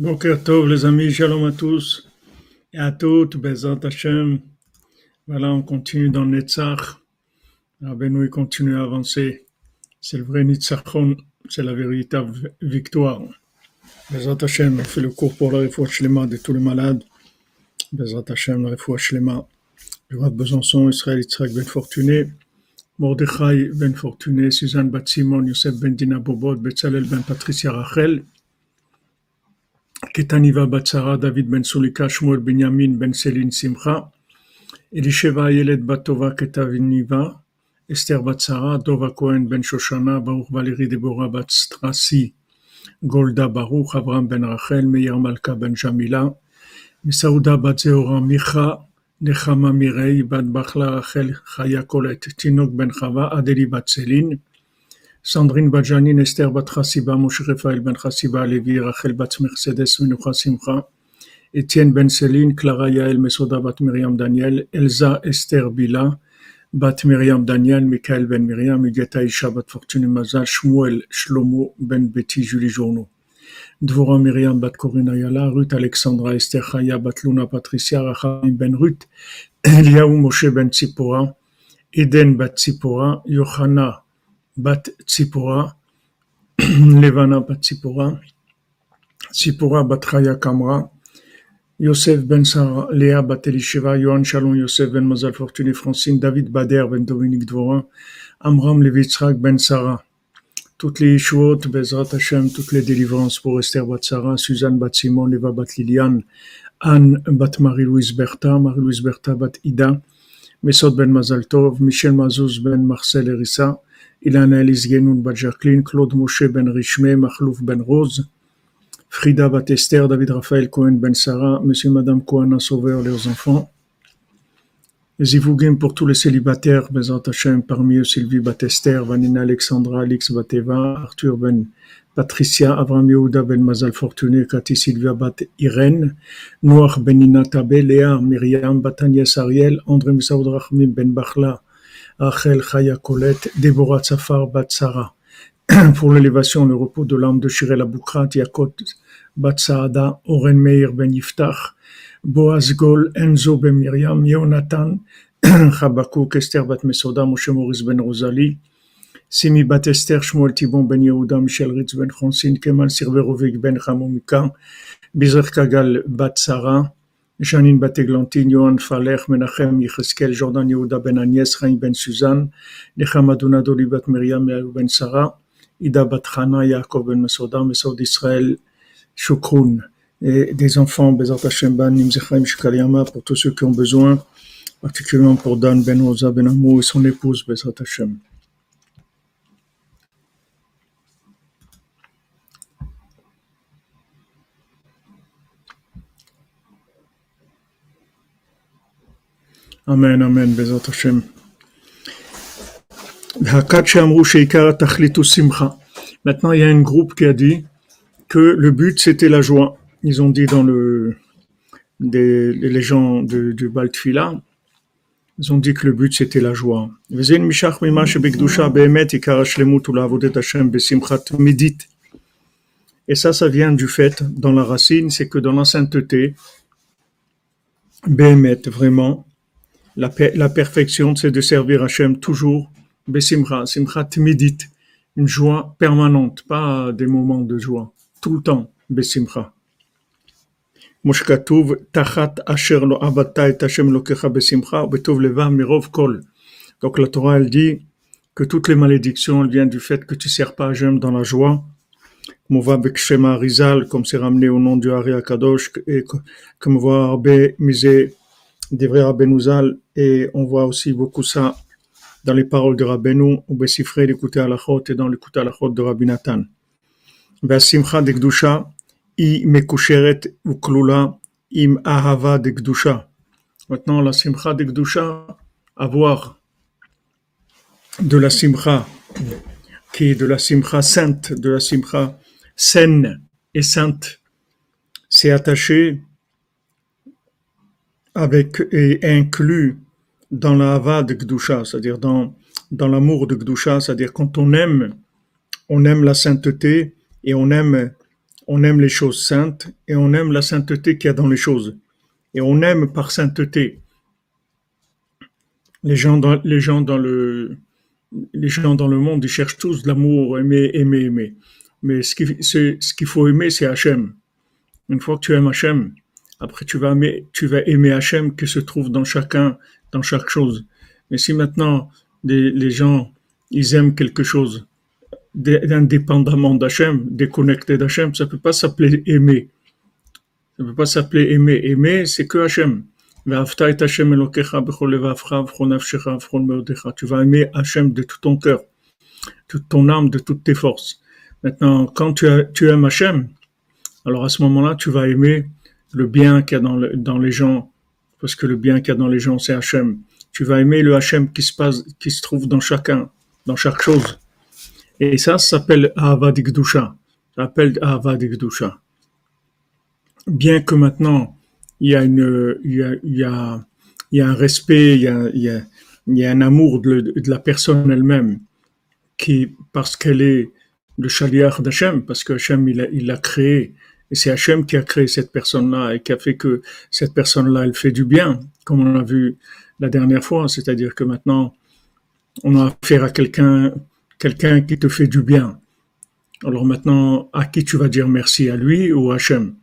Boker 0.00 0.42
Tov, 0.42 0.66
les 0.66 0.86
amis, 0.86 1.10
shalom 1.12 1.44
à 1.44 1.52
tous 1.52 2.08
et 2.72 2.78
à 2.78 2.90
toutes, 2.90 3.36
Bezat 3.36 3.80
Hashem. 3.82 4.40
Voilà, 5.26 5.52
on 5.52 5.60
continue 5.60 6.08
dans 6.08 6.24
Netzach. 6.24 6.80
Rabbeinu, 7.82 8.30
continue 8.30 8.76
à 8.76 8.84
avancer. 8.84 9.44
C'est 10.00 10.16
le 10.16 10.24
vrai 10.24 10.42
Nitzachon, 10.42 11.18
c'est 11.50 11.62
la 11.62 11.74
véritable 11.74 12.54
victoire. 12.62 13.20
Bezat 14.10 14.38
Hashem, 14.40 14.80
on 14.80 14.84
fait 14.84 15.02
le 15.02 15.10
cours 15.10 15.36
pour 15.36 15.52
la 15.52 15.58
réfoua 15.58 15.86
shlema 15.86 16.26
de 16.26 16.38
tous 16.38 16.54
les 16.54 16.60
malades. 16.60 17.04
Bezat 17.92 18.24
Hashem, 18.26 18.62
la 18.62 18.70
réfoua 18.70 18.96
shlema. 18.96 19.46
Le 20.08 20.18
roi 20.18 20.30
Besançon, 20.30 20.88
Israël 20.88 21.18
Yitzhak 21.18 21.52
Ben 21.52 21.64
Fortuné, 21.64 22.32
Mordechai 22.98 23.68
Ben 23.74 23.94
Fortuné, 23.94 24.50
Suzanne 24.50 24.88
Bat 24.88 25.02
Simon, 25.04 25.44
Yosef 25.44 25.74
Ben 25.74 25.94
Dina 25.94 26.18
Bobot, 26.18 26.56
Betzalel 26.56 27.04
Ben 27.04 27.22
Patricia 27.22 27.70
Rachel, 27.70 28.24
Ketaniva 30.08 30.66
Batsara, 30.66 31.20
David 31.20 31.50
Ben 31.50 31.62
Sulika, 31.62 32.08
Shmuel 32.08 32.42
Binyamin 32.42 32.98
Ben 32.98 33.12
Selin 33.12 33.52
Simcha, 33.52 34.10
Elisheva 34.92 35.52
Yelet 35.52 35.84
Batova 35.84 36.34
Ketaviniva, 36.34 37.38
Esther 37.88 38.18
Batsara, 38.20 38.82
Dova 38.82 39.14
Cohen 39.14 39.46
Ben 39.46 39.62
Shoshana, 39.62 40.24
Baruch 40.24 40.48
Valérie 40.48 40.88
Deborah 40.88 41.28
Batstrasi, 41.28 42.32
Golda 43.06 43.46
Baruch, 43.46 43.94
Abraham 43.94 44.26
Ben 44.26 44.42
Rachel, 44.42 44.86
Meir 44.86 45.16
Malka 45.16 45.54
Ben 45.54 45.74
Jamila, 45.74 46.34
Misauda 47.06 47.60
Batzeora 47.60 48.20
Micha, 48.20 48.82
Nechama 49.22 49.70
Mirei, 49.70 50.26
Bat 50.26 50.46
Bachla 50.46 50.96
Rachel 50.96 51.34
Chaya 51.54 51.82
Kolet, 51.84 52.20
Tinok 52.20 52.74
Ben 52.74 52.90
Chava, 52.90 53.30
Adeli 53.34 53.66
Batselin, 53.66 54.40
Sandrine 55.22 55.70
Badjanin, 55.70 56.18
Esther 56.18 56.50
Bat 56.50 56.66
Chassiba, 56.66 57.14
Moshe 57.14 57.42
Raphaël 57.46 57.80
Ben 57.80 57.94
Chassiba, 57.94 58.46
Levi, 58.46 58.80
Rachel 58.80 59.12
Bat 59.12 59.40
Mercedes, 59.40 60.00
Menucha 60.00 60.32
Simcha, 60.32 60.88
Étienne 61.52 61.92
Ben 61.92 62.08
Céline, 62.08 62.54
Clara 62.54 62.88
Yael 62.88 63.18
Mesoda 63.18 63.60
Bat 63.60 63.82
Miriam 63.82 64.16
Daniel, 64.16 64.66
Elsa 64.72 65.20
Esther 65.22 65.68
Bila, 65.70 66.18
Bat 66.72 67.04
Miriam 67.04 67.44
Daniel, 67.44 67.82
Michael 67.82 68.24
Ben 68.28 68.46
Miriam, 68.46 68.82
Isha 68.86 69.50
Bat 69.50 69.70
Fortune 69.70 70.06
Mazal, 70.06 70.46
Shlomo 70.46 71.74
Ben 71.78 72.08
Betty 72.08 72.40
Julie 72.40 72.70
Journeau. 72.70 73.06
Dvora 73.82 74.18
Miriam 74.18 74.58
Bat 74.58 74.78
Corina 74.78 75.12
Yala, 75.12 75.52
Ruth 75.54 75.74
Alexandra 75.74 76.34
Esther 76.34 76.62
Chaya 76.62 76.98
Bat 76.98 77.24
Luna 77.24 77.46
Patricia, 77.46 77.98
Rachamim 77.98 78.56
Ben 78.56 78.72
Ruth, 78.74 79.04
Eliaou 79.64 80.16
Moshe 80.18 80.50
Ben 80.54 80.70
Tzipora, 80.70 81.34
Eden 81.92 82.38
Bat 82.38 82.56
Tzipora, 82.56 83.22
Yohana 83.26 84.00
Bat 84.56 84.88
Tzipora, 85.06 85.74
Levana 86.58 87.40
Bat 87.40 87.60
Tzipora, 87.60 88.20
Tzipora 89.32 89.88
Bat 89.88 90.40
Kamra, 90.40 90.90
Yosef 91.78 92.26
Ben 92.26 92.44
Sarah, 92.44 92.88
Léa 92.92 93.26
Bat 93.26 93.46
Elisheva, 93.46 93.96
Yohan 93.96 94.22
Shalom 94.22 94.54
Yosef 94.56 94.92
Ben 94.92 95.04
Mazal 95.04 95.32
Fortuné 95.32 95.74
Francine, 95.74 96.18
David 96.18 96.52
Bader 96.52 96.86
Ben 96.86 97.06
Dominique 97.06 97.46
Dvorin, 97.46 97.86
Amram 98.40 98.82
Levitzrak 98.82 99.40
Ben 99.40 99.56
Sarah. 99.56 100.02
Toutes 100.76 101.00
les 101.00 101.12
Yeshuot, 101.12 101.68
Bezrat 101.68 102.12
Hashem, 102.12 102.50
toutes 102.50 102.72
les 102.72 102.82
délivrances 102.82 103.38
pour 103.38 103.60
Esther 103.60 103.86
Bat 103.86 104.02
Sarah, 104.02 104.36
Suzanne 104.36 104.78
Bat 104.78 104.94
Simon, 104.94 105.26
Leva 105.26 105.52
Bat 105.52 105.76
Liliane, 105.78 106.22
Anne 106.80 107.22
Bat 107.26 107.60
Marie-Louise 107.60 108.12
Bertha, 108.12 108.58
Marie-Louise 108.58 109.00
Bertha 109.00 109.34
Bat 109.34 109.58
Ida, 109.64 110.02
Mesod 110.62 110.94
Ben 110.94 111.10
Mazal 111.10 111.46
Tov, 111.46 111.80
Michel 111.80 112.12
Mazouz 112.12 112.62
Ben 112.62 112.84
Marcel 112.84 113.28
Erissa, 113.28 113.80
Ilana 114.22 114.60
Elise 114.60 114.88
Genoun 114.88 115.22
Bat 115.22 115.36
Jacqueline, 115.36 115.82
Claude 115.82 116.14
Moshe 116.14 116.46
Ben 116.52 116.68
Richmé, 116.68 117.16
Mahlouf 117.16 117.62
Ben 117.62 117.80
Rose, 117.80 118.26
Frida 119.08 119.48
Bat 119.48 119.70
Esther, 119.70 120.06
David 120.06 120.30
Raphaël 120.30 120.68
Cohen 120.68 120.92
Ben 120.92 121.14
Sarah, 121.14 121.60
Monsieur 121.64 121.88
et 121.88 121.92
Madame 121.92 122.22
Cohen 122.22 122.58
Sauveur, 122.58 123.02
leurs 123.02 123.26
enfants. 123.26 123.70
Les 125.18 125.34
Ivougim 125.34 125.76
pour 125.76 125.94
tous 125.94 126.06
les 126.06 126.14
célibataires, 126.14 126.92
Bezat 126.92 127.22
Hashem, 127.26 127.62
parmi 127.62 127.96
eux 127.96 128.04
Sylvie 128.04 128.40
Bat 128.40 128.62
Esther, 128.62 129.04
Vanina 129.04 129.40
Alexandra, 129.40 130.02
Alix 130.02 130.30
Bateva, 130.30 131.00
Arthur 131.02 131.36
Ben 131.38 131.66
Patricia, 132.20 132.74
Avram 132.76 133.08
Yehuda 133.08 133.42
Ben 133.48 133.62
Mazal 133.62 133.94
Fortuné, 133.94 134.46
Cathy 134.46 134.76
Sylvia 134.76 135.14
Bat 135.14 135.44
Irène, 135.58 136.16
Noach 136.62 136.98
Ben 136.98 137.18
Inatabe, 137.22 137.80
Léa 137.80 138.20
Myriam, 138.20 138.82
Bat 138.82 139.04
Agnès 139.04 139.38
Ariel, 139.38 139.80
André 139.86 140.12
Misaoud 140.12 140.46
Rahmim 140.48 140.92
Ben 140.92 141.14
Bachla, 141.14 141.62
Rachel 142.18 142.60
Chaya 142.60 142.98
Colette, 142.98 143.48
Déborah 143.56 144.00
Tsafar 144.00 144.48
Bat 144.48 144.66
Sarah. 144.68 145.14
Pour 145.96 146.12
l'élévation, 146.12 146.66
le 146.66 146.74
repos 146.74 147.06
de 147.06 147.16
l'âme 147.16 147.40
de 147.40 147.48
Shirel 147.48 147.80
Aboukrat, 147.80 148.28
Yakot 148.34 148.74
Bat 149.38 149.58
Saada, 149.58 150.20
Oren 150.26 150.58
Meir 150.58 150.92
Ben 150.92 151.10
Yiftach, 151.10 151.74
Boaz 152.22 152.74
Gol, 152.74 153.12
Enzo 153.14 153.56
Ben 153.56 153.72
Miriam, 153.72 154.26
Yonatan, 154.26 154.98
Chabakouk, 155.42 156.36
Esther 156.36 156.66
Bat 156.66 156.84
Mesoda, 156.84 157.24
Moshe 157.24 157.48
Maurice 157.48 157.82
Ben 157.82 157.98
Rosalie, 157.98 158.58
Simi 159.32 159.62
Bat 159.62 159.86
Esther, 159.86 160.18
Shmuel 160.18 160.56
Tibon 160.56 160.88
Ben 160.88 161.02
Yehuda, 161.02 161.40
Michel 161.40 161.70
Ritz 161.70 161.94
Ben 161.94 162.10
Francine, 162.10 162.58
Kemal 162.58 162.88
Sirverovic 162.88 163.60
Ben 163.60 163.76
Hamomika, 163.76 164.50
Bizer 165.14 165.48
Kagal 165.52 166.02
Bat 166.04 166.36
Sarah, 166.36 166.92
Janine 167.40 167.78
Bat 167.78 168.00
Eglantine, 168.00 168.50
Yohan 168.50 168.80
Faler, 168.80 169.18
Menachem 169.28 169.80
Yecheskel, 169.86 170.32
Jordan 170.32 170.68
Yehuda 170.68 170.98
Ben 170.98 171.14
Agnès, 171.14 171.56
Chaim 171.56 171.76
Ben 171.76 171.94
Suzanne, 171.94 172.50
Donadoli 172.98 173.86
Bat 173.88 174.08
Miriam 174.08 174.44
Ben 174.74 174.88
Sarah, 174.88 175.38
Ida 175.80 176.04
Bat 176.04 176.24
Chana, 176.24 176.66
Yaakov 176.66 177.06
Ben 177.06 177.20
Mesoda, 177.22 177.62
Mesod 177.64 178.00
Israël, 178.00 178.58
Shukroun, 179.14 179.84
et 180.20 180.54
des 180.54 180.76
enfants, 180.76 181.12
Bezat 181.12 181.38
Hashem 181.44 181.76
Ban, 181.76 181.92
Nimzechaim 181.92 182.44
Shkalyama, 182.44 183.04
pour 183.04 183.22
tous 183.22 183.36
ceux 183.36 183.52
qui 183.52 183.62
ont 183.62 183.70
besoin, 183.70 184.20
particulièrement 184.82 185.36
pour 185.36 185.56
Dan 185.56 185.84
Ben 185.84 186.02
Rosa 186.02 186.32
Ben 186.32 186.48
Amou 186.48 186.80
et 186.80 186.82
son 186.82 187.04
épouse, 187.04 187.46
Bezat 187.46 187.74
Hashem. 187.80 188.16
Amen, 199.90 200.22
Amen, 200.22 200.54
Bezat 200.54 200.82
Hashem. 200.88 201.22
Maintenant, 206.24 206.52
il 206.52 206.60
y 206.60 206.62
a 206.62 206.68
un 206.68 206.80
groupe 206.80 207.16
qui 207.16 207.24
a 207.24 207.32
dit 207.32 207.64
que 208.28 208.38
le 208.38 208.70
but 208.70 209.00
c'était 209.00 209.28
la 209.28 209.40
joie. 209.40 209.78
Ils 210.04 210.22
ont 210.22 210.30
dit 210.30 210.46
dans 210.46 210.62
le 210.62 211.16
des, 211.98 212.52
les 212.52 212.82
gens 212.82 213.24
de, 213.24 213.50
du 213.50 213.68
Baltfila, 213.68 214.40
ils 215.38 215.52
ont 215.52 215.58
dit 215.58 215.74
que 215.74 215.88
le 215.88 215.92
but 215.92 216.14
c'était 216.14 216.40
la 216.40 216.54
joie. 216.54 216.88
Et 223.08 223.14
ça, 223.16 223.32
ça 223.32 223.48
vient 223.48 223.72
du 223.72 223.88
fait, 223.88 224.22
dans 224.22 224.52
la 224.52 224.62
racine, 224.62 225.10
c'est 225.10 225.28
que 225.28 225.40
dans 225.40 225.52
la 225.52 225.64
sainteté, 225.64 226.36
Behemet, 228.06 228.62
vraiment, 228.66 229.26
la, 229.96 230.10
la 230.34 230.48
perfection, 230.48 231.16
c'est 231.16 231.30
de 231.30 231.40
servir 231.40 231.82
Hachem 231.82 232.18
toujours, 232.18 232.70
Besimcha, 233.08 233.66
Simchat 233.66 234.10
Midit, 234.18 234.58
une 235.16 235.28
joie 235.28 235.74
permanente, 235.78 236.44
pas 236.46 236.92
des 236.92 237.06
moments 237.06 237.40
de 237.40 237.58
joie, 237.58 237.92
tout 238.20 238.34
le 238.34 238.42
temps, 238.42 238.70
kol. 245.90 246.22
Donc 246.82 246.98
la 246.98 247.06
Torah, 247.06 247.38
elle 247.38 247.50
dit 247.50 247.86
que 248.34 248.44
toutes 248.44 248.68
les 248.68 248.74
malédictions, 248.74 249.46
viennent 249.46 249.70
du 249.70 249.80
fait 249.80 250.04
que 250.04 250.14
tu 250.14 250.28
ne 250.28 250.30
sers 250.30 250.54
pas 250.54 250.68
Hachem 250.68 250.98
dans 250.98 251.10
la 251.10 251.22
joie. 251.22 251.64
Rizal, 253.38 253.88
comme 253.88 254.04
c'est 254.04 254.16
ramené 254.18 254.48
au 254.48 254.58
nom 254.58 254.76
du 254.76 254.90
Hari 254.90 255.12
Akadosh, 255.12 255.72
et 255.86 256.04
comme 256.58 256.78
voit 256.78 257.08
Rabbe 257.08 257.54
Misé, 257.58 258.14
des 258.70 258.86
vrais 258.86 259.02
Rabbenuzal, 259.02 259.78
et 259.96 260.30
on 260.34 260.44
voit 260.44 260.66
aussi 260.66 260.92
beaucoup 260.92 261.22
ça 261.22 261.56
dans 262.24 262.34
les 262.34 262.44
paroles 262.44 262.76
de 262.76 262.84
Rabbeinu, 262.84 263.38
ou 263.48 263.54
Besifré 263.56 264.06
l'écouter 264.06 264.40
à 264.40 264.48
la 264.48 264.56
et 264.88 264.94
dans 264.94 265.08
l'écouter 265.08 265.40
à 265.40 265.44
la 265.44 265.52
de 265.60 265.82
Rabbi 265.82 266.06
Nathan. 266.06 266.44
Ou 270.44 270.54
klula 270.54 271.18
im 271.52 271.80
ahava 271.84 272.38
de 272.38 272.50
Gdusha. 272.50 273.08
Maintenant, 273.68 274.00
la 274.00 274.12
simcha 274.12 274.54
de 274.54 274.64
Gdusha, 274.64 275.26
avoir 275.76 276.38
de 278.00 278.16
la 278.16 278.30
simcha, 278.30 278.86
qui 279.92 280.10
est 280.10 280.14
de 280.14 280.26
la 280.26 280.38
simcha 280.38 280.82
sainte, 280.82 281.32
de 281.32 281.50
la 281.50 281.60
simcha 281.60 282.18
saine 282.56 283.20
et 283.54 283.62
sainte, 283.62 284.20
c'est 285.08 285.30
attaché 285.30 286.00
avec 288.14 288.62
et 288.72 288.98
inclus 289.02 289.78
dans 290.30 290.54
la 290.54 290.74
hava 290.74 291.02
de 291.02 291.14
Gdusha, 291.14 291.64
c'est-à-dire 291.64 291.98
dans, 291.98 292.34
dans 292.70 292.88
l'amour 292.88 293.26
de 293.26 293.34
Gdusha, 293.34 293.80
c'est-à-dire 293.80 294.12
quand 294.12 294.38
on 294.38 294.52
aime, 294.52 294.94
on 295.68 295.84
aime 295.84 296.04
la 296.04 296.14
sainteté 296.14 296.94
et 297.24 297.34
on 297.34 297.50
aime, 297.50 297.92
on 298.46 298.62
aime 298.62 298.80
les 298.80 298.88
choses 298.88 299.26
saintes 299.26 299.72
et 299.88 299.96
on 299.96 300.12
aime 300.12 300.32
la 300.32 300.42
sainteté 300.42 300.98
qu'il 300.98 301.08
y 301.08 301.10
a 301.10 301.14
dans 301.14 301.28
les 301.28 301.36
choses. 301.36 301.76
Et 302.34 302.40
on 302.40 302.62
aime 302.62 302.92
par 302.92 303.10
sainteté. 303.10 303.80
Les 305.82 305.96
gens 305.96 306.18
dans, 306.18 306.40
les 306.44 306.60
gens 306.60 306.80
dans 306.80 306.98
le, 306.98 307.56
les 308.34 308.48
gens 308.48 308.74
dans 308.74 308.88
le 308.88 308.98
monde, 308.98 309.24
ils 309.24 309.28
cherchent 309.28 309.56
tous 309.56 309.86
l'amour, 309.86 310.38
aimer, 310.38 310.70
aimer, 310.74 311.04
aimer. 311.04 311.34
Mais 311.82 312.02
ce 312.02 312.14
qu'il 312.14 312.42
ce 312.44 312.94
qu'il 312.94 313.06
faut 313.06 313.26
aimer, 313.28 313.50
c'est 313.50 313.66
Hachem. 313.66 314.14
Une 314.88 315.00
fois 315.00 315.16
que 315.16 315.20
tu 315.20 315.34
aimes 315.34 315.48
Hachem, 315.48 315.94
après 316.40 316.64
tu 316.64 316.78
vas 316.78 316.92
aimer, 316.92 317.26
tu 317.32 317.46
vas 317.46 317.62
aimer 317.66 317.92
Hachem 317.92 318.34
qui 318.34 318.46
se 318.46 318.58
trouve 318.58 318.90
dans 318.90 319.04
chacun, 319.04 319.58
dans 319.92 320.02
chaque 320.02 320.28
chose. 320.28 320.64
Mais 321.10 321.18
si 321.18 321.34
maintenant 321.34 321.90
les, 322.24 322.70
gens, 322.70 323.12
ils 323.50 323.74
aiment 323.74 323.94
quelque 323.94 324.22
chose, 324.22 324.66
indépendamment 325.36 326.54
d'Hachem, 326.54 327.06
déconnecté 327.10 327.78
d'Hachem, 327.78 328.14
ça 328.14 328.26
peut 328.26 328.38
pas 328.38 328.52
s'appeler 328.52 329.02
aimer. 329.06 329.48
Ça 330.56 330.64
peut 330.64 330.74
pas 330.74 330.86
s'appeler 330.86 331.32
aimer. 331.32 331.60
Aimer, 331.64 332.06
c'est 332.06 332.26
que 332.26 332.38
Hachem. 332.38 332.84
Tu 333.24 333.30
vas 337.06 337.22
aimer 337.22 337.50
Hachem 337.52 337.92
de 337.92 338.02
tout 338.02 338.18
ton 338.20 338.38
cœur, 338.38 338.62
de 339.52 339.58
ton 339.58 339.90
âme, 339.90 340.08
de 340.08 340.18
toutes 340.18 340.42
tes 340.42 340.54
forces. 340.54 341.02
Maintenant, 341.42 341.86
quand 341.86 342.14
tu, 342.14 342.26
tu 342.54 342.68
aimes 342.68 342.86
Hachem, 342.86 343.28
alors 344.06 344.24
à 344.24 344.30
ce 344.30 344.42
moment-là, 344.42 344.74
tu 344.74 344.90
vas 344.90 345.06
aimer 345.08 345.46
le 345.92 346.06
bien 346.06 346.42
qu'il 346.42 346.56
y 346.56 346.60
a 346.60 346.62
dans, 346.62 346.80
dans 346.94 347.18
les 347.18 347.32
gens, 347.32 347.70
parce 348.20 348.34
que 348.34 348.46
le 348.46 348.56
bien 348.56 348.80
qu'il 348.80 348.88
y 348.88 348.90
a 348.92 348.94
dans 348.96 349.08
les 349.08 349.18
gens, 349.18 349.38
c'est 349.38 349.54
Hachem. 349.54 349.98
Tu 350.32 350.44
vas 350.44 350.60
aimer 350.60 350.82
le 350.82 350.94
Hachem 350.94 351.32
qui 351.32 351.42
se 351.42 351.54
passe, 351.54 351.82
qui 351.98 352.10
se 352.10 352.22
trouve 352.22 352.46
dans 352.46 352.60
chacun, 352.60 353.10
dans 353.46 353.56
chaque 353.56 353.82
chose. 353.82 354.18
Et 355.00 355.16
ça, 355.18 355.38
ça 355.38 355.58
s'appelle 355.58 355.92
Ahavadigdusha. 355.96 356.94
Ça 357.34 357.42
s'appelle 357.42 357.78
Ahavadigdusha. 357.80 358.80
Bien 360.26 360.60
que 360.60 360.74
maintenant, 360.74 361.36
il 361.80 361.90
y 361.90 361.96
a 361.96 362.04
une, 362.04 362.58
il 362.62 362.74
y 362.74 362.82
a, 362.82 362.94
il 363.02 363.16
y 363.16 363.24
a, 363.24 363.66
il 364.12 364.18
y 364.18 364.20
a 364.20 364.28
un 364.28 364.34
respect, 364.34 364.96
il 364.96 365.02
y 365.02 365.08
a, 365.08 365.30
il 365.32 365.40
y 365.40 365.48
a, 365.48 365.62
il 366.06 366.18
y 366.18 366.24
a 366.24 366.30
un 366.30 366.40
amour 366.42 366.80
de, 366.80 367.12
la 367.26 367.38
personne 367.38 367.90
elle-même, 367.90 368.40
qui, 369.16 369.54
parce 369.72 369.96
qu'elle 369.96 370.20
est 370.20 370.50
le 370.98 371.08
chaliar 371.08 371.62
d'Hachem, 371.62 372.04
parce 372.04 372.22
que 372.22 372.34
Hachem, 372.34 372.68
il 372.68 373.06
l'a 373.06 373.14
a 373.14 373.16
créé, 373.16 373.74
et 374.10 374.14
c'est 374.16 374.30
Hachem 374.30 374.66
qui 374.66 374.76
a 374.76 374.82
créé 374.82 375.06
cette 375.06 375.30
personne-là 375.30 375.94
et 375.94 376.00
qui 376.00 376.12
a 376.12 376.18
fait 376.18 376.36
que 376.36 376.62
cette 376.90 377.14
personne-là, 377.14 377.64
elle 377.64 377.74
fait 377.74 377.92
du 377.92 378.04
bien, 378.04 378.40
comme 378.64 378.80
on 378.80 378.98
a 378.98 379.04
vu 379.04 379.36
la 379.78 379.88
dernière 379.88 380.24
fois. 380.24 380.48
C'est-à-dire 380.48 380.94
que 380.94 381.04
maintenant, 381.04 381.54
on 382.42 382.56
a 382.56 382.76
affaire 382.82 383.04
à 383.04 383.10
quelqu'un, 383.10 383.72
quelqu'un 384.18 384.62
qui 384.62 384.78
te 384.78 384.88
fait 384.88 385.06
du 385.06 385.22
bien. 385.22 385.60
Alors 386.44 386.64
maintenant, 386.64 387.28
à 387.32 387.44
qui 387.44 387.64
tu 387.64 387.76
vas 387.76 387.88
dire 387.88 388.08
merci, 388.08 388.50
à 388.50 388.56
lui 388.56 388.92
ou 388.92 389.12
à 389.12 389.16
Hachem? 389.16 389.54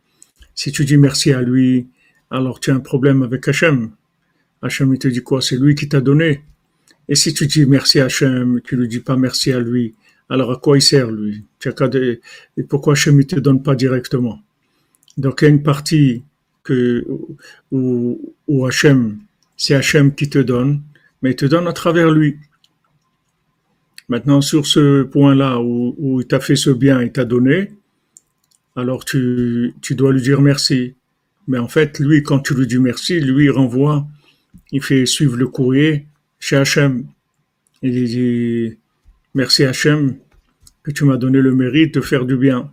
Si 0.54 0.72
tu 0.72 0.84
dis 0.84 0.96
merci 0.96 1.32
à 1.32 1.42
lui, 1.42 1.86
alors 2.30 2.60
tu 2.60 2.70
as 2.70 2.74
un 2.74 2.80
problème 2.80 3.22
avec 3.22 3.46
Hachem. 3.48 3.90
Hachem, 4.62 4.94
il 4.94 4.98
te 4.98 5.08
dit 5.08 5.22
quoi? 5.22 5.42
C'est 5.42 5.56
lui 5.56 5.74
qui 5.74 5.88
t'a 5.88 6.00
donné. 6.00 6.42
Et 7.08 7.14
si 7.14 7.34
tu 7.34 7.46
dis 7.46 7.66
merci 7.66 8.00
à 8.00 8.06
Hachem, 8.06 8.60
tu 8.62 8.76
ne 8.76 8.82
lui 8.82 8.88
dis 8.88 9.00
pas 9.00 9.16
merci 9.16 9.52
à 9.52 9.60
lui, 9.60 9.94
alors 10.28 10.52
à 10.52 10.56
quoi 10.56 10.76
il 10.78 10.82
sert 10.82 11.10
lui? 11.10 11.44
Et 12.56 12.62
pourquoi 12.62 12.92
Hachem 12.92 13.16
ne 13.16 13.22
te 13.22 13.40
donne 13.40 13.62
pas 13.62 13.74
directement? 13.74 14.40
Donc 15.16 15.40
il 15.40 15.44
y 15.44 15.48
a 15.48 15.50
une 15.50 15.62
partie 15.62 16.22
où, 17.70 18.34
où 18.46 18.66
Hachem, 18.66 19.18
c'est 19.56 19.74
Hachem 19.74 20.14
qui 20.14 20.28
te 20.28 20.38
donne, 20.38 20.82
mais 21.22 21.30
il 21.30 21.36
te 21.36 21.46
donne 21.46 21.66
à 21.66 21.72
travers 21.72 22.10
lui. 22.10 22.36
Maintenant, 24.08 24.40
sur 24.40 24.66
ce 24.66 25.02
point-là 25.02 25.60
où, 25.60 25.94
où 25.98 26.20
il 26.20 26.26
t'a 26.26 26.40
fait 26.40 26.56
ce 26.56 26.70
bien, 26.70 27.02
il 27.02 27.12
t'a 27.12 27.24
donné, 27.24 27.72
alors 28.76 29.04
tu, 29.04 29.74
tu 29.82 29.94
dois 29.94 30.12
lui 30.12 30.22
dire 30.22 30.40
merci. 30.40 30.94
Mais 31.46 31.58
en 31.58 31.68
fait, 31.68 31.98
lui, 31.98 32.22
quand 32.22 32.40
tu 32.40 32.54
lui 32.54 32.66
dis 32.66 32.78
merci, 32.78 33.20
lui, 33.20 33.44
il 33.46 33.50
renvoie, 33.50 34.06
il 34.72 34.82
fait 34.82 35.04
suivre 35.06 35.36
le 35.36 35.48
courrier 35.48 36.06
chez 36.38 36.56
Hachem. 36.56 37.06
Il 37.82 38.04
dit, 38.04 38.76
merci 39.38 39.62
Hachem 39.62 40.16
que 40.82 40.90
tu 40.90 41.04
m'as 41.04 41.16
donné 41.16 41.40
le 41.40 41.54
mérite 41.54 41.94
de 41.94 42.00
faire 42.00 42.24
du 42.26 42.36
bien. 42.36 42.72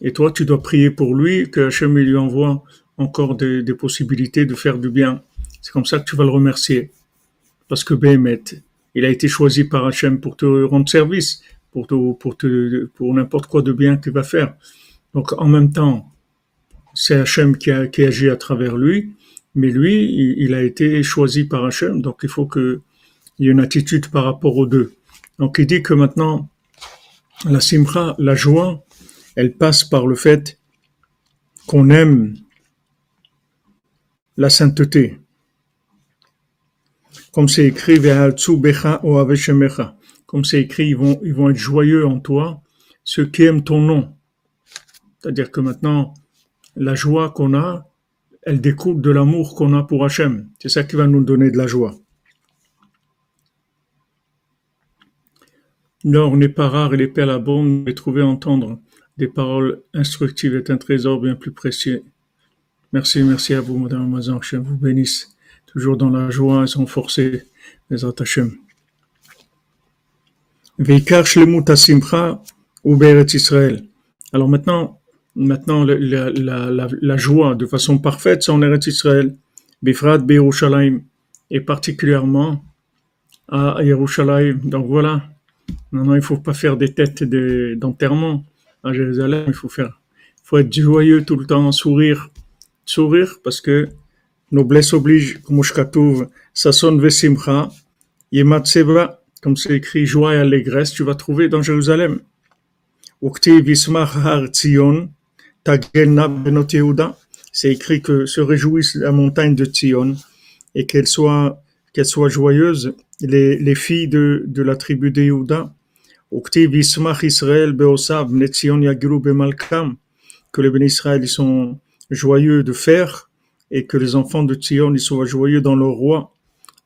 Et 0.00 0.12
toi, 0.12 0.32
tu 0.32 0.46
dois 0.46 0.62
prier 0.62 0.90
pour 0.90 1.14
lui, 1.14 1.50
que 1.50 1.60
Hachem 1.68 1.98
lui 1.98 2.16
envoie 2.16 2.64
encore 2.96 3.34
des, 3.36 3.62
possibilités 3.74 4.46
de 4.46 4.54
faire 4.54 4.78
du 4.78 4.88
bien. 4.88 5.22
C'est 5.60 5.72
comme 5.72 5.84
ça 5.84 5.98
que 5.98 6.04
tu 6.08 6.16
vas 6.16 6.24
le 6.24 6.30
remercier. 6.30 6.92
Parce 7.68 7.84
que 7.84 7.92
Béhémet, 7.92 8.44
il 8.94 9.04
a 9.04 9.10
été 9.10 9.28
choisi 9.28 9.64
par 9.64 9.84
Hachem 9.86 10.18
pour 10.18 10.36
te 10.36 10.46
rendre 10.64 10.88
service, 10.88 11.42
pour, 11.72 11.86
pour, 11.86 12.36
pour 12.94 13.14
n'importe 13.14 13.46
quoi 13.46 13.60
de 13.60 13.72
bien 13.72 13.98
qu'il 13.98 14.12
va 14.12 14.22
faire. 14.22 14.54
Donc 15.12 15.32
en 15.32 15.48
même 15.48 15.72
temps, 15.72 16.10
c'est 16.94 17.16
Hachem 17.16 17.58
qui, 17.58 17.70
agit 17.70 18.30
à 18.30 18.36
travers 18.36 18.78
lui, 18.78 19.12
mais 19.54 19.70
lui, 19.70 19.94
il, 20.38 20.54
a 20.54 20.62
été 20.62 21.02
choisi 21.02 21.44
par 21.44 21.66
Hachem, 21.66 22.00
donc 22.00 22.20
il 22.22 22.30
faut 22.30 22.46
qu'il 22.46 22.80
y 23.40 23.48
ait 23.48 23.50
une 23.50 23.60
attitude 23.60 24.08
par 24.08 24.24
rapport 24.24 24.56
aux 24.56 24.66
deux. 24.66 24.92
Donc 25.38 25.56
il 25.58 25.66
dit 25.66 25.82
que 25.82 25.94
maintenant, 25.94 26.48
la 27.44 27.60
simcha, 27.60 28.14
la 28.18 28.34
joie, 28.34 28.84
elle 29.34 29.54
passe 29.54 29.84
par 29.84 30.06
le 30.06 30.16
fait 30.16 30.58
qu'on 31.66 31.90
aime 31.90 32.34
la 34.36 34.50
sainteté 34.50 35.18
comme 37.36 37.50
c'est 37.50 37.66
écrit, 37.66 38.00
comme 40.24 40.44
c'est 40.46 40.60
écrit, 40.62 40.88
ils 40.88 40.96
vont, 40.96 41.20
ils 41.22 41.34
vont 41.34 41.50
être 41.50 41.56
joyeux 41.58 42.06
en 42.06 42.18
toi, 42.18 42.62
ceux 43.04 43.26
qui 43.26 43.42
aiment 43.42 43.62
ton 43.62 43.82
nom. 43.82 44.16
C'est-à-dire 45.18 45.50
que 45.50 45.60
maintenant, 45.60 46.14
la 46.76 46.94
joie 46.94 47.28
qu'on 47.28 47.52
a, 47.52 47.90
elle 48.40 48.62
découle 48.62 49.02
de 49.02 49.10
l'amour 49.10 49.54
qu'on 49.54 49.76
a 49.76 49.82
pour 49.82 50.06
Hachem. 50.06 50.48
C'est 50.58 50.70
ça 50.70 50.84
qui 50.84 50.96
va 50.96 51.06
nous 51.06 51.22
donner 51.22 51.50
de 51.50 51.58
la 51.58 51.66
joie. 51.66 51.94
L'or 56.08 56.36
n'est 56.36 56.48
pas 56.48 56.68
rare 56.68 56.94
et 56.94 56.96
les 56.96 57.08
perles 57.08 57.30
abondent, 57.30 57.82
mais 57.84 57.92
trouver 57.92 58.22
entendre 58.22 58.78
des 59.18 59.26
paroles 59.26 59.82
instructives 59.92 60.54
est 60.54 60.70
un 60.70 60.76
trésor 60.76 61.20
bien 61.20 61.34
plus 61.34 61.50
précieux. 61.50 62.04
Merci, 62.92 63.24
merci 63.24 63.54
à 63.54 63.60
vous, 63.60 63.76
Madame 63.76 64.02
Amazon, 64.02 64.38
que 64.38 64.56
vous 64.56 64.76
bénisse 64.76 65.36
toujours 65.66 65.96
dans 65.96 66.08
la 66.08 66.30
joie 66.30 66.62
et 66.62 66.68
sont 66.68 66.86
forcés, 66.86 67.42
les 67.90 68.04
Israël. 73.34 73.82
Alors 74.32 74.48
maintenant, 74.48 75.00
maintenant 75.34 75.82
la, 75.82 77.16
joie 77.16 77.56
de 77.56 77.66
façon 77.66 77.98
parfaite, 77.98 78.44
c'est 78.44 78.52
en 78.52 78.62
Eretz 78.62 78.86
Israël, 78.86 79.34
Bifrat 79.82 80.18
et 81.50 81.60
particulièrement 81.60 82.64
à 83.48 83.82
Yerushalayim. 83.82 84.60
Donc 84.62 84.86
voilà, 84.86 85.24
maintenant 85.92 86.14
il 86.14 86.22
faut 86.22 86.38
pas 86.38 86.54
faire 86.54 86.76
des 86.76 86.92
têtes 86.92 87.24
d'enterrement. 87.24 88.44
À 88.84 88.92
Jérusalem, 88.92 89.44
il 89.48 89.54
faut 89.54 89.68
faire, 89.68 90.00
faut 90.44 90.58
être 90.58 90.72
joyeux 90.72 91.24
tout 91.24 91.36
le 91.36 91.46
temps, 91.46 91.72
sourire, 91.72 92.30
sourire 92.84 93.40
parce 93.42 93.60
que 93.60 93.88
Noblesse 94.52 94.92
oblige, 94.92 95.40
comme 95.42 95.62
je 95.64 96.24
Sasson 96.54 96.96
Vesimcha, 96.96 97.68
Yematseva, 98.30 99.20
comme 99.42 99.56
c'est 99.56 99.76
écrit 99.76 100.06
joie 100.06 100.34
et 100.34 100.38
allégresse, 100.38 100.92
tu 100.92 101.02
vas 101.02 101.14
trouver 101.14 101.48
dans 101.48 101.62
Jérusalem. 101.62 102.20
C'est 107.52 107.72
écrit 107.72 108.02
que 108.02 108.26
se 108.26 108.40
réjouisse 108.40 108.94
la 108.94 109.12
montagne 109.12 109.54
de 109.54 109.64
Tzion 109.64 110.14
et 110.74 110.86
qu'elle 110.86 111.06
soit, 111.06 111.62
qu'elle 111.92 112.06
soit 112.06 112.28
joyeuse, 112.28 112.94
les, 113.20 113.58
les 113.58 113.74
filles 113.74 114.08
de, 114.08 114.44
la 114.56 114.76
tribu 114.76 115.10
de 115.10 115.22
Yehuda. 115.22 115.72
Que 120.52 120.62
les 120.62 120.70
bénis 120.70 120.86
Israël 120.86 121.28
sont 121.28 121.78
joyeux 122.10 122.62
de 122.62 122.72
faire 122.72 123.30
et 123.70 123.86
que 123.86 123.96
les 123.96 124.14
enfants 124.14 124.44
de 124.44 124.54
Tzion 124.54 124.94
ils 124.94 125.00
soient 125.00 125.26
joyeux 125.26 125.60
dans 125.60 125.76
leur 125.76 125.90
roi. 125.90 126.32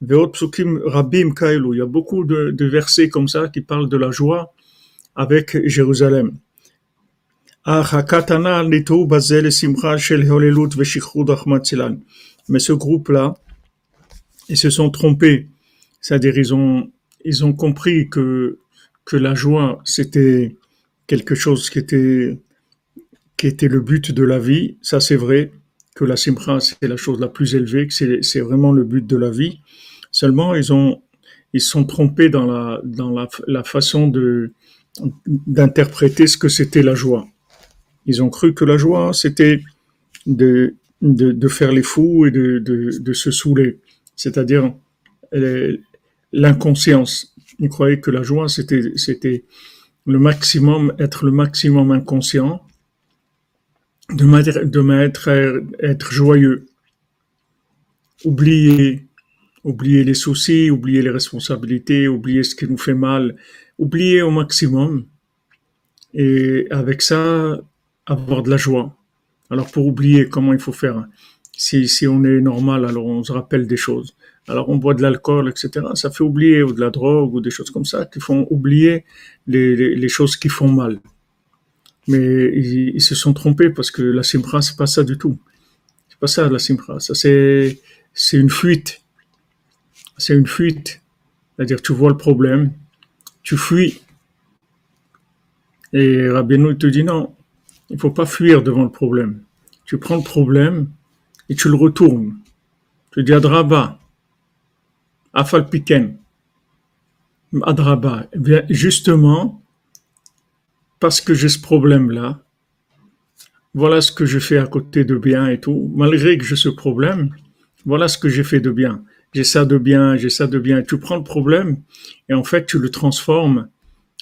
Il 0.02 0.08
y 0.10 0.14
a 0.14 1.86
beaucoup 1.86 2.24
de, 2.24 2.50
de, 2.50 2.64
versets 2.64 3.08
comme 3.10 3.28
ça 3.28 3.48
qui 3.48 3.60
parlent 3.60 3.88
de 3.88 3.96
la 3.98 4.10
joie 4.10 4.54
avec 5.14 5.58
Jérusalem. 5.68 6.32
Mais 12.48 12.58
ce 12.58 12.72
groupe-là, 12.72 13.34
ils 14.48 14.56
se 14.56 14.70
sont 14.70 14.88
trompés. 14.88 15.49
C'est-à-dire, 16.00 16.36
ils 16.38 16.54
ont, 17.44 17.52
compris 17.52 18.08
que, 18.08 18.58
que 19.04 19.16
la 19.16 19.34
joie, 19.34 19.80
c'était 19.84 20.56
quelque 21.06 21.34
chose 21.34 21.70
qui 21.70 21.78
était, 21.78 22.38
qui 23.36 23.46
était 23.46 23.68
le 23.68 23.80
but 23.80 24.12
de 24.12 24.22
la 24.22 24.38
vie. 24.38 24.78
Ça, 24.82 25.00
c'est 25.00 25.16
vrai 25.16 25.52
que 25.94 26.04
la 26.04 26.16
simcha 26.16 26.60
c'est 26.60 26.88
la 26.88 26.96
chose 26.96 27.20
la 27.20 27.28
plus 27.28 27.54
élevée, 27.54 27.86
que 27.86 28.22
c'est 28.22 28.40
vraiment 28.40 28.72
le 28.72 28.84
but 28.84 29.06
de 29.06 29.16
la 29.16 29.30
vie. 29.30 29.60
Seulement, 30.10 30.54
ils 30.54 30.72
ont 30.72 31.02
ils 31.52 31.60
sont 31.60 31.84
trompés 31.84 32.28
dans 32.28 32.46
la 32.46 32.80
dans 32.84 33.10
la, 33.10 33.28
la 33.46 33.64
façon 33.64 34.08
de 34.08 34.52
d'interpréter 35.26 36.26
ce 36.26 36.36
que 36.38 36.48
c'était 36.48 36.82
la 36.82 36.94
joie. 36.94 37.26
Ils 38.06 38.22
ont 38.22 38.30
cru 38.30 38.54
que 38.54 38.64
la 38.64 38.76
joie, 38.76 39.12
c'était 39.12 39.60
de, 40.26 40.74
de, 41.00 41.32
de, 41.32 41.48
faire 41.48 41.70
les 41.70 41.82
fous 41.82 42.26
et 42.26 42.30
de, 42.30 42.58
de, 42.58 42.98
de 42.98 43.12
se 43.12 43.30
saouler, 43.30 43.78
c'est-à-dire 44.16 44.74
l'inconscience. 46.32 47.34
Ils 47.58 47.68
croyaient 47.68 48.00
que 48.00 48.10
la 48.10 48.22
joie, 48.22 48.48
c'était, 48.48 48.96
c'était 48.96 49.44
le 50.06 50.18
maximum, 50.18 50.94
être 50.98 51.24
le 51.24 51.32
maximum 51.32 51.90
inconscient, 51.90 52.62
de 54.10 54.24
mettre, 54.24 54.64
de 54.64 54.80
mettre, 54.80 55.28
être 55.80 56.12
joyeux, 56.12 56.66
oublier, 58.24 59.06
oublier 59.64 60.04
les 60.04 60.14
soucis, 60.14 60.70
oublier 60.70 61.02
les 61.02 61.10
responsabilités, 61.10 62.08
oublier 62.08 62.42
ce 62.42 62.54
qui 62.54 62.66
nous 62.66 62.78
fait 62.78 62.94
mal, 62.94 63.36
oublier 63.78 64.22
au 64.22 64.30
maximum, 64.30 65.06
et 66.14 66.66
avec 66.70 67.02
ça, 67.02 67.60
avoir 68.06 68.42
de 68.42 68.50
la 68.50 68.56
joie. 68.56 68.96
Alors 69.50 69.70
pour 69.70 69.86
oublier 69.86 70.28
comment 70.28 70.52
il 70.52 70.58
faut 70.58 70.72
faire, 70.72 71.06
si, 71.56 71.88
si 71.88 72.06
on 72.06 72.24
est 72.24 72.40
normal, 72.40 72.84
alors 72.84 73.06
on 73.06 73.22
se 73.22 73.32
rappelle 73.32 73.66
des 73.66 73.76
choses. 73.76 74.16
Alors 74.50 74.68
on 74.68 74.76
boit 74.76 74.94
de 74.94 75.02
l'alcool, 75.02 75.48
etc. 75.48 75.86
Ça 75.94 76.10
fait 76.10 76.24
oublier, 76.24 76.64
ou 76.64 76.72
de 76.72 76.80
la 76.80 76.90
drogue, 76.90 77.34
ou 77.34 77.40
des 77.40 77.50
choses 77.50 77.70
comme 77.70 77.84
ça, 77.84 78.04
qui 78.04 78.18
font 78.18 78.48
oublier 78.50 79.04
les, 79.46 80.08
choses 80.08 80.36
qui 80.36 80.48
font 80.48 80.68
mal. 80.68 81.00
Mais 82.08 82.50
ils, 82.56 83.00
se 83.00 83.14
sont 83.14 83.32
trompés 83.32 83.70
parce 83.70 83.92
que 83.92 84.02
la 84.02 84.24
simra, 84.24 84.60
c'est 84.60 84.76
pas 84.76 84.88
ça 84.88 85.04
du 85.04 85.16
tout. 85.16 85.38
C'est 86.08 86.18
pas 86.18 86.26
ça 86.26 86.48
la 86.48 86.58
simra. 86.58 86.98
Ça 86.98 87.14
c'est 87.14 88.36
une 88.36 88.50
fuite. 88.50 89.02
C'est 90.18 90.34
une 90.34 90.48
fuite. 90.48 91.00
C'est-à-dire 91.54 91.80
tu 91.80 91.92
vois 91.92 92.10
le 92.10 92.16
problème, 92.16 92.72
tu 93.44 93.56
fuis. 93.56 94.02
Et 95.92 96.28
Rabbeinu 96.28 96.76
te 96.76 96.88
dit 96.88 97.04
non, 97.04 97.34
il 97.88 98.00
faut 98.00 98.10
pas 98.10 98.26
fuir 98.26 98.64
devant 98.64 98.82
le 98.82 98.90
problème. 98.90 99.42
Tu 99.84 99.96
prends 99.98 100.16
le 100.16 100.24
problème 100.24 100.88
et 101.48 101.54
tu 101.54 101.68
le 101.68 101.76
retournes. 101.76 102.36
Tu 103.12 103.22
dis 103.22 103.32
Adraba, 103.32 103.99
Afalpiken, 105.32 106.16
Adraba. 107.62 108.26
Eh 108.34 108.62
justement, 108.68 109.62
parce 110.98 111.20
que 111.20 111.34
j'ai 111.34 111.48
ce 111.48 111.60
problème-là, 111.60 112.42
voilà 113.74 114.00
ce 114.00 114.12
que 114.12 114.26
je 114.26 114.38
fais 114.38 114.58
à 114.58 114.66
côté 114.66 115.04
de 115.04 115.16
bien 115.16 115.48
et 115.48 115.60
tout. 115.60 115.90
Malgré 115.94 116.36
que 116.36 116.44
j'ai 116.44 116.56
ce 116.56 116.68
problème, 116.68 117.34
voilà 117.86 118.08
ce 118.08 118.18
que 118.18 118.28
j'ai 118.28 118.44
fait 118.44 118.60
de 118.60 118.70
bien. 118.70 119.02
J'ai 119.32 119.44
ça 119.44 119.64
de 119.64 119.78
bien, 119.78 120.16
j'ai 120.16 120.30
ça 120.30 120.46
de 120.46 120.58
bien. 120.58 120.82
Tu 120.82 120.98
prends 120.98 121.16
le 121.16 121.22
problème 121.22 121.82
et 122.28 122.34
en 122.34 122.44
fait, 122.44 122.66
tu 122.66 122.78
le 122.78 122.90
transformes 122.90 123.68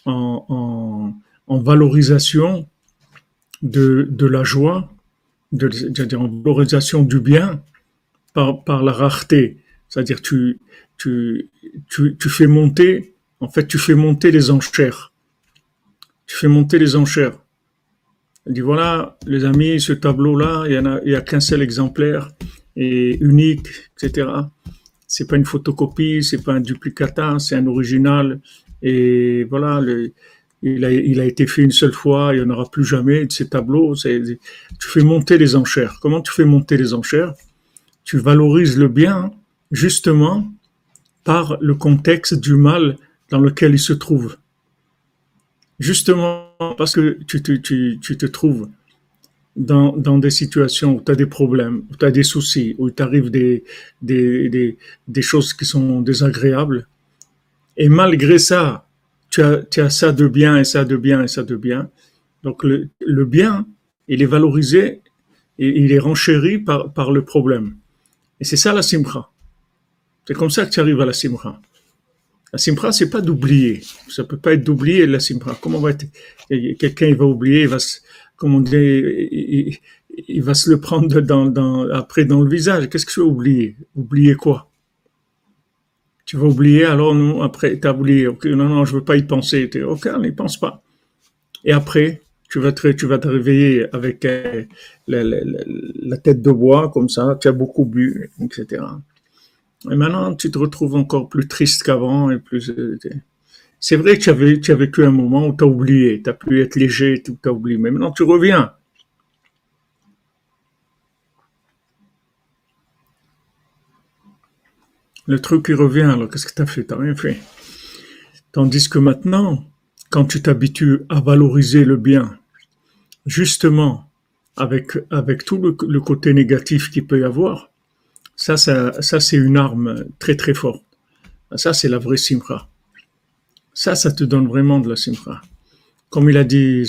en, 0.05 1.15
valorisation 1.49 2.69
de, 3.63 4.27
la 4.27 4.45
joie, 4.45 4.93
en 5.53 6.29
valorisation 6.43 7.03
du 7.03 7.21
bien 7.21 7.63
par, 8.35 8.65
par 8.65 8.83
la 8.83 8.93
rareté. 8.93 9.59
C'est-à-dire, 9.89 10.21
tu, 10.21 10.61
tu, 10.99 11.51
tu, 11.89 12.17
tu 12.19 12.29
fais 12.29 12.47
monter, 12.47 13.15
en 13.41 13.49
fait, 13.49 13.67
tu 13.67 13.79
fais 13.79 13.95
monter 13.95 14.31
les 14.31 14.51
enchères. 14.51 15.13
Tu 16.27 16.37
fais 16.37 16.49
monter 16.49 16.79
les 16.79 16.97
enchères. 16.97 17.39
Il 18.47 18.55
dit 18.55 18.61
voilà, 18.61 19.17
les 19.27 19.45
amis, 19.45 19.81
ce 19.81 19.93
tableau-là, 19.93 20.65
il 20.67 20.75
y 20.75 20.79
en 20.79 20.87
a, 20.87 21.01
il 21.05 21.13
y 21.13 21.15
a 21.15 21.21
qu'un 21.21 21.41
seul 21.41 21.63
exemplaire 21.63 22.31
et 22.77 23.17
unique, 23.23 23.69
etc. 23.97 24.29
C'est 25.07 25.29
pas 25.29 25.37
une 25.37 25.45
photocopie, 25.45 26.23
c'est 26.23 26.43
pas 26.43 26.55
un 26.55 26.61
duplicata, 26.61 27.39
c'est 27.39 27.57
un 27.57 27.67
original. 27.67 28.41
Et 28.83 29.45
voilà, 29.45 29.81
il, 30.63 30.85
a, 30.85 30.91
il 30.91 31.21
a 31.21 31.25
été 31.25 31.47
fait 31.47 31.63
une 31.63 31.71
seule 31.71 31.93
fois, 31.93 32.31
il 32.33 32.43
n'y 32.43 32.47
en 32.47 32.51
aura 32.51 32.71
plus 32.71 32.85
jamais 32.85 33.27
de 33.27 33.33
ces 33.33 33.49
tableaux. 33.49 33.95
Tu 33.95 34.39
fais 34.81 35.03
monter 35.03 35.39
les 35.39 35.55
enchères. 35.55 35.99
Comment 36.01 36.21
tu 36.21 36.33
fais 36.33 36.45
monter 36.45 36.77
les 36.77 36.95
enchères? 36.95 37.35
Tu 38.05 38.19
valorises 38.19 38.79
le 38.79 38.89
bien 38.89 39.31
justement 39.71 40.51
par 41.29 41.59
le 41.61 41.75
contexte 41.75 42.41
du 42.41 42.55
mal 42.55 42.97
dans 43.29 43.39
lequel 43.39 43.73
il 43.75 43.79
se 43.79 43.93
trouve. 43.93 44.39
Justement 45.79 46.55
parce 46.79 46.95
que 46.95 47.19
tu, 47.27 47.43
te 47.43 48.25
trouves 48.25 48.71
dans, 49.55 50.19
des 50.19 50.31
situations 50.31 50.97
où 50.97 51.03
tu 51.05 51.13
as 51.13 51.17
des 51.17 51.27
problèmes, 51.27 51.83
où 51.91 51.97
tu 51.97 52.05
as 52.07 52.11
des 52.11 52.23
soucis, 52.23 52.75
où 52.79 52.89
t'arrive 52.89 53.29
des, 53.31 53.63
choses 55.21 55.53
qui 55.53 55.67
sont 55.67 56.01
désagréables. 56.01 56.87
Et 57.77 57.91
malgré 57.91 58.39
ça, 58.39 58.87
tu 59.29 59.43
as, 59.43 59.91
ça 59.91 60.13
de 60.13 60.29
bien 60.29 60.57
et 60.57 60.65
ça 60.65 60.87
de 60.87 60.97
bien 60.97 61.25
et 61.25 61.29
ça 61.29 61.43
de 61.43 61.57
bien. 61.57 61.91
Donc 62.43 62.65
le, 62.65 63.25
bien, 63.27 63.67
il 64.09 64.23
est 64.23 64.33
valorisé 64.37 65.03
et 65.59 65.69
il 65.85 65.93
est 65.93 65.99
renchéri 65.99 66.57
par, 66.59 66.91
par 66.95 67.13
le 67.13 67.23
problème. 67.23 67.77
Et 68.41 68.45
c'est 68.45 68.57
ça 68.57 68.73
la 68.73 68.81
simcha. 68.81 69.29
C'est 70.29 70.35
comme 70.35 70.51
ça 70.51 70.67
que 70.67 70.71
tu 70.71 70.79
arrives 70.79 71.01
à 71.01 71.07
la 71.07 71.15
simcha. 71.15 71.59
La 72.53 72.59
simcha, 72.59 72.93
c'est 72.93 73.09
pas 73.09 73.23
d'oublier. 73.23 73.81
Ça 74.11 74.25
peut 74.25 74.37
pas 74.37 74.53
être 74.53 74.63
d'oublier 74.63 75.07
la 75.07 75.21
simcha. 75.21 75.57
Comment 75.59 75.79
va 75.79 75.93
être, 75.93 76.05
quelqu'un, 76.51 77.07
il 77.07 77.17
va 77.17 77.25
oublier, 77.25 77.63
il 77.63 77.69
va 77.69 77.79
se, 77.79 78.01
comme 78.37 78.55
on 78.55 78.61
dit, 78.61 79.79
il, 80.29 80.43
va 80.43 80.53
se 80.53 80.69
le 80.69 80.81
prendre 80.81 81.17
après 81.95 82.27
dans 82.27 82.43
le 82.43 82.51
visage. 82.51 82.91
Qu'est-ce 82.91 83.07
que 83.07 83.13
tu 83.13 83.21
vas 83.21 83.27
oublier? 83.27 83.77
Oublier 83.97 84.35
quoi? 84.35 84.71
Tu 86.27 86.37
vas 86.37 86.49
oublier, 86.49 86.85
alors 86.85 87.15
non, 87.15 87.41
après, 87.41 87.81
tu 87.81 87.89
as 87.89 87.95
oublié. 87.95 88.29
non, 88.45 88.69
non, 88.69 88.85
je 88.85 88.97
veux 88.97 89.05
pas 89.05 89.17
y 89.17 89.23
penser. 89.23 89.71
Es, 89.73 89.83
ok, 89.83 90.11
n'y 90.21 90.33
pense 90.33 90.61
pas. 90.61 90.83
Et 91.65 91.73
après, 91.73 92.21
tu 92.51 92.59
vas 92.59 92.73
te, 92.73 92.89
tu 92.89 93.07
vas 93.07 93.19
te 93.19 93.29
réveiller 93.29 93.87
avec 93.95 94.27
euh, 94.27 94.65
la, 95.07 96.19
tête 96.19 96.43
de 96.43 96.51
bois, 96.51 96.91
comme 96.91 97.09
ça, 97.09 97.39
tu 97.41 97.49
as 97.49 97.53
beaucoup 97.53 97.87
bu, 97.87 98.31
etc. 98.43 98.83
Et 99.91 99.95
maintenant, 99.95 100.35
tu 100.35 100.51
te 100.51 100.59
retrouves 100.59 100.97
encore 100.97 101.29
plus 101.29 101.47
triste 101.47 101.83
qu'avant 101.83 102.31
et 102.31 102.39
plus... 102.39 102.71
Euh, 102.71 102.99
c'est 103.81 103.97
vrai 103.97 104.19
que 104.19 104.57
tu 104.57 104.71
as 104.73 104.75
vécu 104.75 105.05
un 105.05 105.13
moment 105.13 105.47
où 105.47 105.57
tu 105.57 105.63
as 105.63 105.67
oublié, 105.67 106.21
tu 106.23 106.29
as 106.29 106.33
pu 106.33 106.61
être 106.61 106.75
léger, 106.75 107.23
tu 107.23 107.33
as 107.45 107.53
oublié, 107.53 107.79
mais 107.79 107.93
maintenant 107.93 108.11
tu 108.11 108.25
reviens. 108.25 108.73
Le 115.29 115.39
truc 115.41 115.67
il 115.69 115.75
revient, 115.75 116.03
alors 116.03 116.29
qu'est-ce 116.29 116.47
que 116.47 116.55
tu 116.55 116.63
as 116.63 116.67
fait? 116.67 116.85
Tu 116.85 116.93
n'as 116.93 117.01
rien 117.01 117.15
fait. 117.15 117.39
Tandis 118.51 118.89
que 118.89 118.99
maintenant, 118.99 119.65
quand 120.11 120.25
tu 120.25 120.43
t'habitues 120.43 121.01
à 121.09 121.21
valoriser 121.21 121.85
le 121.85 121.97
bien, 121.97 122.39
justement, 123.27 124.11
avec, 124.57 124.99
avec 125.11 125.45
tout 125.45 125.59
le, 125.59 126.01
côté 126.01 126.33
négatif 126.33 126.91
qu'il 126.91 127.07
peut 127.07 127.21
y 127.21 127.25
avoir, 127.25 127.71
ça, 128.39 128.57
ça, 128.57 129.03
ça 129.03 129.21
c'est 129.21 129.37
une 129.37 129.59
arme 129.59 130.07
très 130.19 130.37
très 130.37 130.55
forte. 130.55 130.83
Ça, 131.57 131.73
c'est 131.75 131.89
la 131.89 131.99
vraie 131.99 132.17
simra. 132.17 132.69
Ça, 133.75 133.95
ça 133.95 134.13
te 134.13 134.25
donne 134.25 134.47
vraiment 134.47 134.79
de 134.81 134.89
la 134.89 134.97
simcha. 134.97 135.41
Comme 136.09 136.31
il 136.31 136.37
a 136.37 136.45
dit, 136.45 136.85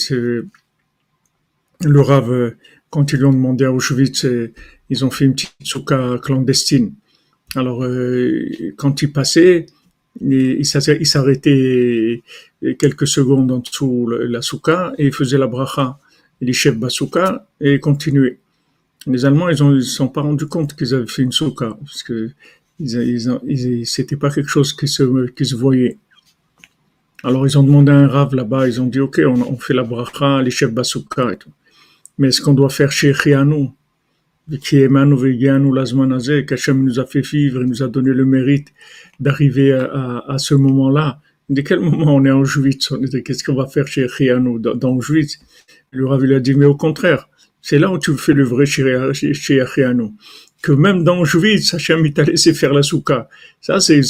le 1.81 2.01
Rav, 2.01 2.55
quand 2.89 3.11
ils 3.11 3.17
lui 3.17 3.25
ont 3.25 3.33
demandé 3.33 3.65
à 3.65 3.71
Auschwitz, 3.71 4.25
euh, 4.25 4.53
ils 4.89 5.03
ont 5.05 5.11
fait 5.11 5.25
une 5.25 5.33
petite 5.33 5.55
souka 5.63 6.19
clandestine. 6.21 6.93
Alors, 7.55 7.83
euh, 7.83 8.47
quand 8.77 9.01
il 9.01 9.11
passait, 9.11 9.65
il 10.21 10.65
s'arrêtait 10.65 12.21
quelques 12.77 13.07
secondes 13.07 13.51
en 13.51 13.59
dessous 13.59 14.09
la 14.09 14.41
souka 14.41 14.93
et 14.97 15.07
il 15.07 15.13
faisait 15.13 15.37
la 15.37 15.47
bracha, 15.47 15.97
les 16.41 16.53
chefs 16.53 16.77
basouka 16.77 17.47
et 17.59 17.79
continuait. 17.79 18.39
Les 19.07 19.25
Allemands, 19.25 19.49
ils 19.49 19.63
ne 19.63 19.79
se 19.79 19.91
sont 19.91 20.09
pas 20.09 20.21
rendus 20.21 20.47
compte 20.47 20.75
qu'ils 20.75 20.93
avaient 20.93 21.07
fait 21.07 21.21
une 21.21 21.31
souka 21.31 21.77
parce 21.79 22.03
que 22.03 22.31
c'était 23.83 24.17
pas 24.17 24.29
quelque 24.29 24.49
chose 24.49 24.73
qui 24.73 24.87
se, 24.87 25.27
qui 25.31 25.45
se 25.45 25.55
voyait. 25.55 25.97
Alors 27.23 27.45
ils 27.45 27.57
ont 27.57 27.63
demandé 27.63 27.91
à 27.91 27.95
un 27.95 28.07
rave 28.07 28.35
là-bas, 28.35 28.67
ils 28.67 28.81
ont 28.81 28.85
dit 28.85 28.99
ok, 28.99 29.21
on, 29.25 29.41
on 29.41 29.57
fait 29.57 29.73
la 29.73 29.83
bracha, 29.83 30.41
les 30.41 30.51
chefs 30.51 30.71
basouka 30.71 31.33
et 31.33 31.37
tout. 31.37 31.51
Mais 32.17 32.29
est-ce 32.29 32.41
qu'on 32.41 32.53
doit 32.53 32.69
faire 32.69 32.91
chez 32.91 33.13
Chianou 33.13 33.73
qui 34.57 34.77
est 34.77 34.89
Lazmanazé, 34.89 36.45
qu'Hachem 36.45 36.83
nous 36.83 36.99
a 36.99 37.05
fait 37.05 37.21
vivre, 37.21 37.61
il 37.61 37.67
nous 37.67 37.83
a 37.83 37.87
donné 37.87 38.11
le 38.11 38.25
mérite 38.25 38.69
d'arriver 39.19 39.73
à, 39.73 39.85
à, 39.85 40.33
à, 40.33 40.37
ce 40.37 40.55
moment-là. 40.55 41.19
De 41.49 41.61
quel 41.61 41.79
moment 41.79 42.15
on 42.15 42.25
est 42.25 42.31
en 42.31 42.43
Juifs 42.43 42.91
Qu'est-ce 43.23 43.43
qu'on 43.43 43.55
va 43.55 43.67
faire 43.67 43.87
chez 43.87 44.07
Chianou 44.07 44.59
dans, 44.59 44.75
dans 44.75 44.97
Le 45.91 46.07
Rav 46.07 46.23
lui 46.23 46.35
a 46.35 46.39
dit, 46.39 46.55
mais 46.55 46.65
au 46.65 46.75
contraire, 46.75 47.28
c'est 47.61 47.79
là 47.79 47.91
où 47.91 47.99
tu 47.99 48.15
fais 48.17 48.33
le 48.33 48.43
vrai 48.43 48.65
chez 48.65 49.61
Que 50.61 50.71
même 50.71 51.03
dans 51.03 51.23
Juifs, 51.25 51.73
Hachem 51.73 52.11
t'a 52.13 52.23
laissé 52.23 52.53
faire 52.53 52.73
la 52.73 52.83
souka. 52.83 53.29
Ça, 53.61 53.79
c'est, 53.79 54.01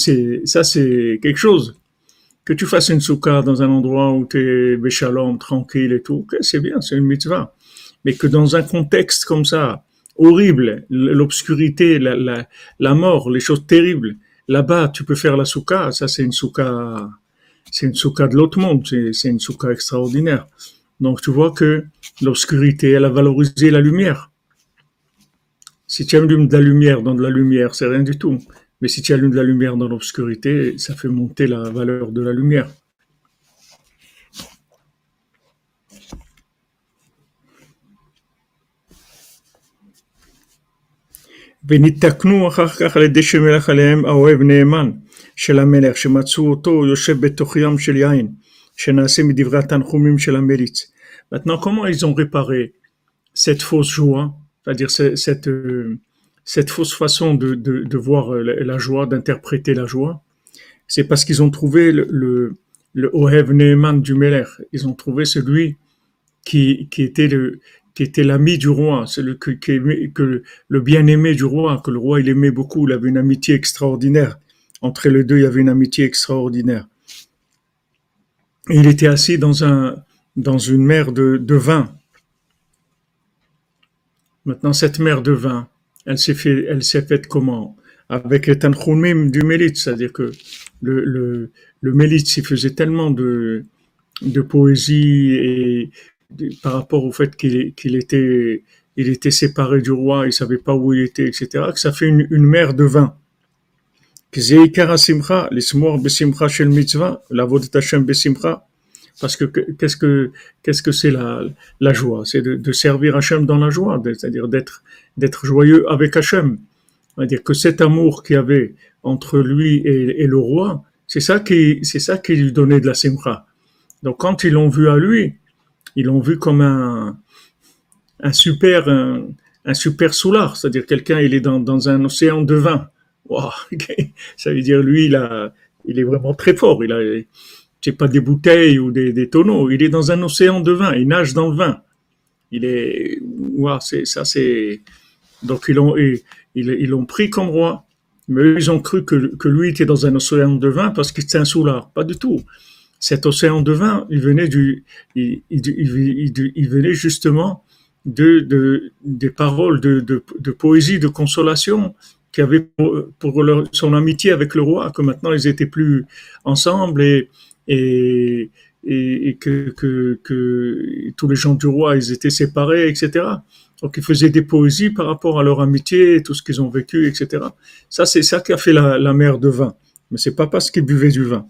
ça, 0.45 0.63
c'est 0.63 1.19
quelque 1.21 1.37
chose 1.37 1.79
que 2.49 2.55
tu 2.55 2.65
fasses 2.65 2.89
une 2.89 2.99
soukha 2.99 3.43
dans 3.43 3.61
un 3.61 3.69
endroit 3.69 4.11
où 4.11 4.25
tu 4.25 4.39
es 4.73 4.75
béchalom, 4.75 5.37
tranquille 5.37 5.93
et 5.93 6.01
tout, 6.01 6.25
c'est 6.41 6.59
bien, 6.59 6.81
c'est 6.81 6.97
une 6.97 7.05
mitzvah. 7.05 7.53
Mais 8.03 8.13
que 8.15 8.25
dans 8.25 8.55
un 8.55 8.63
contexte 8.63 9.25
comme 9.25 9.45
ça, 9.45 9.83
horrible, 10.15 10.83
l'obscurité, 10.89 11.99
la, 11.99 12.15
la, 12.15 12.47
la, 12.79 12.95
mort, 12.95 13.29
les 13.29 13.39
choses 13.39 13.67
terribles, 13.67 14.15
là-bas, 14.47 14.87
tu 14.87 15.03
peux 15.03 15.13
faire 15.13 15.37
la 15.37 15.45
soukha, 15.45 15.91
ça 15.91 16.07
c'est 16.07 16.23
une 16.23 16.31
soukha, 16.31 17.11
c'est 17.71 17.85
une 17.85 17.93
soukha 17.93 18.27
de 18.27 18.35
l'autre 18.35 18.57
monde, 18.57 18.83
c'est 18.87 19.29
une 19.29 19.39
soukha 19.39 19.71
extraordinaire. 19.71 20.47
Donc 21.00 21.20
tu 21.20 21.30
vois 21.30 21.52
que 21.52 21.84
l'obscurité, 22.22 22.90
elle 22.92 23.04
a 23.04 23.10
valorisé 23.10 23.70
la 23.70 23.80
lumière. 23.80 24.30
Si 25.86 26.06
tu 26.06 26.16
allumes 26.16 26.48
de 26.48 26.56
la 26.56 26.62
lumière 26.62 27.02
dans 27.02 27.14
de 27.14 27.22
la 27.22 27.30
lumière, 27.30 27.74
c'est 27.74 27.86
rien 27.86 28.02
du 28.02 28.18
tout. 28.18 28.38
Mais 28.80 28.88
si 28.88 29.02
tu 29.02 29.12
allumes 29.12 29.30
de 29.30 29.36
la 29.36 29.42
lumière 29.42 29.76
dans 29.76 29.88
l'obscurité, 29.88 30.78
ça 30.78 30.94
fait 30.94 31.08
monter 31.08 31.46
la 31.46 31.60
valeur 31.70 32.12
de 32.12 32.22
la 32.22 32.32
lumière. 32.32 32.70
וניתקנו 41.68 42.48
אחר 42.48 42.68
כך 42.68 42.96
על 42.96 43.02
ידי 43.02 43.22
שמלך 43.22 43.68
עליהם 43.68 44.04
האוהב 44.04 44.42
נאמן 44.42 44.90
של 45.36 45.58
המלך, 45.58 45.96
שמצאו 45.96 46.50
אותו 46.50 46.86
יושב 46.86 47.20
בתוך 47.20 47.56
של 47.78 47.96
יין, 47.96 48.28
Maintenant, 51.31 51.57
comment 51.57 51.85
ils 51.85 52.05
ont 52.05 52.13
réparé 52.13 52.73
cette 53.33 53.61
fausse 53.61 53.89
joie, 53.89 54.35
c'est-à-dire 54.63 54.89
cette, 54.89 55.47
euh, 55.47 55.97
cette 56.45 56.69
fausse 56.69 56.95
façon 56.95 57.33
de, 57.33 57.55
de, 57.55 57.97
voir 57.97 58.33
la 58.33 58.77
joie, 58.77 59.05
d'interpréter 59.05 59.73
la 59.73 59.85
joie? 59.85 60.23
C'est 60.87 61.03
parce 61.03 61.25
qu'ils 61.25 61.43
ont 61.43 61.49
trouvé 61.49 61.91
le, 61.91 62.07
le, 62.09 62.55
le 62.93 63.09
Ohev 63.13 63.51
Neeman 63.51 64.01
du 64.01 64.15
Meler. 64.15 64.45
Ils 64.71 64.87
ont 64.87 64.93
trouvé 64.93 65.25
celui 65.25 65.77
qui, 66.45 66.87
qui 66.89 67.03
était 67.03 67.27
le 67.27 67.59
qui 67.95 68.03
était 68.03 68.23
l'ami 68.23 68.57
du 68.57 68.69
roi, 68.69 69.07
celui 69.07 69.37
que 69.37 70.43
le 70.69 70.79
bien-aimé 70.79 71.35
du 71.35 71.43
roi, 71.43 71.81
que 71.83 71.91
le 71.91 71.97
roi 71.97 72.21
il 72.21 72.29
aimait 72.29 72.49
beaucoup, 72.49 72.87
il 72.87 72.93
avait 72.93 73.09
une 73.09 73.17
amitié 73.17 73.55
extraordinaire. 73.55 74.39
Entre 74.81 75.09
les 75.09 75.25
deux, 75.25 75.37
il 75.37 75.41
y 75.41 75.45
avait 75.45 75.59
une 75.59 75.67
amitié 75.67 76.05
extraordinaire 76.05 76.87
il 78.69 78.87
était 78.87 79.07
assis 79.07 79.37
dans 79.37 79.63
un 79.63 79.95
dans 80.35 80.57
une 80.57 80.85
mer 80.85 81.11
de, 81.11 81.55
vin. 81.55 81.93
Maintenant, 84.45 84.73
cette 84.73 84.99
mer 84.99 85.21
de 85.21 85.31
vin, 85.31 85.67
elle 86.05 86.17
s'est 86.17 86.33
fait, 86.33 86.65
elle 86.65 86.83
s'est 86.83 87.01
faite 87.01 87.27
comment? 87.27 87.75
Avec 88.07 88.47
les 88.47 88.57
tanchumim 88.57 89.29
du 89.29 89.41
Mélite, 89.41 89.77
c'est-à-dire 89.77 90.13
que 90.13 90.31
le, 90.81 91.51
le, 91.81 91.93
Mélite, 91.93 92.37
il 92.37 92.45
faisait 92.45 92.73
tellement 92.73 93.11
de, 93.11 93.65
poésie 94.47 95.33
et 95.33 95.89
par 96.63 96.73
rapport 96.73 97.03
au 97.03 97.11
fait 97.11 97.35
qu'il 97.35 97.95
était, 97.95 98.63
il 98.95 99.09
était 99.09 99.31
séparé 99.31 99.81
du 99.81 99.91
roi, 99.91 100.25
il 100.25 100.33
savait 100.33 100.57
pas 100.57 100.73
où 100.73 100.93
il 100.93 101.01
était, 101.01 101.27
etc., 101.27 101.65
que 101.73 101.79
ça 101.79 101.91
fait 101.91 102.07
une 102.07 102.45
mer 102.45 102.73
de 102.73 102.85
vin. 102.85 103.15
Parce 109.21 109.35
que 109.35 109.45
qu'est-ce 109.45 109.97
que 109.97 110.31
qu'est-ce 110.63 110.81
que 110.81 110.91
c'est 110.91 111.11
la, 111.11 111.41
la 111.81 111.93
joie? 111.93 112.23
C'est 112.25 112.41
de, 112.41 112.55
de, 112.55 112.71
servir 112.71 113.17
Hachem 113.17 113.45
dans 113.45 113.57
la 113.57 113.69
joie, 113.69 114.01
c'est-à-dire 114.03 114.47
d'être 114.47 114.83
d'être 115.17 115.45
joyeux 115.45 115.89
avec 115.89 116.15
Hachem. 116.15 116.57
C'est-à-dire 117.15 117.43
que 117.43 117.53
cet 117.53 117.81
amour 117.81 118.23
qu'il 118.23 118.35
y 118.35 118.39
avait 118.39 118.75
entre 119.03 119.39
lui 119.39 119.77
et, 119.83 120.23
et 120.23 120.27
le 120.27 120.37
roi, 120.37 120.83
c'est 121.05 121.19
ça 121.19 121.39
qui 121.41 121.79
c'est 121.83 121.99
ça 121.99 122.17
qui 122.17 122.35
lui 122.35 122.53
donnait 122.53 122.79
de 122.79 122.87
la 122.87 122.93
simcha. 122.93 123.45
Donc 124.03 124.19
quand 124.19 124.43
ils 124.45 124.53
l'ont 124.53 124.69
vu 124.69 124.89
à 124.89 124.95
lui, 124.95 125.35
ils 125.95 126.05
l'ont 126.05 126.21
vu 126.21 126.37
comme 126.37 126.61
un, 126.61 127.17
un 128.21 128.31
super, 128.31 128.87
un, 128.87 129.73
super 129.73 130.13
soulard, 130.13 130.57
c'est-à-dire 130.57 130.85
quelqu'un, 130.85 131.19
il 131.19 131.33
est 131.33 131.41
dans, 131.41 131.59
dans 131.59 131.89
un 131.89 132.03
océan 132.05 132.41
de 132.41 132.55
vin. 132.55 132.89
Wow, 133.27 133.49
ça 134.37 134.53
veut 134.53 134.61
dire 134.61 134.81
lui, 134.81 135.05
il, 135.05 135.99
est 135.99 136.03
vraiment 136.03 136.33
très 136.33 136.55
fort. 136.55 136.83
Il 136.83 136.91
a, 136.91 136.99
c'est 137.81 137.93
pas 137.93 138.07
des 138.07 138.19
bouteilles 138.19 138.79
ou 138.79 138.91
des, 138.91 139.29
tonneaux. 139.29 139.69
Il 139.69 139.83
est 139.83 139.89
dans 139.89 140.11
un 140.11 140.21
océan 140.23 140.59
de 140.59 140.71
vin. 140.71 140.93
Il 140.95 141.07
nage 141.07 141.33
dans 141.33 141.49
le 141.49 141.55
vin. 141.55 141.81
Il 142.51 142.65
est, 142.65 143.19
wow, 143.55 143.79
c'est 143.79 144.05
ça, 144.05 144.25
c'est 144.25 144.81
donc 145.43 145.65
ils 145.69 145.75
l'ont, 145.75 145.95
ils, 145.95 146.21
ils 146.55 146.89
l'ont 146.89 147.05
pris 147.05 147.29
comme 147.29 147.49
roi. 147.49 147.85
Mais 148.27 148.53
ils 148.53 148.69
ont 148.69 148.79
cru 148.79 149.05
que, 149.05 149.47
lui 149.47 149.69
était 149.69 149.85
dans 149.85 150.05
un 150.05 150.15
océan 150.15 150.55
de 150.55 150.67
vin 150.67 150.91
parce 150.91 151.11
qu'il 151.11 151.23
était 151.23 151.37
un 151.37 151.45
soulard. 151.45 151.91
Pas 151.91 152.03
du 152.03 152.15
tout 152.15 152.41
cet 152.99 153.25
océan 153.25 153.61
de 153.61 153.71
vin, 153.71 154.05
il 154.09 154.19
venait 154.19 154.49
du, 154.49 154.83
il, 155.15 155.41
venait 156.69 156.93
justement 156.93 157.63
de, 158.05 158.39
de 158.41 158.91
des 159.03 159.29
paroles 159.29 159.79
de, 159.79 160.51
poésie, 160.51 160.99
de 160.99 161.07
consolation 161.07 161.95
qu'il 162.32 162.44
avait 162.44 162.60
pour, 162.60 163.06
pour 163.18 163.44
son 163.72 163.94
amitié 163.94 164.32
avec 164.32 164.54
le 164.54 164.62
roi, 164.62 164.90
que 164.90 165.02
maintenant 165.02 165.32
ils 165.32 165.46
étaient 165.46 165.66
plus 165.66 166.04
ensemble 166.44 167.02
et, 167.02 167.30
et, 167.68 168.50
et, 168.84 169.36
que, 169.36 169.70
que, 169.70 170.20
que, 170.22 171.10
tous 171.16 171.28
les 171.28 171.36
gens 171.36 171.54
du 171.54 171.66
roi, 171.66 171.96
ils 171.96 172.12
étaient 172.12 172.30
séparés, 172.30 172.88
etc. 172.88 173.26
Donc 173.80 173.94
ils 173.96 174.02
faisaient 174.02 174.30
des 174.30 174.42
poésies 174.42 174.90
par 174.90 175.06
rapport 175.06 175.38
à 175.38 175.42
leur 175.42 175.60
amitié, 175.60 176.22
tout 176.22 176.34
ce 176.34 176.42
qu'ils 176.42 176.60
ont 176.60 176.70
vécu, 176.70 177.06
etc. 177.06 177.44
Ça, 177.88 178.04
c'est 178.04 178.22
ça 178.22 178.40
qui 178.40 178.52
a 178.52 178.56
fait 178.56 178.72
la, 178.72 178.98
la 178.98 179.14
mer 179.14 179.38
de 179.38 179.48
vin. 179.48 179.74
Mais 180.10 180.18
c'est 180.18 180.34
pas 180.34 180.46
parce 180.46 180.70
qu'ils 180.70 180.84
buvaient 180.84 181.10
du 181.10 181.24
vin. 181.24 181.46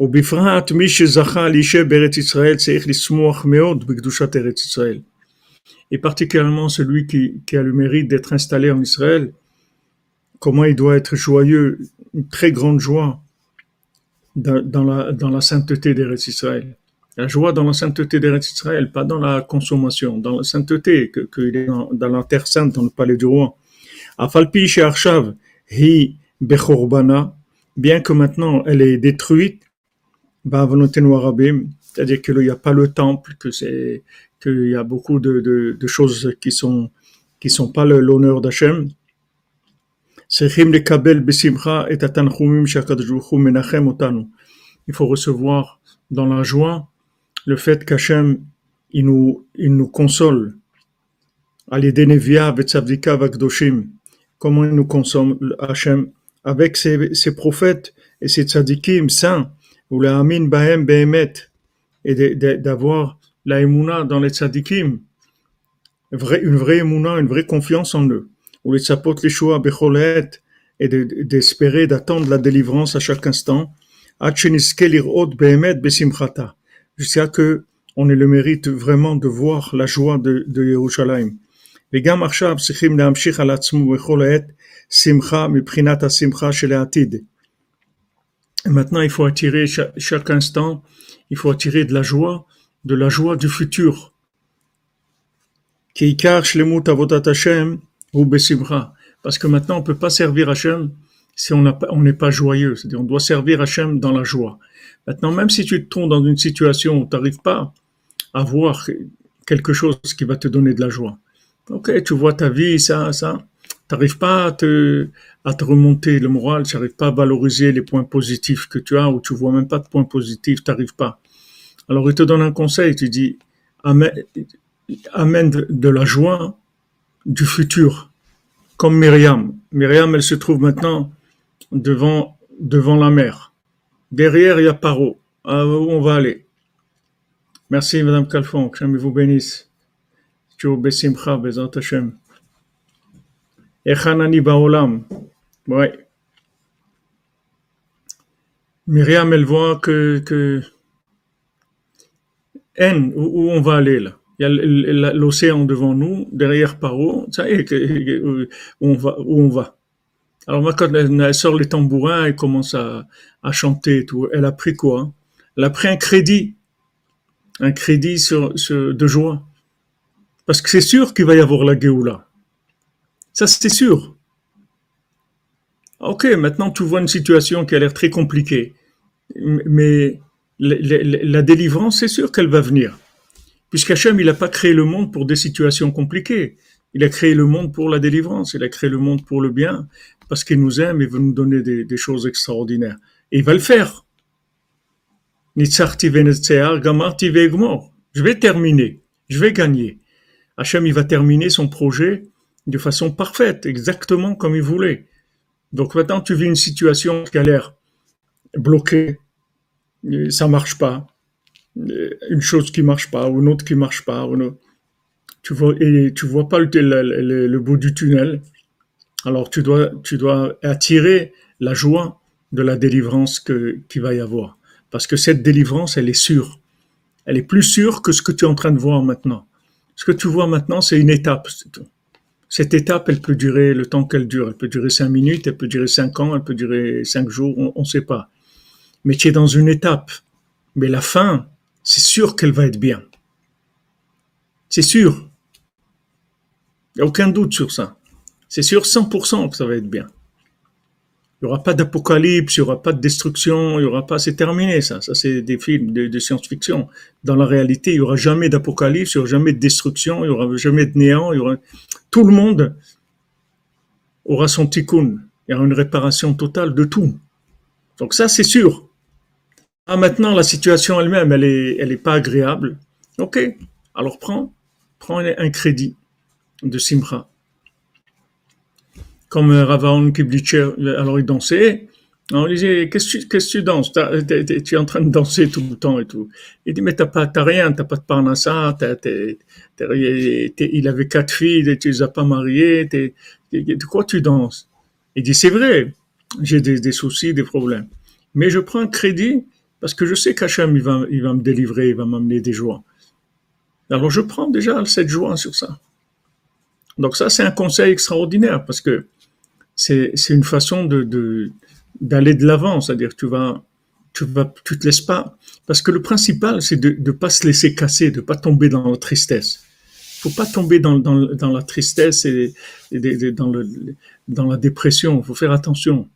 ובפרט 0.00 0.72
מי 0.72 0.88
שזכה 0.88 1.48
להישב 1.48 1.88
בארץ 1.88 2.16
ישראל 2.16 2.56
צריך 2.56 2.88
לשמוח 2.88 3.44
מאוד 3.44 3.86
בקדושת 3.86 4.36
ארץ 4.36 4.64
ישראל. 4.64 4.98
Et 5.93 5.99
particulièrement 5.99 6.69
celui 6.69 7.05
qui, 7.05 7.55
a 7.55 7.61
le 7.61 7.71
mérite 7.71 8.07
d'être 8.07 8.33
installé 8.33 8.71
en 8.71 8.81
Israël, 8.81 9.31
comment 10.39 10.65
il 10.65 10.75
doit 10.75 10.95
être 10.95 11.15
joyeux, 11.15 11.81
une 12.15 12.27
très 12.27 12.51
grande 12.51 12.79
joie 12.79 13.21
dans, 14.35 14.83
la, 14.83 15.11
dans 15.11 15.29
la 15.29 15.39
sainteté 15.39 15.93
d'Eretz 15.93 16.27
Israël. 16.27 16.77
La 17.15 17.27
joie 17.27 17.53
dans 17.53 17.63
la 17.63 17.73
sainteté 17.73 18.19
d'Eretz 18.19 18.51
Israël, 18.53 18.91
pas 18.91 19.03
dans 19.03 19.19
la 19.19 19.41
consommation, 19.41 20.17
dans 20.17 20.37
la 20.37 20.43
sainteté, 20.43 21.11
qu'il 21.31 21.55
est 21.55 21.67
dans, 21.67 21.89
la 22.09 22.23
terre 22.23 22.47
sainte, 22.47 22.73
dans 22.73 22.81
le 22.81 22.89
palais 22.89 23.15
du 23.15 23.27
roi. 23.27 23.55
Afalpi 24.17 24.67
she'arshav 24.67 25.35
hi 25.69 26.17
bechorbana, 26.41 27.35
bien 27.77 27.99
que 27.99 28.13
maintenant 28.13 28.63
elle 28.65 28.81
est 28.81 28.97
détruite, 28.97 29.61
c'est-à-dire 30.43 32.21
qu'il 32.23 32.37
n'y 32.39 32.49
a 32.49 32.55
pas 32.55 32.73
le 32.73 32.87
temple, 32.87 33.35
que 33.37 33.51
c'est 33.51 34.01
qu'il 34.43 34.69
y 34.69 34.75
a 34.75 34.83
beaucoup 34.83 35.19
de, 35.19 35.87
choses 35.87 36.35
qui 36.41 36.51
sont 36.51 36.91
qui 37.39 37.49
sont 37.49 37.71
pas 37.71 37.85
l'honneur 37.85 38.41
d'Hachem. 38.41 38.89
Il 44.87 44.93
faut 44.93 45.07
recevoir 45.07 45.79
dans 46.11 46.25
la 46.25 46.43
joie 46.43 46.87
le 47.45 47.55
fait 47.55 47.85
qu'Hachem 47.85 48.39
il 48.91 49.05
nous 49.05 49.45
il 49.55 49.75
nous 49.75 49.87
console. 49.87 50.55
Comment 54.37 54.65
il 54.65 54.71
nous 54.71 54.85
console 54.85 55.55
Hachem? 55.59 56.11
Avec 56.45 56.75
ses, 56.75 57.13
ses 57.13 57.35
prophètes 57.35 57.93
et 58.19 58.27
ses 58.27 58.43
tzadikim 58.43 59.07
saints 59.07 59.49
ou 59.89 60.01
la 60.01 60.19
amin 60.19 60.47
bahem 60.47 60.85
behemet, 60.85 61.33
et 62.03 62.35
d'avoir 62.35 63.19
la 63.44 63.60
emuna 63.60 64.04
dans 64.04 64.20
les 64.20 64.30
tzadikim, 64.30 65.00
une 66.12 66.56
vraie 66.56 66.78
emuna, 66.78 67.18
une 67.18 67.26
vraie 67.26 67.46
confiance 67.46 67.94
en 67.94 68.08
eux, 68.08 68.28
ou 68.64 68.72
les 68.72 68.80
tzapot 68.80 69.14
les 69.22 69.28
choix 69.28 69.58
becholet, 69.58 70.30
et 70.80 70.88
d'espérer, 70.88 71.86
d'attendre 71.86 72.28
la 72.28 72.38
délivrance 72.38 72.94
à 72.96 73.00
chaque 73.00 73.26
instant, 73.26 73.74
jusqu'à 76.96 77.28
que 77.28 77.64
on 78.00 78.08
ait 78.08 78.14
le 78.14 78.28
mérite 78.28 78.68
vraiment 78.68 79.16
de 79.16 79.26
voir 79.26 79.74
la 79.74 79.86
joie 79.86 80.18
de, 80.18 80.44
de 80.46 80.64
Yerushalayim. 80.64 81.36
וגם 81.92 82.22
עכשיו 82.22 82.56
צריכים 82.66 82.98
להמשיך 82.98 83.40
על 83.40 83.50
עצמו 83.50 83.92
בכל 83.92 84.22
עת 84.22 84.44
שמחה 84.90 85.48
מבחינת 85.48 86.02
השמחה 86.02 86.52
של 86.52 86.72
העתיד 86.72 87.14
maintenant, 88.66 89.00
il 89.00 89.10
faut 89.10 89.24
attirer 89.24 89.66
chaque, 89.66 90.30
instant, 90.30 90.82
il 91.30 91.36
faut 91.36 91.50
attirer 91.50 91.84
de 91.84 91.94
la 91.94 92.02
joie, 92.02 92.46
de 92.85 92.95
la 92.95 93.09
joie 93.09 93.35
du 93.35 93.49
futur. 93.49 94.13
Parce 99.23 99.37
que 99.37 99.47
maintenant, 99.47 99.77
on 99.77 99.83
peut 99.83 99.95
pas 99.95 100.09
servir 100.09 100.49
Hachem 100.49 100.91
si 101.35 101.53
on 101.53 101.63
n'est 101.63 102.13
pas 102.13 102.31
joyeux. 102.31 102.75
C'est-à-dire, 102.75 103.01
on 103.01 103.05
doit 103.05 103.19
servir 103.19 103.61
Hachem 103.61 103.99
dans 103.99 104.11
la 104.11 104.23
joie. 104.23 104.59
Maintenant, 105.07 105.31
même 105.31 105.49
si 105.49 105.65
tu 105.65 105.83
te 105.83 105.89
trouves 105.89 106.09
dans 106.09 106.23
une 106.23 106.37
situation 106.37 107.01
où 107.01 107.07
tu 107.09 107.15
n'arrives 107.15 107.39
pas 107.39 107.73
à 108.33 108.43
voir 108.43 108.89
quelque 109.45 109.73
chose 109.73 109.97
qui 110.17 110.23
va 110.23 110.35
te 110.35 110.47
donner 110.47 110.73
de 110.73 110.81
la 110.81 110.89
joie. 110.89 111.17
Ok, 111.69 112.03
tu 112.03 112.13
vois 112.13 112.33
ta 112.33 112.49
vie, 112.49 112.79
ça, 112.79 113.13
ça 113.13 113.37
n'arrives 113.91 114.17
pas 114.17 114.45
à 114.45 114.51
te, 114.51 115.07
à 115.45 115.53
te 115.53 115.63
remonter 115.63 116.19
le 116.19 116.27
moral, 116.27 116.63
tu 116.63 116.75
n'arrives 116.75 116.95
pas 116.95 117.07
à 117.07 117.11
valoriser 117.11 117.71
les 117.71 117.81
points 117.81 118.03
positifs 118.03 118.67
que 118.67 118.79
tu 118.79 118.97
as 118.97 119.09
ou 119.09 119.19
tu 119.21 119.33
vois 119.33 119.51
même 119.51 119.67
pas 119.67 119.79
de 119.79 119.87
points 119.87 120.03
positifs, 120.03 120.63
tu 120.63 120.71
n'arrives 120.71 120.95
pas. 120.95 121.19
Alors 121.89 122.09
il 122.09 122.15
te 122.15 122.23
donne 122.23 122.41
un 122.41 122.51
conseil, 122.51 122.95
tu 122.95 123.09
dis 123.09 123.37
amène, 123.83 125.49
de 125.51 125.89
la 125.89 126.05
joie 126.05 126.57
du 127.25 127.45
futur, 127.45 128.11
comme 128.77 128.97
Myriam. 128.97 129.55
Myriam, 129.71 130.13
elle 130.15 130.23
se 130.23 130.35
trouve 130.35 130.59
maintenant 130.59 131.11
devant, 131.71 132.37
devant 132.59 132.95
la 132.95 133.09
mer. 133.09 133.53
Derrière, 134.11 134.59
il 134.59 134.65
y 134.65 134.67
a 134.67 134.73
Paro. 134.73 135.19
Ah, 135.43 135.65
où 135.65 135.89
on 135.89 135.99
va 135.99 136.15
aller? 136.15 136.45
Merci, 137.69 138.03
Madame 138.03 138.27
Calfon. 138.27 138.69
Que 138.69 138.85
vous 138.85 139.11
bénisse. 139.11 139.69
Toujours 140.57 140.77
Bessimcha, 140.77 141.37
Bezat 141.37 141.71
Hashem. 141.75 142.15
Echanani 143.85 144.39
Baolam. 144.39 145.03
Ouais. 145.67 146.07
Myriam, 148.85 149.33
elle 149.33 149.45
voit 149.45 149.79
que, 149.79 150.19
que 150.19 150.61
N, 152.75 153.13
où, 153.15 153.49
on 153.51 153.61
va 153.61 153.75
aller 153.75 153.99
là 153.99 154.17
Il 154.39 154.43
y 154.43 155.05
a 155.05 155.13
l'océan 155.13 155.65
devant 155.65 155.93
nous, 155.93 156.27
derrière 156.31 156.79
Paro, 156.79 157.27
où 157.27 158.45
on 158.81 158.93
va, 158.95 159.19
où 159.19 159.41
on 159.41 159.49
va. 159.49 159.77
Alors 160.47 160.61
moi, 160.61 160.73
quand 160.73 160.93
elle, 160.93 161.33
sort 161.33 161.55
les 161.55 161.69
tambourins, 161.69 162.25
elle 162.25 162.35
commence 162.35 162.73
à, 162.73 163.07
chanter 163.51 163.99
et 163.99 164.05
tout. 164.05 164.27
Elle 164.33 164.45
a 164.45 164.51
pris 164.51 164.75
quoi 164.75 165.13
Elle 165.57 165.63
a 165.63 165.69
pris 165.69 165.87
un 165.87 165.97
crédit, 165.97 166.55
un 167.59 167.71
crédit 167.71 168.19
sur, 168.19 168.53
de 168.53 169.07
joie. 169.07 169.43
Parce 170.45 170.61
que 170.61 170.69
c'est 170.69 170.81
sûr 170.81 171.13
qu'il 171.13 171.25
va 171.25 171.35
y 171.35 171.39
avoir 171.39 171.63
la 171.63 171.79
Géoula. 171.79 172.27
Ça, 173.31 173.47
c'est 173.47 173.69
sûr. 173.69 174.17
Ok, 175.99 176.25
maintenant 176.25 176.69
tu 176.69 176.83
vois 176.83 176.99
une 176.99 177.07
situation 177.07 177.65
qui 177.65 177.75
a 177.75 177.79
l'air 177.79 177.93
très 177.93 178.09
compliquée. 178.09 178.73
Mais 179.35 180.19
la, 180.63 181.41
délivrance, 181.41 181.99
c'est 181.99 182.07
sûr 182.07 182.31
qu'elle 182.31 182.47
va 182.47 182.61
venir. 182.61 182.97
Puisqu'Hachem, 183.69 184.19
il 184.19 184.27
n'a 184.27 184.33
pas 184.33 184.49
créé 184.49 184.73
le 184.73 184.85
monde 184.85 185.11
pour 185.11 185.25
des 185.25 185.35
situations 185.35 185.91
compliquées. 185.91 186.57
Il 186.93 187.03
a 187.03 187.09
créé 187.09 187.33
le 187.33 187.45
monde 187.45 187.73
pour 187.73 187.89
la 187.89 187.99
délivrance. 187.99 188.53
Il 188.53 188.63
a 188.63 188.69
créé 188.69 188.89
le 188.89 188.97
monde 188.97 189.25
pour 189.25 189.41
le 189.41 189.49
bien. 189.49 189.87
Parce 190.29 190.43
qu'il 190.43 190.59
nous 190.59 190.79
aime 190.79 191.01
et 191.01 191.07
veut 191.07 191.19
nous 191.19 191.33
donner 191.33 191.61
des, 191.61 191.97
choses 191.97 192.27
extraordinaires. 192.27 192.97
Et 193.31 193.39
il 193.39 193.43
va 193.43 193.53
le 193.53 193.59
faire. 193.59 194.05
Je 195.57 195.63
vais 198.23 198.39
terminer. 198.39 199.01
Je 199.29 199.39
vais 199.39 199.53
gagner. 199.53 199.99
Hachem, 200.57 200.85
il 200.85 200.93
va 200.93 201.03
terminer 201.03 201.49
son 201.49 201.67
projet 201.67 202.23
de 202.67 202.77
façon 202.77 203.11
parfaite, 203.11 203.65
exactement 203.65 204.35
comme 204.35 204.55
il 204.55 204.61
voulait. 204.61 205.07
Donc 205.73 205.95
maintenant, 205.95 206.21
tu 206.21 206.35
vis 206.35 206.45
une 206.45 206.55
situation 206.55 207.23
qui 207.23 207.37
a 207.37 207.43
l'air 207.43 207.73
bloquée, 208.55 209.17
ça 210.29 210.47
marche 210.47 210.77
pas, 210.77 211.07
une 211.75 212.41
chose 212.41 212.71
qui 212.71 212.81
marche 212.81 213.09
pas, 213.09 213.29
ou 213.29 213.41
une 213.41 213.47
autre 213.47 213.65
qui 213.65 213.75
marche 213.75 214.05
pas, 214.05 214.25
ou 214.25 214.57
tu 215.41 215.53
vois 215.53 215.73
et 215.79 216.13
tu 216.13 216.25
vois 216.25 216.47
pas 216.47 216.59
le, 216.59 217.57
bout 217.59 217.77
du 217.77 217.93
tunnel. 217.93 218.41
Alors 219.25 219.49
tu 219.49 219.63
dois 219.63 219.91
tu 220.03 220.17
dois 220.17 220.57
attirer 220.63 221.33
la 221.59 221.73
joie 221.73 222.21
de 222.51 222.61
la 222.61 222.75
délivrance 222.77 223.39
que 223.39 223.79
qu'il 223.89 224.01
va 224.01 224.13
y 224.13 224.19
avoir, 224.19 224.57
parce 224.91 225.07
que 225.07 225.15
cette 225.15 225.41
délivrance, 225.41 225.97
elle 225.97 226.09
est 226.09 226.13
sûre, 226.13 226.59
elle 227.25 227.37
est 227.37 227.43
plus 227.43 227.63
sûre 227.63 228.01
que 228.01 228.11
ce 228.11 228.21
que 228.21 228.31
tu 228.31 228.45
es 228.45 228.47
en 228.47 228.55
train 228.55 228.71
de 228.71 228.79
voir 228.79 229.03
maintenant. 229.03 229.47
Ce 229.95 230.05
que 230.05 230.11
tu 230.11 230.27
vois 230.27 230.47
maintenant, 230.47 230.81
c'est 230.81 230.99
une 230.99 231.09
étape. 231.09 231.47
Cette 232.49 232.73
étape, 232.73 233.09
elle 233.09 233.21
peut 233.21 233.35
durer 233.35 233.73
le 233.73 233.85
temps 233.85 234.05
qu'elle 234.05 234.27
dure. 234.27 234.47
Elle 234.47 234.55
peut 234.55 234.67
durer 234.67 234.89
cinq 234.89 235.09
minutes, 235.09 235.47
elle 235.47 235.57
peut 235.57 235.67
durer 235.67 235.87
cinq 235.87 236.19
ans, 236.19 236.35
elle 236.35 236.43
peut 236.43 236.55
durer 236.55 237.03
cinq 237.03 237.29
jours, 237.29 237.57
on 237.57 237.79
ne 237.79 237.85
sait 237.85 238.01
pas. 238.01 238.29
Mais 239.03 239.15
tu 239.15 239.27
es 239.27 239.31
dans 239.31 239.47
une 239.47 239.67
étape. 239.67 240.11
Mais 240.75 240.87
la 240.87 241.01
fin, 241.01 241.47
c'est 241.83 242.01
sûr 242.01 242.35
qu'elle 242.35 242.51
va 242.51 242.65
être 242.65 242.79
bien. 242.79 243.03
C'est 244.69 244.81
sûr. 244.81 245.29
Il 246.95 246.99
n'y 246.99 247.01
a 247.03 247.05
aucun 247.05 247.27
doute 247.27 247.53
sur 247.53 247.71
ça. 247.71 247.95
C'est 248.49 248.61
sûr 248.61 248.83
100% 248.83 249.49
que 249.49 249.57
ça 249.57 249.65
va 249.65 249.75
être 249.75 249.89
bien. 249.89 250.07
Il 251.41 251.45
n'y 251.45 251.51
aura 251.51 251.61
pas 251.61 251.73
d'apocalypse, 251.73 252.55
il 252.55 252.61
n'y 252.61 252.67
aura 252.67 252.81
pas 252.81 252.93
de 252.93 253.01
destruction, 253.01 253.77
il 253.77 253.81
n'y 253.81 253.87
aura 253.87 254.07
pas, 254.07 254.17
c'est 254.17 254.35
terminé 254.35 254.79
ça. 254.79 255.01
Ça, 255.01 255.13
c'est 255.13 255.41
des 255.41 255.59
films 255.59 255.91
de, 255.91 256.19
science-fiction. 256.19 256.87
Dans 257.25 257.35
la 257.35 257.45
réalité, 257.45 257.91
il 257.91 257.95
n'y 257.95 257.99
aura 257.99 258.15
jamais 258.15 258.47
d'apocalypse, 258.47 259.15
il 259.15 259.17
n'y 259.17 259.19
aura 259.23 259.29
jamais 259.29 259.51
de 259.51 259.59
destruction, 259.59 260.23
il 260.23 260.29
n'y 260.29 260.33
aura 260.33 260.55
jamais 260.55 260.85
de 260.85 260.97
néant, 260.97 261.31
tout 262.11 262.23
le 262.23 262.33
monde 262.33 262.77
aura 264.23 264.47
son 264.47 264.67
tikkun. 264.67 265.17
Il 265.47 265.51
y 265.51 265.53
aura 265.55 265.65
une 265.65 265.73
réparation 265.73 266.33
totale 266.33 266.73
de 266.73 266.85
tout. 266.85 267.17
Donc 267.97 268.13
ça, 268.13 268.29
c'est 268.29 268.43
sûr. 268.43 268.87
Ah, 269.85 269.97
maintenant, 269.97 270.33
la 270.33 270.43
situation 270.43 270.99
elle-même, 270.99 271.31
elle 271.31 271.43
est, 271.43 271.77
elle 271.77 271.91
est 271.91 271.97
pas 271.97 272.13
agréable. 272.13 272.77
Ok. 273.17 273.39
Alors 273.95 274.17
prends, 274.19 274.53
prends 274.99 275.19
un 275.19 275.49
crédit 275.49 275.95
de 276.63 276.77
Simra 276.77 277.29
comme 279.33 279.51
Ravaon 279.51 280.11
Kiblitcher, 280.11 280.73
alors 280.77 281.19
il 281.19 281.25
dansait. 281.25 281.87
On 282.31 282.45
lui 282.45 282.53
disait, 282.53 282.87
qu'est-ce 282.87 283.17
que 283.25 283.37
tu, 283.39 283.63
danses? 283.63 283.91
Tu 283.91 284.75
es 284.75 284.77
en 284.77 284.85
train 284.85 285.01
de 285.01 285.09
danser 285.09 285.49
tout 285.49 285.65
le 285.67 285.75
temps 285.75 285.99
et 285.99 286.05
tout. 286.05 286.29
Il 286.67 286.75
dit, 286.75 286.83
mais 286.83 286.93
t'as 286.93 287.07
pas, 287.07 287.25
t'as 287.25 287.43
rien, 287.43 287.71
t'as 287.71 287.83
pas 287.83 287.95
de 287.95 288.03
parnassa, 288.03 288.77
il 289.79 290.87
avait 290.87 291.07
quatre 291.07 291.33
filles, 291.33 291.79
tu 291.79 291.87
les 291.89 292.03
as 292.03 292.09
pas 292.09 292.23
mariées, 292.23 292.85
de 292.85 293.85
quoi 293.85 294.03
tu 294.03 294.21
danses? 294.21 294.69
Il 295.15 295.23
dit, 295.23 295.33
c'est 295.33 295.49
vrai, 295.49 295.95
j'ai 296.43 296.61
des, 296.61 296.91
soucis, 296.91 297.33
des 297.33 297.41
problèmes. 297.41 297.87
Mais 298.35 298.51
je 298.51 298.59
prends 298.59 298.81
un 298.81 298.87
crédit 298.87 299.47
parce 299.83 299.95
que 299.95 300.05
je 300.05 300.15
sais 300.15 300.33
qu'Hachem, 300.33 300.77
il 300.77 300.81
va, 300.81 301.01
il 301.11 301.21
va 301.21 301.33
me 301.33 301.41
délivrer, 301.41 301.89
il 301.89 301.95
va 301.95 302.05
m'amener 302.05 302.39
des 302.39 302.53
joies. 302.53 302.81
Alors 303.89 304.09
je 304.09 304.21
prends 304.21 304.49
déjà 304.49 304.81
cette 304.85 305.09
joie 305.09 305.35
sur 305.35 305.53
ça. 305.55 305.77
Donc 306.97 307.17
ça, 307.17 307.29
c'est 307.29 307.43
un 307.43 307.51
conseil 307.51 307.91
extraordinaire 307.91 308.63
parce 308.63 308.79
que 308.79 309.07
c'est 309.75 310.13
une 310.29 310.45
façon 310.45 310.85
d'aller 311.99 312.33
de 312.33 312.45
l'avant, 312.45 312.79
c'est-à-dire 312.79 313.13
tu 313.13 313.25
vas 313.25 313.61
tu 314.13 314.23
vas 314.23 314.53
tu 314.63 314.79
te 314.79 314.85
laisses 314.85 315.01
pas 315.01 315.37
parce 315.67 315.81
que 315.81 315.91
le 315.91 316.01
principal 316.01 316.61
c'est 316.61 316.77
de 316.77 316.95
ne 316.97 317.11
pas 317.11 317.29
se 317.29 317.45
laisser 317.45 317.75
casser, 317.75 318.09
de 318.09 318.21
pas 318.21 318.37
tomber 318.37 318.69
dans 318.69 318.89
la 318.89 318.95
tristesse. 318.95 319.65
Faut 320.21 320.29
pas 320.29 320.45
tomber 320.45 320.79
dans, 320.79 320.97
dans, 320.97 321.51
la 321.51 321.61
tristesse 321.61 322.23
et, 322.23 322.53
dans 323.33 323.49
le 323.49 323.67
dans 324.29 324.45
la 324.45 324.55
dépression. 324.55 325.19
Il 325.19 325.25
faut 325.25 325.35
faire 325.35 325.51
attention. 325.51 326.07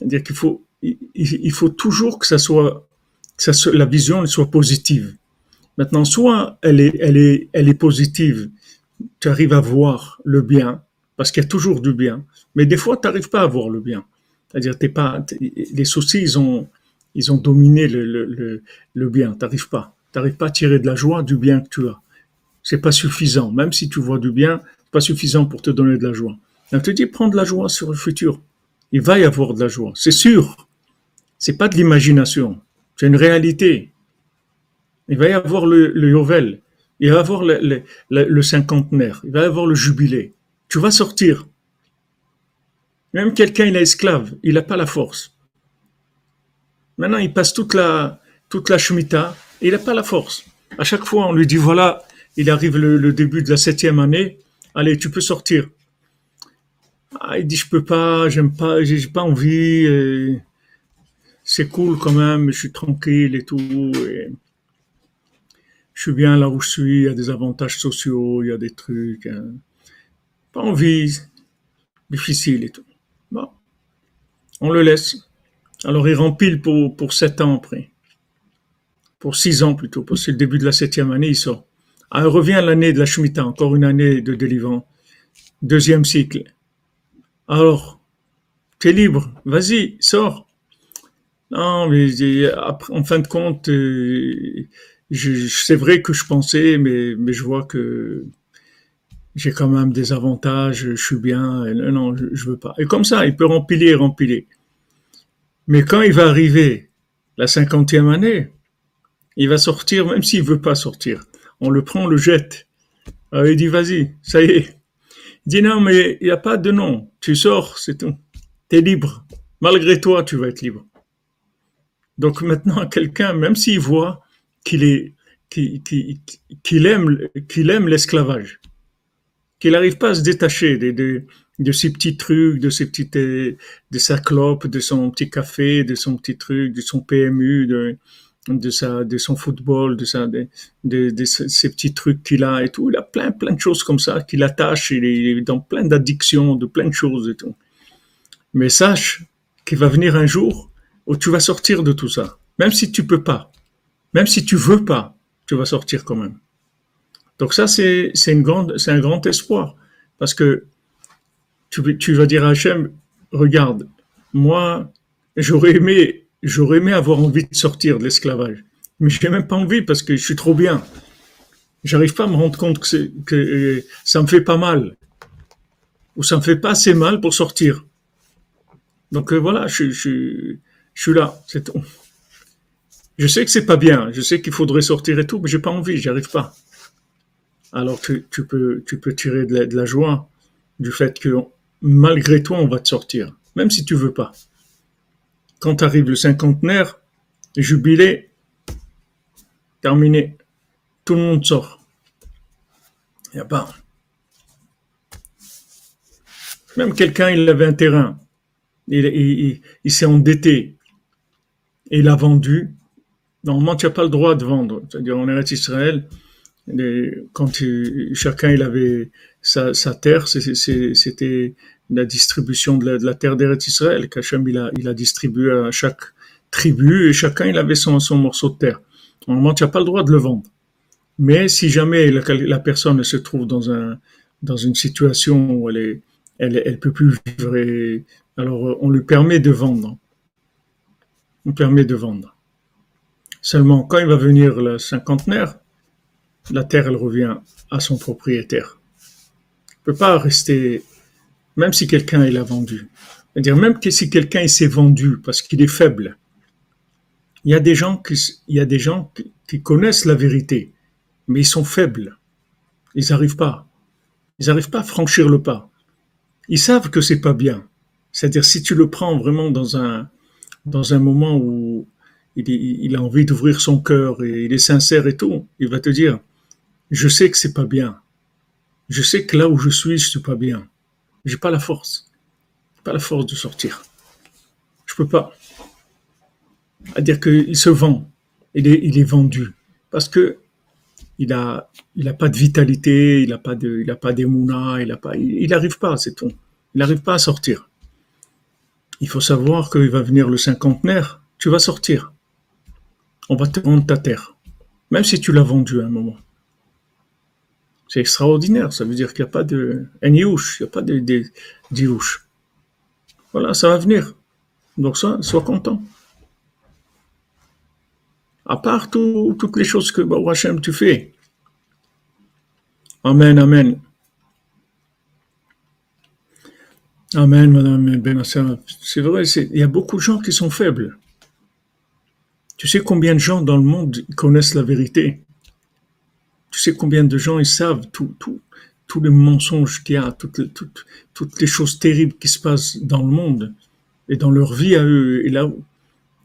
C'est-à-dire 0.00 0.24
qu'il 0.24 0.34
faut 0.34 0.64
il, 0.82 1.52
faut 1.52 1.68
toujours 1.68 2.18
que 2.18 2.26
ça 2.26 2.38
soit 2.38 2.87
la 3.72 3.86
vision 3.86 4.26
soit 4.26 4.50
positive. 4.50 5.14
Maintenant, 5.76 6.04
soit 6.04 6.58
elle 6.62 6.80
est 6.80 6.94
elle 7.00 7.16
est 7.16 7.48
elle 7.52 7.68
est 7.68 7.74
positive, 7.74 8.50
tu 9.20 9.28
arrives 9.28 9.52
à 9.52 9.60
voir 9.60 10.20
le 10.24 10.42
bien 10.42 10.82
parce 11.18 11.32
qu'il 11.32 11.42
y 11.42 11.46
a 11.46 11.48
toujours 11.48 11.80
du 11.80 11.92
bien. 11.92 12.24
Mais 12.54 12.64
des 12.64 12.76
fois, 12.76 12.96
tu 12.96 13.06
n'arrives 13.06 13.28
pas 13.28 13.42
à 13.42 13.46
voir 13.46 13.68
le 13.68 13.80
bien. 13.80 14.04
C'est-à-dire, 14.48 14.78
t'es 14.78 14.88
pas, 14.88 15.24
les 15.40 15.84
soucis, 15.84 16.20
ils 16.22 16.38
ont, 16.38 16.68
ils 17.14 17.30
ont 17.32 17.36
dominé 17.36 17.88
le, 17.88 18.04
le, 18.04 18.62
le, 18.94 19.08
bien. 19.10 19.32
T'arrives 19.32 19.68
pas. 19.68 19.96
T'arrives 20.12 20.36
pas 20.36 20.46
à 20.46 20.50
tirer 20.50 20.78
de 20.78 20.86
la 20.86 20.94
joie 20.94 21.22
du 21.22 21.36
bien 21.36 21.60
que 21.60 21.68
tu 21.68 21.88
as. 21.88 22.00
C'est 22.62 22.78
pas 22.78 22.92
suffisant. 22.92 23.50
Même 23.50 23.72
si 23.72 23.88
tu 23.88 24.00
vois 24.00 24.18
du 24.18 24.30
bien, 24.30 24.60
c'est 24.78 24.90
pas 24.92 25.00
suffisant 25.00 25.44
pour 25.44 25.60
te 25.60 25.70
donner 25.70 25.98
de 25.98 26.06
la 26.06 26.12
joie. 26.12 26.36
Donc, 26.72 26.82
tu 26.84 26.94
dis, 26.94 27.06
prends 27.06 27.28
de 27.28 27.36
la 27.36 27.44
joie 27.44 27.68
sur 27.68 27.90
le 27.90 27.96
futur. 27.96 28.40
Il 28.92 29.00
va 29.00 29.18
y 29.18 29.24
avoir 29.24 29.54
de 29.54 29.60
la 29.60 29.68
joie. 29.68 29.92
C'est 29.96 30.12
sûr. 30.12 30.68
C'est 31.38 31.58
pas 31.58 31.68
de 31.68 31.76
l'imagination. 31.76 32.60
C'est 32.98 33.06
une 33.06 33.16
réalité. 33.16 33.92
Il 35.08 35.16
va 35.16 35.28
y 35.28 35.32
avoir 35.32 35.66
le, 35.66 35.92
le 35.92 36.10
Yovel. 36.10 36.60
Il 37.00 37.10
va 37.10 37.16
y 37.16 37.18
avoir 37.18 37.42
le, 37.44 38.42
cinquantenaire. 38.42 39.20
Il 39.24 39.30
va 39.30 39.42
y 39.42 39.44
avoir 39.44 39.66
le 39.66 39.74
jubilé. 39.74 40.34
Tu 40.68 40.78
vas 40.78 40.90
sortir. 40.90 41.46
Même 43.14 43.32
quelqu'un, 43.32 43.64
il 43.66 43.76
est 43.76 43.82
esclave, 43.82 44.34
il 44.42 44.54
n'a 44.54 44.62
pas 44.62 44.76
la 44.76 44.86
force. 44.86 45.34
Maintenant, 46.98 47.18
il 47.18 47.32
passe 47.32 47.54
toute 47.54 47.74
la, 47.74 48.20
toute 48.48 48.68
la 48.68 48.76
Shemitah, 48.76 49.34
et 49.62 49.68
il 49.68 49.72
n'a 49.72 49.78
pas 49.78 49.94
la 49.94 50.02
force. 50.02 50.44
À 50.76 50.84
chaque 50.84 51.04
fois, 51.04 51.26
on 51.26 51.32
lui 51.32 51.46
dit, 51.46 51.56
voilà, 51.56 52.02
il 52.36 52.50
arrive 52.50 52.76
le, 52.76 53.12
début 53.12 53.42
de 53.42 53.50
la 53.50 53.56
septième 53.56 53.98
année, 53.98 54.38
allez, 54.74 54.98
tu 54.98 55.10
peux 55.10 55.20
sortir. 55.20 55.68
Ah, 57.18 57.38
il 57.38 57.46
dit, 57.46 57.56
je 57.56 57.68
peux 57.68 57.84
pas, 57.84 58.28
j'aime 58.28 58.54
pas, 58.54 58.82
j'ai 58.84 59.06
pas 59.06 59.22
envie, 59.22 60.38
c'est 61.50 61.68
cool 61.68 61.98
quand 61.98 62.12
même, 62.12 62.52
je 62.52 62.58
suis 62.58 62.72
tranquille 62.72 63.34
et 63.34 63.42
tout. 63.42 63.58
Et 63.58 64.30
je 65.94 66.02
suis 66.02 66.12
bien 66.12 66.36
là 66.36 66.50
où 66.50 66.60
je 66.60 66.68
suis, 66.68 66.96
il 66.98 67.04
y 67.04 67.08
a 67.08 67.14
des 67.14 67.30
avantages 67.30 67.78
sociaux, 67.78 68.42
il 68.42 68.48
y 68.48 68.52
a 68.52 68.58
des 68.58 68.70
trucs. 68.70 69.26
Hein 69.26 69.54
pas 70.52 70.60
envie, 70.60 71.20
difficile 72.10 72.64
et 72.64 72.68
tout. 72.68 72.84
Bon, 73.32 73.48
on 74.60 74.70
le 74.70 74.82
laisse. 74.82 75.26
Alors 75.84 76.06
il 76.06 76.16
rempile 76.16 76.60
pour, 76.60 76.94
pour 76.94 77.14
sept 77.14 77.40
ans 77.40 77.56
après. 77.56 77.92
Pour 79.18 79.34
six 79.34 79.62
ans 79.62 79.74
plutôt, 79.74 80.02
parce 80.02 80.20
que 80.20 80.24
c'est 80.26 80.32
le 80.32 80.36
début 80.36 80.58
de 80.58 80.66
la 80.66 80.72
septième 80.72 81.12
année, 81.12 81.28
il 81.28 81.36
sort. 81.36 81.66
Ah, 82.10 82.26
revient 82.26 82.60
l'année 82.62 82.92
de 82.92 82.98
la 82.98 83.06
Shemitah, 83.06 83.46
encore 83.46 83.74
une 83.74 83.84
année 83.84 84.20
de 84.20 84.34
délivrance. 84.34 84.84
Deuxième 85.62 86.04
cycle. 86.04 86.44
Alors, 87.48 88.02
tu 88.78 88.90
es 88.90 88.92
libre, 88.92 89.32
vas-y, 89.46 89.96
sors. 89.98 90.47
Non, 91.50 91.88
mais 91.88 92.08
en 92.90 93.04
fin 93.04 93.18
de 93.20 93.26
compte, 93.26 93.68
euh, 93.68 94.68
c'est 95.10 95.76
vrai 95.76 96.02
que 96.02 96.12
je 96.12 96.26
pensais, 96.26 96.76
mais, 96.78 97.14
je 97.32 97.42
vois 97.42 97.64
que 97.64 98.26
j'ai 99.34 99.52
quand 99.52 99.68
même 99.68 99.92
des 99.92 100.12
avantages, 100.12 100.90
je 100.90 101.02
suis 101.02 101.18
bien, 101.18 101.64
non, 101.74 102.14
je, 102.16 102.50
veux 102.50 102.58
pas. 102.58 102.74
Et 102.78 102.84
comme 102.84 103.04
ça, 103.04 103.24
il 103.24 103.36
peut 103.36 103.46
rempiler, 103.46 103.94
rempiler. 103.94 104.48
Mais 105.66 105.82
quand 105.84 106.02
il 106.02 106.12
va 106.12 106.28
arriver 106.28 106.90
la 107.38 107.46
cinquantième 107.46 108.08
année, 108.08 108.52
il 109.36 109.48
va 109.48 109.58
sortir 109.58 110.06
même 110.06 110.22
s'il 110.22 110.42
veut 110.42 110.60
pas 110.60 110.74
sortir. 110.74 111.24
On 111.60 111.70
le 111.70 111.84
prend, 111.84 112.04
on 112.04 112.06
le 112.08 112.16
jette. 112.16 112.66
il 113.32 113.56
dit, 113.56 113.68
vas-y, 113.68 114.14
ça 114.22 114.42
y 114.42 114.46
est. 114.46 114.78
Il 115.46 115.50
dit, 115.50 115.62
non, 115.62 115.80
mais 115.80 116.18
il 116.20 116.24
n'y 116.24 116.30
a 116.30 116.36
pas 116.36 116.56
de 116.56 116.70
nom. 116.70 117.10
Tu 117.20 117.36
sors, 117.36 117.78
c'est 117.78 117.98
tout. 117.98 118.14
Tu 118.68 118.76
es 118.76 118.80
libre. 118.80 119.24
Malgré 119.60 120.00
toi, 120.00 120.22
tu 120.22 120.36
vas 120.36 120.48
être 120.48 120.60
libre. 120.60 120.84
Donc 122.18 122.42
maintenant, 122.42 122.86
quelqu'un, 122.90 123.32
même 123.32 123.56
s'il 123.56 123.80
voit 123.80 124.22
qu'il 124.64 125.14
aime, 126.86 127.88
l'esclavage, 127.88 128.60
qu'il 129.60 129.72
n'arrive 129.72 129.98
pas 129.98 130.10
à 130.10 130.14
se 130.14 130.22
détacher 130.22 130.76
de, 130.76 130.90
de, 130.90 131.24
de, 131.58 131.72
ces 131.72 131.92
petits 131.92 132.16
trucs, 132.16 132.60
de 132.60 132.68
petites, 132.68 133.16
de 133.16 133.56
sa 133.98 134.18
clope, 134.18 134.66
de 134.66 134.80
son 134.80 135.10
petit 135.10 135.30
café, 135.30 135.84
de 135.84 135.94
son 135.94 136.16
petit 136.16 136.36
truc, 136.36 136.74
de 136.74 136.80
son 136.80 137.00
PMU, 137.00 137.66
de, 137.66 137.96
de 138.48 139.18
son 139.18 139.36
football, 139.36 139.96
de 139.96 140.04
sa, 140.04 140.26
de, 140.26 141.24
ces 141.24 141.70
petits 141.70 141.94
trucs 141.94 142.22
qu'il 142.22 142.44
a 142.44 142.62
et 142.62 142.68
tout. 142.68 142.90
Il 142.90 142.96
a 142.96 143.02
plein, 143.02 143.30
plein 143.32 143.54
de 143.54 143.60
choses 143.60 143.82
comme 143.82 143.98
ça 143.98 144.20
qui 144.22 144.36
l'attachent. 144.36 144.90
Il 144.90 145.04
est 145.04 145.40
dans 145.40 145.60
plein 145.60 145.84
d'addictions, 145.84 146.54
de 146.54 146.66
plein 146.66 146.88
de 146.88 146.94
choses 146.94 147.28
et 147.28 147.34
tout. 147.34 147.56
Mais 148.54 148.68
sache 148.68 149.24
qu'il 149.64 149.78
va 149.78 149.88
venir 149.88 150.16
un 150.16 150.26
jour 150.26 150.70
où 151.08 151.16
tu 151.16 151.30
vas 151.30 151.40
sortir 151.40 151.82
de 151.82 151.92
tout 151.92 152.08
ça. 152.08 152.38
Même 152.60 152.70
si 152.70 152.92
tu 152.92 153.04
peux 153.04 153.24
pas. 153.24 153.50
Même 154.14 154.28
si 154.28 154.44
tu 154.44 154.54
veux 154.54 154.84
pas, 154.84 155.16
tu 155.46 155.56
vas 155.56 155.64
sortir 155.64 156.04
quand 156.04 156.16
même. 156.16 156.38
Donc 157.40 157.54
ça, 157.54 157.66
c'est, 157.66 158.12
une 158.26 158.42
grande, 158.42 158.78
c'est 158.78 158.92
un 158.92 159.00
grand 159.00 159.24
espoir. 159.26 159.74
Parce 160.18 160.34
que 160.34 160.66
tu, 161.70 161.98
tu 161.98 162.14
vas 162.14 162.26
dire 162.26 162.44
à 162.44 162.50
Hachem, 162.50 162.92
regarde, 163.32 163.88
moi, 164.32 164.92
j'aurais 165.36 165.76
aimé 165.76 166.28
j'aurais 166.42 166.78
aimé 166.78 166.92
avoir 166.92 167.18
envie 167.18 167.44
de 167.44 167.54
sortir 167.54 167.98
de 167.98 168.04
l'esclavage. 168.04 168.64
Mais 169.00 169.10
j'ai 169.10 169.28
même 169.28 169.46
pas 169.46 169.56
envie 169.56 169.82
parce 169.82 170.02
que 170.02 170.16
je 170.16 170.24
suis 170.24 170.36
trop 170.36 170.54
bien. 170.54 170.82
J'arrive 171.84 172.14
pas 172.14 172.24
à 172.24 172.26
me 172.26 172.34
rendre 172.34 172.58
compte 172.58 172.78
que, 172.80 173.10
que 173.24 173.34
euh, 173.34 173.84
ça 174.04 174.22
me 174.22 174.26
fait 174.26 174.40
pas 174.40 174.56
mal. 174.56 174.96
Ou 176.16 176.22
ça 176.22 176.36
me 176.36 176.42
fait 176.42 176.56
pas 176.56 176.70
assez 176.70 176.94
mal 176.94 177.20
pour 177.20 177.32
sortir. 177.32 177.84
Donc 179.12 179.32
euh, 179.32 179.36
voilà, 179.36 179.68
je, 179.68 179.90
je, 179.90 180.56
je 180.98 181.02
suis 181.02 181.14
là, 181.14 181.40
c'est 181.46 181.62
tout. 181.62 181.80
Je 183.18 183.28
sais 183.28 183.44
que 183.44 183.52
c'est 183.52 183.66
pas 183.66 183.76
bien, 183.76 184.10
je 184.10 184.20
sais 184.20 184.40
qu'il 184.40 184.52
faudrait 184.52 184.80
sortir 184.80 185.16
et 185.20 185.26
tout, 185.28 185.38
mais 185.38 185.48
j'ai 185.48 185.60
pas 185.60 185.70
envie, 185.70 185.96
j'y 185.96 186.08
arrive 186.08 186.28
pas. 186.28 186.56
Alors 187.72 188.00
tu, 188.00 188.26
peux, 188.48 188.82
tu 188.84 188.98
peux 188.98 189.14
tirer 189.14 189.46
de 189.46 189.76
la, 189.76 189.84
joie 189.84 190.28
du 190.80 190.90
fait 190.90 191.20
que 191.20 191.36
malgré 191.82 192.42
toi, 192.42 192.58
on 192.58 192.66
va 192.66 192.80
te 192.80 192.88
sortir, 192.88 193.32
même 193.54 193.70
si 193.70 193.84
tu 193.84 193.94
veux 193.94 194.12
pas 194.12 194.32
quand 195.60 195.82
arrive 195.82 196.08
le 196.08 196.16
cinquantenaire, 196.16 196.98
jubilé, 197.56 198.30
terminé, 199.80 200.36
tout 201.04 201.14
le 201.14 201.20
monde 201.20 201.44
sort. 201.44 201.80
Il 203.34 203.40
a 203.40 203.44
pas. 203.44 203.72
Même 206.76 206.92
quelqu'un, 206.92 207.30
il 207.30 207.48
avait 207.48 207.66
un 207.66 207.72
terrain, 207.72 208.18
il, 208.86 209.60
s'est 209.86 210.06
endetté 210.06 210.77
et 211.90 212.00
il 212.00 212.08
a 212.08 212.16
vendu. 212.16 212.74
Normalement, 213.44 213.76
tu 213.76 213.86
n'as 213.86 213.92
pas 213.92 214.02
le 214.02 214.08
droit 214.08 214.34
de 214.34 214.44
vendre. 214.44 214.82
C'est-à-dire, 214.90 215.16
en 215.16 215.28
Eretz 215.28 215.50
Israël, 215.52 216.04
quand 217.32 217.50
chacun 218.12 218.50
il 218.50 218.62
avait 218.62 219.10
sa, 219.40 219.72
terre, 219.94 220.28
c'était 220.28 221.54
la 221.90 222.04
distribution 222.04 222.76
de 222.76 222.98
la, 223.02 223.14
terre 223.14 223.36
d'Eretz 223.36 223.66
Israël, 223.66 224.08
qu'Hachem 224.08 224.46
il 224.46 224.88
a, 224.88 224.94
distribué 224.94 225.50
à 225.50 225.70
chaque 225.70 226.02
tribu 226.50 227.08
et 227.08 227.12
chacun 227.12 227.46
il 227.46 227.56
avait 227.56 227.74
son, 227.74 227.98
morceau 228.16 228.50
de 228.50 228.58
terre. 228.58 228.80
Normalement, 229.26 229.54
tu 229.54 229.64
n'as 229.64 229.70
pas 229.70 229.78
le 229.78 229.84
droit 229.84 230.02
de 230.02 230.10
le 230.10 230.18
vendre. 230.18 230.50
Mais 231.18 231.48
si 231.48 231.68
jamais 231.68 232.10
la, 232.10 232.58
personne 232.58 233.02
se 233.02 233.16
trouve 233.16 233.46
dans, 233.46 233.70
un, 233.70 233.98
dans 234.42 234.56
une 234.56 234.74
situation 234.74 235.52
où 235.52 235.70
elle 235.70 235.76
est, 235.76 236.00
elle, 236.38 236.62
elle 236.64 236.78
peut 236.78 236.92
plus 236.92 237.16
vivre, 237.26 238.04
alors 238.36 238.78
on 238.80 238.90
lui 238.90 239.02
permet 239.02 239.40
de 239.40 239.50
vendre. 239.50 239.98
Permet 241.54 241.84
de 241.84 241.94
vendre. 241.94 242.36
Seulement, 243.40 243.82
quand 243.82 243.98
il 243.98 244.06
va 244.06 244.16
venir 244.16 244.60
le 244.60 244.78
cinquantenaire, 244.78 245.58
la 246.50 246.64
terre, 246.64 246.88
elle 246.88 246.96
revient 246.96 247.36
à 247.70 247.80
son 247.80 247.96
propriétaire. 247.96 248.80
Il 249.70 249.90
ne 249.90 249.92
peut 249.92 249.98
pas 249.98 250.18
rester 250.18 250.82
même 251.58 251.72
si 251.72 251.86
quelqu'un 251.86 252.24
l'a 252.30 252.42
vendu. 252.44 252.88
C'est-à-dire 253.32 253.56
même 253.56 253.78
que 253.78 253.90
si 253.90 254.08
quelqu'un 254.08 254.46
s'est 254.46 254.68
vendu 254.68 255.18
parce 255.18 255.42
qu'il 255.42 255.60
est 255.60 255.66
faible, 255.66 256.16
il 257.44 257.50
y 257.50 257.54
a 257.54 257.60
des 257.60 257.74
gens 257.74 257.96
qui, 257.96 258.14
il 258.46 258.56
y 258.56 258.60
a 258.60 258.64
des 258.64 258.78
gens 258.78 259.12
qui, 259.46 259.62
connaissent 259.62 260.04
la 260.04 260.14
vérité, 260.14 260.72
mais 261.26 261.40
ils 261.40 261.46
sont 261.46 261.64
faibles. 261.64 262.16
Ils 262.94 263.06
n'arrivent 263.10 263.36
pas. 263.36 263.66
Ils 264.38 264.46
n'arrivent 264.46 264.70
pas 264.70 264.80
à 264.80 264.84
franchir 264.84 265.28
le 265.28 265.42
pas. 265.42 265.70
Ils 266.48 266.58
savent 266.58 266.90
que 266.90 267.00
c'est 267.00 267.20
pas 267.20 267.34
bien. 267.34 267.66
C'est-à-dire 268.12 268.44
si 268.44 268.62
tu 268.62 268.74
le 268.74 268.88
prends 268.88 269.18
vraiment 269.18 269.50
dans 269.50 269.76
un 269.76 270.08
dans 270.68 270.94
un 270.94 270.98
moment 270.98 271.36
où 271.36 271.86
il, 272.36 272.94
a 272.96 273.02
envie 273.02 273.24
d'ouvrir 273.24 273.60
son 273.60 273.80
cœur 273.80 274.22
et 274.22 274.44
il 274.44 274.52
est 274.52 274.58
sincère 274.58 275.06
et 275.06 275.16
tout, 275.16 275.46
il 275.58 275.68
va 275.68 275.80
te 275.80 275.90
dire 275.90 276.18
je 276.90 277.08
sais 277.08 277.30
que 277.30 277.36
c'est 277.36 277.52
pas 277.52 277.64
bien. 277.64 277.98
Je 278.88 279.02
sais 279.02 279.26
que 279.26 279.36
là 279.36 279.48
où 279.48 279.58
je 279.58 279.68
suis, 279.68 279.98
je 279.98 280.08
suis 280.08 280.20
pas 280.20 280.36
bien. 280.36 280.66
J'ai 281.24 281.36
pas 281.36 281.50
la 281.50 281.58
force. 281.58 282.10
Pas 282.84 282.92
la 282.92 282.98
force 282.98 283.26
de 283.26 283.34
sortir. 283.34 283.82
Je 284.86 284.94
peux 284.94 285.06
pas. 285.06 285.32
À 286.94 287.02
dire 287.02 287.20
qu'il 287.20 287.56
se 287.56 287.68
vend. 287.68 288.10
Il 288.54 288.66
est, 288.66 289.04
vendu. 289.04 289.52
Parce 289.90 290.08
que 290.08 290.38
il 291.18 291.32
a, 291.32 291.68
pas 292.18 292.28
de 292.28 292.36
vitalité, 292.36 293.22
il 293.22 293.32
a 293.32 293.38
pas 293.38 293.54
de, 293.54 293.80
il 293.82 293.90
a 293.90 293.96
pas 293.96 294.12
d'émouna, 294.12 294.80
il 294.80 294.90
a 294.90 294.96
pas, 294.96 295.16
il 295.16 295.50
n'arrive 295.50 295.78
pas, 295.78 295.96
c'est 295.96 296.14
tout. 296.14 296.32
Il 296.74 296.78
n'arrive 296.78 297.02
pas 297.02 297.14
à 297.14 297.18
sortir. 297.18 297.68
Il 299.00 299.08
faut 299.08 299.20
savoir 299.20 299.70
qu'il 299.70 299.90
va 299.90 300.02
venir 300.02 300.28
le 300.28 300.36
cinquantenaire, 300.36 301.22
tu 301.38 301.48
vas 301.48 301.58
sortir. 301.58 302.12
On 303.28 303.36
va 303.36 303.46
te 303.46 303.60
vendre 303.60 303.86
ta 303.86 303.96
terre. 303.96 304.34
Même 304.90 305.04
si 305.04 305.20
tu 305.20 305.32
l'as 305.32 305.42
vendu 305.42 305.80
à 305.80 305.86
un 305.86 305.90
moment. 305.90 306.16
C'est 307.88 308.00
extraordinaire. 308.00 308.72
Ça 308.72 308.84
veut 308.84 308.94
dire 308.94 309.14
qu'il 309.14 309.24
n'y 309.24 309.28
a 309.28 309.32
pas 309.32 309.44
de 309.44 309.86
il 310.02 310.12
n'y 310.12 310.22
a 310.22 310.66
pas 310.66 310.82
de, 310.82 310.98
de, 310.98 311.98
Voilà, 313.32 313.54
ça 313.54 313.68
va 313.68 313.78
venir. 313.78 314.14
Donc 314.76 314.96
sois 314.96 315.42
content. 315.42 315.82
À 318.46 318.56
part 318.56 318.90
toutes 318.90 319.56
les 319.56 319.64
choses 319.64 319.92
que 319.92 320.00
Baruch 320.00 320.28
Hashem 320.30 320.60
tu 320.60 320.72
fais. 320.72 321.12
Amen, 323.04 323.38
amen. 323.38 323.78
Amen, 327.14 327.50
madame 327.50 327.96
Benasser. 327.96 328.42
C'est 328.82 329.00
vrai, 329.00 329.22
il 329.24 329.56
y 329.56 329.62
a 329.62 329.66
beaucoup 329.66 329.96
de 329.96 330.02
gens 330.02 330.18
qui 330.18 330.32
sont 330.32 330.50
faibles. 330.50 330.98
Tu 332.56 332.68
sais 332.68 332.80
combien 332.80 333.14
de 333.14 333.20
gens 333.20 333.40
dans 333.40 333.56
le 333.56 333.62
monde 333.62 334.04
connaissent 334.16 334.54
la 334.54 334.62
vérité? 334.62 335.22
Tu 336.50 336.60
sais 336.60 336.74
combien 336.74 337.04
de 337.04 337.16
gens 337.16 337.38
ils 337.38 337.46
savent 337.46 337.86
tout, 337.92 338.14
tout, 338.18 338.40
tous 338.86 339.00
les 339.00 339.10
mensonges 339.10 339.82
qu'il 339.84 339.94
y 339.94 339.98
a, 339.98 340.12
toutes 340.12 341.40
les 341.40 341.46
choses 341.46 341.78
terribles 341.78 342.14
qui 342.20 342.28
se 342.28 342.38
passent 342.38 342.78
dans 342.82 343.02
le 343.02 343.10
monde 343.10 343.54
et 344.08 344.16
dans 344.16 344.30
leur 344.30 344.52
vie 344.52 344.76
à 344.76 344.84
eux 344.84 345.24
et 345.24 345.30
là 345.30 345.48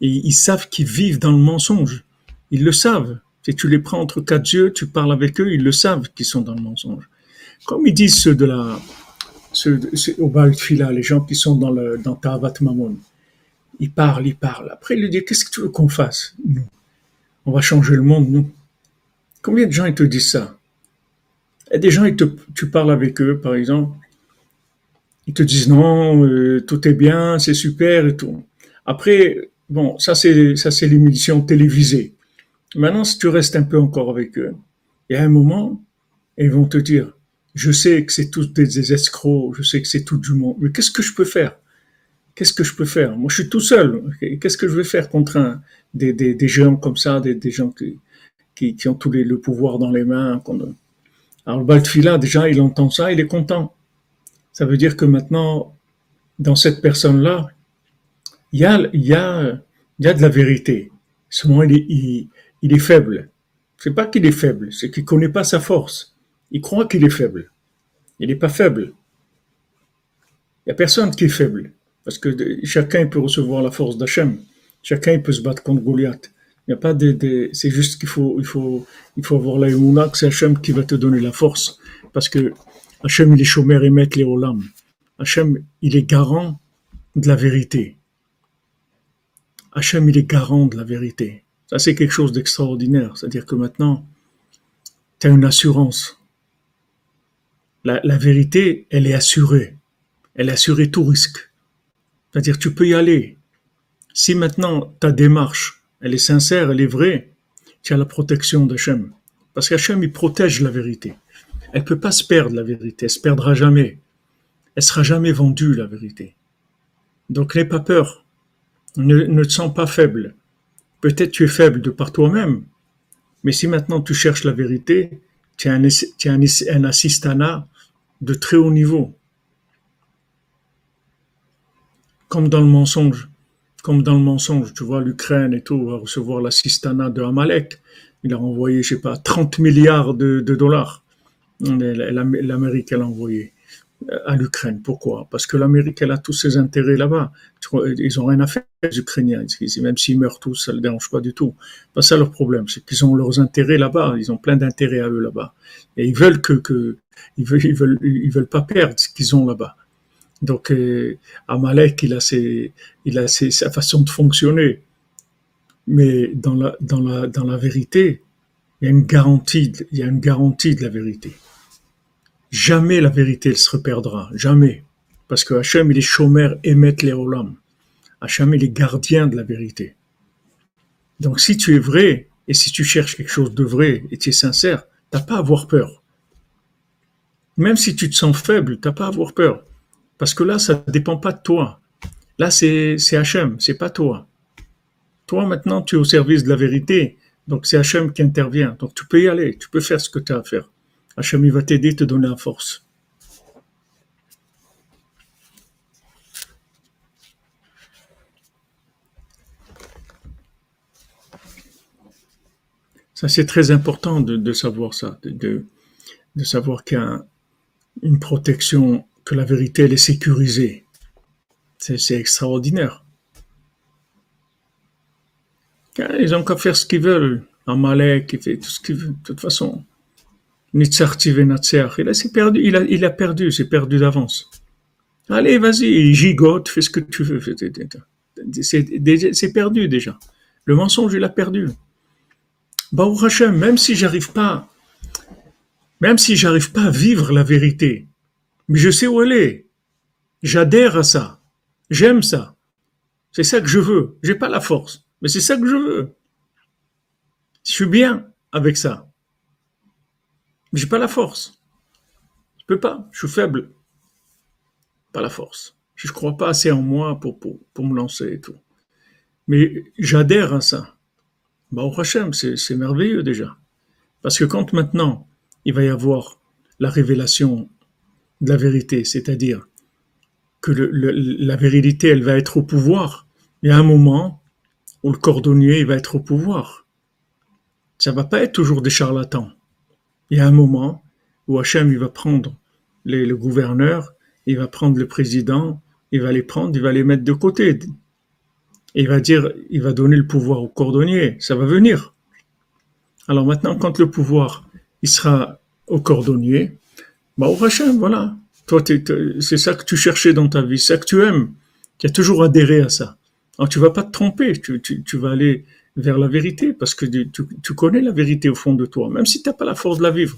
et 0.04 0.08
ils 0.08 0.34
savent 0.34 0.68
qu'ils 0.68 0.86
vivent 0.86 1.18
dans 1.18 1.32
le 1.32 1.38
mensonge. 1.38 2.04
Ils 2.52 2.64
le 2.64 2.74
savent. 2.74 3.20
Si 3.46 3.56
tu 3.56 3.70
les 3.70 3.80
prends 3.80 4.02
entre 4.02 4.20
quatre 4.20 4.52
yeux, 4.52 4.74
tu 4.74 4.86
parles 4.86 5.14
avec 5.14 5.40
eux, 5.40 5.54
ils 5.54 5.64
le 5.64 5.72
savent 5.72 6.10
qu'ils 6.14 6.26
sont 6.26 6.42
dans 6.42 6.54
le 6.54 6.62
mensonge. 6.62 7.10
Comme 7.66 7.88
ils 7.88 7.94
disent 7.94 8.20
ceux 8.20 8.36
de 8.36 8.44
la, 8.44 8.80
au 10.20 10.30
Baal 10.30 10.54
les 10.70 11.04
gens 11.04 11.22
qui 11.22 11.36
sont 11.36 11.56
dans 11.56 11.72
le, 11.72 11.98
dans 11.98 12.16
Tavat 12.16 12.54
Mamon. 12.62 12.98
Ils 13.80 13.92
parlent, 13.92 14.28
ils 14.28 14.36
parlent. 14.36 14.70
Après, 14.72 14.96
ils 14.96 15.02
lui 15.02 15.10
disent, 15.10 15.24
qu'est-ce 15.28 15.46
que 15.46 15.52
tu 15.52 15.62
veux 15.62 15.70
qu'on 15.70 15.88
fasse, 15.88 16.36
nous? 16.48 16.68
On 17.46 17.52
va 17.52 17.62
changer 17.62 17.96
le 17.96 18.02
monde, 18.02 18.30
nous. 18.30 18.50
Combien 19.42 19.68
de 19.68 19.72
gens 19.72 19.86
ils 19.86 19.96
te 19.96 20.04
disent 20.04 20.32
ça? 20.32 20.58
Et 21.72 21.80
des 21.80 21.92
gens, 21.92 22.06
tu 22.56 22.70
parles 22.70 22.92
avec 22.92 23.20
eux, 23.22 23.40
par 23.40 23.56
exemple, 23.56 23.98
ils 25.28 25.34
te 25.34 25.44
disent 25.44 25.70
non, 25.70 26.26
euh, 26.26 26.62
tout 26.62 26.88
est 26.88 26.94
bien, 26.94 27.40
c'est 27.40 27.54
super 27.54 28.08
et 28.08 28.16
tout. 28.16 28.44
Après, 28.86 29.50
bon, 29.70 29.98
ça 29.98 30.16
c'est 30.16 30.56
ça 30.56 30.72
c'est 30.72 30.88
l'émission 30.88 31.42
télévisée. 31.42 32.14
Maintenant, 32.76 33.04
si 33.04 33.18
tu 33.18 33.28
restes 33.28 33.56
un 33.56 33.64
peu 33.64 33.80
encore 33.80 34.10
avec 34.10 34.38
eux, 34.38 34.56
il 35.10 35.14
y 35.14 35.16
a 35.16 35.24
un 35.24 35.30
moment, 35.30 35.82
ils 36.38 36.52
vont 36.52 36.66
te 36.66 36.78
dire, 36.78 37.16
je 37.54 37.72
sais 37.72 38.06
que 38.06 38.12
c'est 38.12 38.30
tous 38.30 38.52
des, 38.54 38.94
escrocs, 38.94 39.56
je 39.56 39.64
sais 39.64 39.82
que 39.82 39.88
c'est 39.88 40.04
tout 40.04 40.18
du 40.18 40.34
monde, 40.34 40.58
mais 40.60 40.72
qu'est-ce 40.72 40.92
que 40.92 41.04
je 41.04 41.14
peux 41.14 41.26
faire? 41.26 41.56
Qu'est-ce 42.36 42.54
que 42.54 42.64
je 42.64 42.76
peux 42.76 42.86
faire? 42.86 43.16
Moi, 43.16 43.30
je 43.30 43.42
suis 43.42 43.50
tout 43.50 43.60
seul. 43.60 44.02
Qu'est-ce 44.42 44.58
que 44.58 44.68
je 44.68 44.76
vais 44.76 44.84
faire 44.84 45.10
contre 45.10 45.38
un, 45.38 45.62
des, 45.94 46.14
des, 46.14 46.34
des 46.34 46.48
gens 46.48 46.76
comme 46.76 46.98
ça, 46.98 47.20
des, 47.20 47.36
des 47.36 47.52
gens 47.52 47.70
qui, 47.70 48.00
qui, 48.56 48.88
ont 48.88 48.96
tous 48.96 49.12
les, 49.12 49.24
le 49.24 49.40
pouvoir 49.40 49.78
dans 49.78 49.92
les 49.92 50.04
mains. 50.04 50.42
Alors 51.46 51.60
le 51.60 51.66
Baltfila, 51.66 52.18
déjà, 52.18 52.50
il 52.50 52.60
entend 52.62 52.90
ça, 52.90 53.12
il 53.12 53.20
est 53.20 53.28
content. 53.28 53.76
Ça 54.52 54.66
veut 54.66 54.78
dire 54.78 54.98
que 54.98 55.06
maintenant, 55.06 55.76
dans 56.40 56.56
cette 56.56 56.82
personne-là, 56.82 57.50
il 58.52 58.62
y 58.62 58.66
a, 58.66 58.80
il 58.94 59.06
y, 59.06 59.14
a, 59.14 59.60
il 60.00 60.06
y 60.06 60.08
a 60.08 60.14
de 60.14 60.22
la 60.22 60.30
vérité. 60.30 60.92
Souvent, 61.30 61.64
il 61.64 61.76
est, 61.76 61.86
il, 61.90 62.30
il 62.62 62.74
est 62.74 62.80
faible. 62.80 63.30
C'est 63.78 63.94
pas 63.94 64.06
qu'il 64.06 64.26
est 64.26 64.32
faible, 64.32 64.72
c'est 64.72 64.90
qu'il 64.90 65.06
connaît 65.06 65.30
pas 65.30 65.44
sa 65.44 65.60
force. 65.60 66.13
Il 66.54 66.62
croit 66.62 66.88
qu'il 66.88 67.04
est 67.04 67.10
faible. 67.10 67.52
Il 68.20 68.30
n'est 68.30 68.36
pas 68.36 68.50
faible. 68.50 68.94
Il 70.66 70.70
n'y 70.70 70.72
a 70.72 70.76
personne 70.76 71.12
qui 71.12 71.26
est 71.26 71.30
faible. 71.30 71.74
Parce 72.06 72.18
que 72.18 72.30
chacun 72.64 73.08
peut 73.08 73.20
recevoir 73.20 73.62
la 73.62 73.72
force 73.72 73.98
d'Hachem. 73.98 74.38
Chacun 74.82 75.20
peut 75.20 75.32
se 75.32 75.42
battre 75.42 75.64
contre 75.64 75.82
Goliath. 75.82 76.32
Il 76.68 76.72
n'y 76.72 76.74
a 76.76 76.78
pas 76.78 76.94
de, 76.94 77.50
c'est 77.52 77.70
juste 77.70 78.00
qu'il 78.00 78.08
faut, 78.08 78.40
il 78.40 78.46
faut, 78.46 78.86
il 79.18 79.26
faut 79.26 79.36
avoir 79.36 79.58
la 79.58 79.70
que 80.08 80.18
c'est 80.18 80.28
Hachem 80.28 80.62
qui 80.62 80.72
va 80.72 80.84
te 80.84 80.96
donner 80.96 81.20
la 81.20 81.34
force. 81.34 81.78
Parce 82.14 82.30
que 82.30 82.54
Hachem, 83.04 83.34
il 83.34 83.42
est 83.42 83.46
chômeur 83.46 83.84
et 83.84 83.90
maître 83.90 84.18
les 84.18 84.24
Olam. 84.24 84.64
Hachem, 85.20 85.64
il 85.82 85.98
est 85.98 86.04
garant 86.04 86.60
de 87.16 87.28
la 87.28 87.36
vérité. 87.36 87.98
Hachem, 89.74 90.08
il 90.08 90.18
est 90.18 90.30
garant 90.30 90.68
de 90.68 90.78
la 90.78 90.84
vérité. 90.84 91.44
Ça, 91.68 91.80
c'est 91.80 91.96
quelque 91.96 92.12
chose 92.12 92.32
d'extraordinaire. 92.32 93.18
C'est-à-dire 93.18 93.46
que 93.46 93.56
maintenant, 93.56 94.06
tu 95.20 95.28
as 95.28 95.32
une 95.32 95.44
assurance. 95.44 96.23
La, 97.84 98.00
la, 98.04 98.18
vérité, 98.18 98.88
elle 98.90 99.08
est 99.08 99.14
assurée. 99.14 99.78
Elle 100.36 100.50
est 100.50 100.54
assurée 100.54 100.90
tout 100.90 101.04
risque. 101.04 101.52
C'est-à-dire, 102.32 102.58
tu 102.58 102.74
peux 102.74 102.88
y 102.88 102.94
aller. 102.94 103.38
Si 104.14 104.36
maintenant 104.36 104.94
ta 105.00 105.12
démarche, 105.12 105.84
elle 106.02 106.14
est 106.14 106.18
sincère, 106.18 106.72
elle 106.72 106.82
est 106.82 106.88
vraie, 106.88 107.34
tu 107.82 107.94
as 107.94 107.98
la 107.98 108.06
protection 108.06 108.66
d'Hachem. 108.66 109.12
Parce 109.54 109.70
qu'Hachem, 109.70 110.02
il 110.04 110.12
protège 110.12 110.62
la 110.62 110.72
vérité. 110.72 111.16
Elle 111.74 111.84
peut 111.84 112.00
pas 112.00 112.12
se 112.12 112.24
perdre, 112.24 112.56
la 112.56 112.64
vérité. 112.64 113.06
Elle 113.06 113.10
se 113.10 113.20
perdra 113.20 113.54
jamais. 113.54 114.00
Elle 114.76 114.84
sera 114.84 115.04
jamais 115.04 115.32
vendue, 115.32 115.74
la 115.74 115.86
vérité. 115.86 116.36
Donc, 117.30 117.56
n'aie 117.56 117.66
pas 117.66 117.80
peur. 117.80 118.26
Ne, 118.98 119.24
ne 119.24 119.44
te 119.44 119.52
sens 119.52 119.74
pas 119.74 119.88
faible. 119.88 120.36
Peut-être 121.02 121.32
tu 121.32 121.44
es 121.44 121.48
faible 121.48 121.82
de 121.82 121.90
par 121.90 122.12
toi-même. 122.12 122.64
Mais 123.44 123.52
si 123.52 123.68
maintenant 123.68 124.02
tu 124.02 124.14
cherches 124.14 124.44
la 124.44 124.54
vérité, 124.54 125.20
tu 125.58 125.68
as 125.68 125.74
un, 125.74 125.84
un, 125.84 126.40
un 126.70 126.84
assistana 126.84 127.68
de 128.24 128.34
très 128.34 128.58
haut 128.58 128.72
niveau. 128.72 129.14
Comme 132.30 132.50
dans 132.50 132.62
le 132.62 132.68
mensonge. 132.68 133.30
Comme 133.84 134.02
dans 134.02 134.14
le 134.14 134.24
mensonge, 134.24 134.74
tu 134.74 134.84
vois, 134.84 135.02
l'Ukraine 135.02 135.54
et 135.54 135.62
tout 135.62 135.86
va 135.86 135.98
recevoir 135.98 136.42
l'assistana 136.42 137.10
de 137.10 137.22
Amalek. 137.22 137.82
Il 138.24 138.34
a 138.34 138.40
envoyé, 138.40 138.82
je 138.82 138.96
sais 138.96 139.02
pas, 139.02 139.18
30 139.18 139.60
milliards 139.60 140.14
de, 140.14 140.40
dollars. 140.40 141.04
L'Amérique, 141.60 142.94
elle 142.94 143.02
a 143.02 143.06
envoyé 143.06 143.54
à 144.26 144.38
l'Ukraine. 144.38 144.82
Pourquoi? 144.82 145.28
Parce 145.30 145.46
que 145.46 145.58
l'Amérique, 145.58 146.02
elle 146.02 146.12
a 146.12 146.18
tous 146.18 146.32
ses 146.32 146.58
intérêts 146.58 146.96
là-bas. 146.96 147.34
Ils 147.98 148.20
ont 148.22 148.26
rien 148.26 148.40
à 148.40 148.48
faire, 148.48 148.64
les 148.82 148.98
Ukrainiens. 148.98 149.44
Même 149.82 149.98
s'ils 149.98 150.18
meurent 150.18 150.40
tous, 150.40 150.56
ça 150.56 150.72
ne 150.72 150.78
les 150.78 150.82
dérange 150.82 151.10
pas 151.10 151.20
du 151.20 151.34
tout. 151.34 151.56
Pas 151.94 152.02
ça 152.02 152.16
leur 152.16 152.32
problème, 152.32 152.70
c'est 152.70 152.86
qu'ils 152.86 153.04
ont 153.04 153.16
leurs 153.16 153.42
intérêts 153.42 153.78
là-bas. 153.78 154.16
Ils 154.18 154.32
ont 154.32 154.38
plein 154.38 154.56
d'intérêts 154.56 155.02
à 155.02 155.10
eux 155.10 155.20
là-bas. 155.20 155.54
Et 155.98 156.08
ils 156.08 156.16
veulent 156.16 156.42
que 156.42 156.98
ils 157.38 157.46
veulent, 157.46 157.66
ils 157.66 157.76
veulent, 157.76 158.00
ils 158.04 158.32
veulent 158.32 158.48
pas 158.48 158.62
perdre 158.62 158.96
ce 158.98 159.10
qu'ils 159.10 159.36
ont 159.36 159.46
là-bas. 159.46 159.76
Donc, 160.42 160.72
euh, 160.72 161.18
Amalek, 161.48 162.04
il 162.04 162.14
a 162.14 162.20
ses, 162.20 162.74
il 163.06 163.18
a 163.18 163.28
ses, 163.28 163.50
sa 163.52 163.72
façon 163.72 164.02
de 164.02 164.10
fonctionner. 164.10 164.82
Mais 165.88 166.28
dans 166.34 166.54
la, 166.54 166.76
dans 166.82 167.00
la, 167.00 167.28
dans 167.28 167.46
la 167.46 167.58
vérité, 167.58 168.22
il 168.82 168.86
y 168.86 168.88
a 168.88 168.92
une 168.92 169.06
garantie, 169.06 169.72
il 169.92 169.98
y 169.98 170.04
a 170.04 170.08
une 170.08 170.20
garantie 170.20 170.76
de 170.76 170.82
la 170.82 170.90
vérité. 170.90 171.34
Jamais 172.52 173.02
la 173.02 173.10
vérité 173.10 173.50
elle 173.50 173.58
se 173.58 173.72
reperdra, 173.72 174.30
jamais. 174.34 174.84
Parce 175.28 175.44
que 175.44 175.54
Hachem, 175.54 175.90
il 175.92 175.98
est 175.98 176.02
chômeur 176.02 176.60
émet 176.64 176.96
les 177.02 177.14
olam. 177.14 177.56
Hachem, 178.22 178.54
il 178.54 178.64
est 178.64 178.70
gardien 178.70 179.28
de 179.28 179.36
la 179.36 179.44
vérité. 179.44 179.96
Donc 181.20 181.40
si 181.40 181.56
tu 181.56 181.76
es 181.76 181.80
vrai, 181.80 182.28
et 182.48 182.54
si 182.54 182.72
tu 182.72 182.84
cherches 182.84 183.16
quelque 183.16 183.32
chose 183.32 183.56
de 183.56 183.64
vrai, 183.64 184.04
et 184.12 184.18
tu 184.18 184.30
es 184.30 184.34
sincère, 184.34 184.84
t'as 185.10 185.22
pas 185.22 185.36
à 185.36 185.40
avoir 185.40 185.68
peur. 185.68 186.03
Même 187.58 187.78
si 187.78 187.96
tu 187.96 188.10
te 188.10 188.16
sens 188.16 188.36
faible, 188.38 188.80
t'as 188.80 188.92
pas 188.92 189.06
à 189.06 189.08
avoir 189.10 189.34
peur. 189.34 189.64
Parce 190.18 190.34
que 190.34 190.44
là, 190.44 190.60
ça 190.60 190.84
ne 190.88 190.92
dépend 190.92 191.18
pas 191.18 191.32
de 191.32 191.42
toi. 191.42 191.80
Là, 192.40 192.50
c'est 192.50 192.98
Hachem, 193.14 193.60
c'est 193.60 193.78
pas 193.78 193.90
toi. 193.90 194.28
Toi, 195.28 195.46
maintenant, 195.46 195.82
tu 195.82 195.96
es 195.96 196.00
au 196.00 196.04
service 196.04 196.44
de 196.44 196.50
la 196.50 196.56
vérité. 196.56 197.18
Donc, 197.48 197.66
c'est 197.66 197.78
Hachem 197.78 198.12
qui 198.12 198.24
intervient. 198.24 198.76
Donc, 198.80 198.96
tu 198.96 199.06
peux 199.06 199.22
y 199.22 199.28
aller, 199.28 199.58
tu 199.58 199.70
peux 199.70 199.82
faire 199.82 200.02
ce 200.02 200.10
que 200.10 200.20
tu 200.20 200.34
as 200.34 200.38
à 200.38 200.44
faire. 200.44 200.70
Hachem, 201.16 201.46
il 201.46 201.52
va 201.52 201.62
t'aider, 201.62 201.96
te 201.96 202.04
donner 202.04 202.28
la 202.28 202.38
force. 202.38 202.86
Ça, 213.14 213.30
c'est 213.30 213.46
très 213.46 213.72
important 213.72 214.20
de, 214.20 214.54
savoir 214.54 214.94
ça, 214.94 215.18
de, 215.24 215.64
de 216.36 216.44
savoir 216.44 216.84
qu'il 216.84 216.98
une 218.04 218.20
protection, 218.20 219.06
que 219.26 219.34
la 219.34 219.46
vérité, 219.46 219.84
elle 219.84 219.94
est 219.94 219.98
sécurisée. 219.98 220.86
C'est 221.78 222.16
extraordinaire. 222.16 223.04
Ils 225.98 226.32
n'ont 226.32 226.44
qu'à 226.44 226.58
faire 226.58 226.76
ce 226.76 226.86
qu'ils 226.86 227.02
veulent. 227.02 227.44
Amalek, 227.66 228.34
il 228.34 228.42
fait 228.42 228.58
tout 228.58 228.70
ce 228.70 228.80
qu'il 228.80 228.96
veut, 228.96 229.10
de 229.10 229.24
toute 229.24 229.40
façon. 229.40 229.84
Il 230.74 230.82
a, 230.82 230.88
perdu, 232.34 232.62
il 232.64 232.76
a, 232.76 232.82
il 232.82 233.06
a 233.06 233.10
perdu, 233.10 233.52
c'est 233.52 233.70
perdu 233.70 234.00
d'avance. 234.00 234.50
Allez, 235.30 235.58
vas-y, 235.58 236.14
gigote, 236.14 236.68
fais 236.68 236.82
ce 236.82 236.90
que 236.90 237.00
tu 237.00 237.24
veux. 237.24 237.40
C'est 238.62 239.54
perdu 239.54 239.88
déjà. 239.88 240.18
Le 240.66 240.76
mensonge, 240.76 241.14
il 241.14 241.24
a 241.24 241.30
perdu. 241.30 241.70
Baruch 242.92 243.24
Hashem, 243.24 243.56
même 243.58 243.78
si 243.78 243.96
j'arrive 243.96 244.32
pas, 244.32 244.68
même 246.04 246.18
si 246.18 246.36
j'arrive 246.36 246.74
pas 246.74 246.88
à 246.88 246.90
vivre 246.90 247.32
la 247.32 247.44
vérité, 247.44 248.10
mais 248.68 248.78
je 248.78 248.90
sais 248.90 249.08
où 249.08 249.22
elle 249.22 249.32
est. 249.32 249.70
J'adhère 250.42 250.98
à 250.98 251.04
ça. 251.04 251.42
J'aime 251.90 252.22
ça. 252.22 252.58
C'est 253.32 253.46
ça 253.46 253.62
que 253.62 253.68
je 253.68 253.80
veux. 253.80 254.18
J'ai 254.22 254.36
pas 254.36 254.50
la 254.50 254.60
force, 254.60 255.08
mais 255.22 255.30
c'est 255.30 255.40
ça 255.40 255.56
que 255.56 255.66
je 255.66 255.78
veux. 255.78 256.14
Je 257.66 257.72
suis 257.72 257.86
bien 257.86 258.30
avec 258.52 258.76
ça. 258.76 259.10
J'ai 260.74 260.88
pas 260.88 260.98
la 260.98 261.08
force. 261.08 261.64
Je 262.60 262.66
peux 262.68 262.82
pas. 262.82 263.08
Je 263.14 263.20
suis 263.20 263.34
faible. 263.34 263.72
Pas 265.14 265.22
la 265.22 265.30
force. 265.30 265.78
Je 265.96 266.12
crois 266.12 266.36
pas 266.36 266.50
assez 266.50 266.70
en 266.70 266.82
moi 266.82 267.18
pour, 267.18 267.40
pour, 267.40 267.62
pour 267.74 267.86
me 267.86 267.96
lancer 267.96 268.34
et 268.34 268.42
tout. 268.42 268.58
Mais 269.48 269.86
j'adhère 269.98 270.54
à 270.54 270.60
ça. 270.60 270.98
Bah, 271.72 271.84
au 271.84 271.98
Hachem, 271.98 272.34
c'est 272.34 272.76
merveilleux 272.76 273.24
déjà. 273.24 273.56
Parce 274.22 274.38
que 274.38 274.44
quand 274.44 274.74
maintenant, 274.74 275.30
il 275.66 275.74
va 275.74 275.84
y 275.84 275.90
avoir 275.90 276.40
la 276.80 276.90
révélation 276.90 277.70
de 278.42 278.50
la 278.50 278.58
vérité, 278.58 279.04
c'est-à-dire 279.04 279.68
que 280.62 280.72
la 280.72 281.56
vérité, 281.56 282.10
elle 282.10 282.24
va 282.24 282.38
être 282.38 282.58
au 282.58 282.64
pouvoir, 282.64 283.28
il 283.62 283.70
y 283.70 283.72
a 283.72 283.78
un 283.78 283.84
moment 283.84 284.42
où 285.04 285.12
le 285.12 285.18
cordonnier 285.18 285.80
il 285.80 285.86
va 285.86 285.96
être 285.96 286.16
au 286.16 286.20
pouvoir. 286.20 286.88
Ça 287.98 288.12
va 288.12 288.24
pas 288.24 288.42
être 288.44 288.54
toujours 288.54 288.82
des 288.82 288.90
charlatans 288.90 289.52
il 290.34 290.38
y 290.38 290.40
a 290.40 290.48
un 290.48 290.52
moment 290.52 291.04
où 291.48 291.60
Hachem 291.60 291.92
il 291.92 292.00
va 292.00 292.10
prendre 292.10 292.58
le 293.06 293.34
gouverneur, 293.36 294.14
il 294.48 294.58
va 294.58 294.68
prendre 294.68 294.98
le 294.98 295.08
président, 295.08 295.80
il 296.12 296.22
va 296.22 296.32
les 296.32 296.42
prendre, 296.42 296.76
il 296.76 296.82
va 296.82 296.92
les 296.92 297.04
mettre 297.04 297.24
de 297.24 297.34
côté. 297.34 297.78
il 298.96 299.08
va 299.08 299.20
dire, 299.20 299.54
il 299.70 299.84
va 299.84 299.94
donner 299.94 300.16
le 300.16 300.26
pouvoir 300.26 300.64
au 300.64 300.70
cordonnier. 300.70 301.38
Ça 301.40 301.56
va 301.56 301.66
venir. 301.66 302.16
Alors 303.28 303.46
maintenant, 303.46 303.78
quand 303.78 304.00
le 304.00 304.10
pouvoir 304.10 304.68
il 305.04 305.10
sera 305.10 305.60
au 305.88 306.00
cordonnier, 306.00 306.80
bah 307.38 307.48
au 307.48 307.64
Hachem, 307.64 308.00
voilà. 308.00 308.36
Toi, 308.66 308.82
c'est 309.40 309.58
ça 309.58 309.74
que 309.74 309.84
tu 309.84 309.98
cherchais 309.98 310.34
dans 310.34 310.48
ta 310.48 310.62
vie, 310.62 310.80
c'est 310.80 310.94
ça 310.94 310.98
que 310.98 311.06
tu 311.06 311.22
aimes. 311.22 311.52
Tu 311.98 312.08
as 312.08 312.10
toujours 312.10 312.44
adhéré 312.44 312.82
à 312.82 312.90
ça. 312.90 313.18
Alors 313.60 313.70
tu 313.70 313.80
vas 313.80 313.92
pas 313.92 314.04
te 314.04 314.12
tromper, 314.12 314.54
tu, 314.54 315.18
vas 315.18 315.32
aller 315.32 315.66
vers 315.98 316.18
la 316.18 316.28
vérité, 316.28 316.74
parce 316.74 316.96
que 316.96 317.06
tu, 317.06 317.76
connais 317.76 318.02
la 318.02 318.12
vérité 318.12 318.50
au 318.50 318.56
fond 318.56 318.74
de 318.74 318.86
toi, 318.86 319.10
même 319.10 319.26
si 319.26 319.44
tu 319.44 319.50
n'as 319.50 319.54
pas 319.54 319.66
la 319.66 319.76
force 319.76 319.98
de 319.98 320.04
la 320.04 320.12
vivre. 320.12 320.38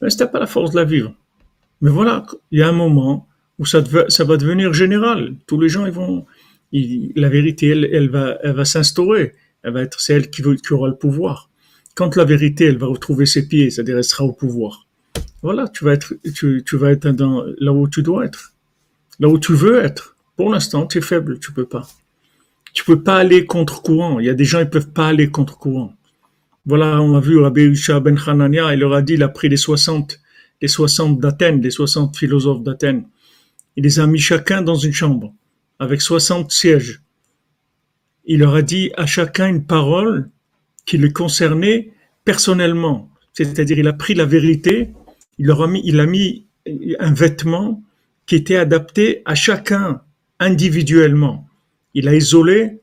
Même 0.00 0.10
si 0.10 0.16
tu 0.16 0.26
pas 0.26 0.40
la 0.40 0.46
force 0.46 0.72
de 0.72 0.76
la 0.76 0.84
vivre. 0.84 1.14
Mais 1.80 1.90
voilà, 1.90 2.26
il 2.50 2.58
y 2.58 2.62
a 2.62 2.68
un 2.68 2.72
moment 2.72 3.28
où 3.58 3.64
ça, 3.64 3.80
va 3.80 4.36
devenir 4.36 4.72
général. 4.72 5.36
Tous 5.46 5.60
les 5.60 5.68
gens, 5.68 5.86
ils 5.86 5.92
vont, 5.92 6.26
la 6.72 7.28
vérité, 7.28 7.68
elle, 7.68 7.88
elle 7.92 8.10
va, 8.10 8.36
elle 8.42 8.54
va 8.54 8.64
s'instaurer. 8.64 9.34
Elle 9.62 9.74
va 9.74 9.82
être 9.82 10.00
celle 10.00 10.28
qui, 10.28 10.42
qui 10.42 10.72
aura 10.72 10.88
le 10.88 10.96
pouvoir. 10.96 11.51
Quand 11.94 12.16
la 12.16 12.24
vérité, 12.24 12.66
elle 12.66 12.78
va 12.78 12.86
retrouver 12.86 13.26
ses 13.26 13.46
pieds, 13.48 13.70
c'est-à-dire 13.70 13.98
elle 13.98 14.04
sera 14.04 14.24
au 14.24 14.32
pouvoir. 14.32 14.86
Voilà, 15.42 15.68
tu 15.68 15.84
vas 15.84 15.92
être, 15.92 16.14
tu, 16.34 16.62
tu 16.64 16.76
vas 16.76 16.90
être 16.92 17.08
dans, 17.08 17.44
là 17.58 17.72
où 17.72 17.88
tu 17.88 18.02
dois 18.02 18.24
être. 18.24 18.52
Là 19.20 19.28
où 19.28 19.38
tu 19.38 19.54
veux 19.54 19.84
être. 19.84 20.16
Pour 20.36 20.50
l'instant, 20.50 20.86
tu 20.86 20.98
es 20.98 21.00
faible, 21.00 21.38
tu 21.38 21.52
peux 21.52 21.66
pas. 21.66 21.86
Tu 22.72 22.84
peux 22.84 23.02
pas 23.02 23.16
aller 23.16 23.44
contre 23.44 23.82
courant. 23.82 24.20
Il 24.20 24.26
y 24.26 24.30
a 24.30 24.34
des 24.34 24.44
gens 24.44 24.60
qui 24.60 24.70
peuvent 24.70 24.92
pas 24.92 25.08
aller 25.08 25.30
contre 25.30 25.58
courant. 25.58 25.94
Voilà, 26.64 27.02
on 27.02 27.14
a 27.16 27.20
vu 27.20 27.38
Rabbi 27.38 27.70
Isha 27.70 27.98
ben 28.00 28.16
Hanania, 28.24 28.72
il 28.72 28.80
leur 28.80 28.94
a 28.94 29.02
dit, 29.02 29.14
il 29.14 29.22
a 29.22 29.28
pris 29.28 29.48
les 29.48 29.56
60, 29.56 30.20
les 30.60 30.68
60 30.68 31.18
d'Athènes, 31.18 31.60
les 31.60 31.70
60 31.70 32.16
philosophes 32.16 32.62
d'Athènes. 32.62 33.04
Il 33.76 33.82
les 33.82 33.98
a 33.98 34.06
mis 34.06 34.18
chacun 34.18 34.62
dans 34.62 34.76
une 34.76 34.92
chambre, 34.92 35.34
avec 35.80 36.00
60 36.00 36.52
sièges. 36.52 37.02
il 38.24 38.38
leur 38.38 38.54
a 38.54 38.62
dit 38.62 38.92
à 38.96 39.06
chacun 39.06 39.48
une 39.48 39.66
parole 39.66 40.30
qui 40.84 40.98
le 40.98 41.10
concernait 41.10 41.92
personnellement. 42.24 43.10
C'est-à-dire, 43.32 43.78
il 43.78 43.88
a 43.88 43.92
pris 43.92 44.14
la 44.14 44.24
vérité, 44.24 44.92
il 45.38 45.46
leur 45.46 45.62
a 45.62 45.66
mis, 45.66 45.80
il 45.84 45.98
a 46.00 46.06
mis 46.06 46.46
un 46.98 47.12
vêtement 47.12 47.82
qui 48.26 48.36
était 48.36 48.56
adapté 48.56 49.22
à 49.24 49.34
chacun 49.34 50.02
individuellement. 50.38 51.48
Il 51.94 52.08
a 52.08 52.14
isolé 52.14 52.80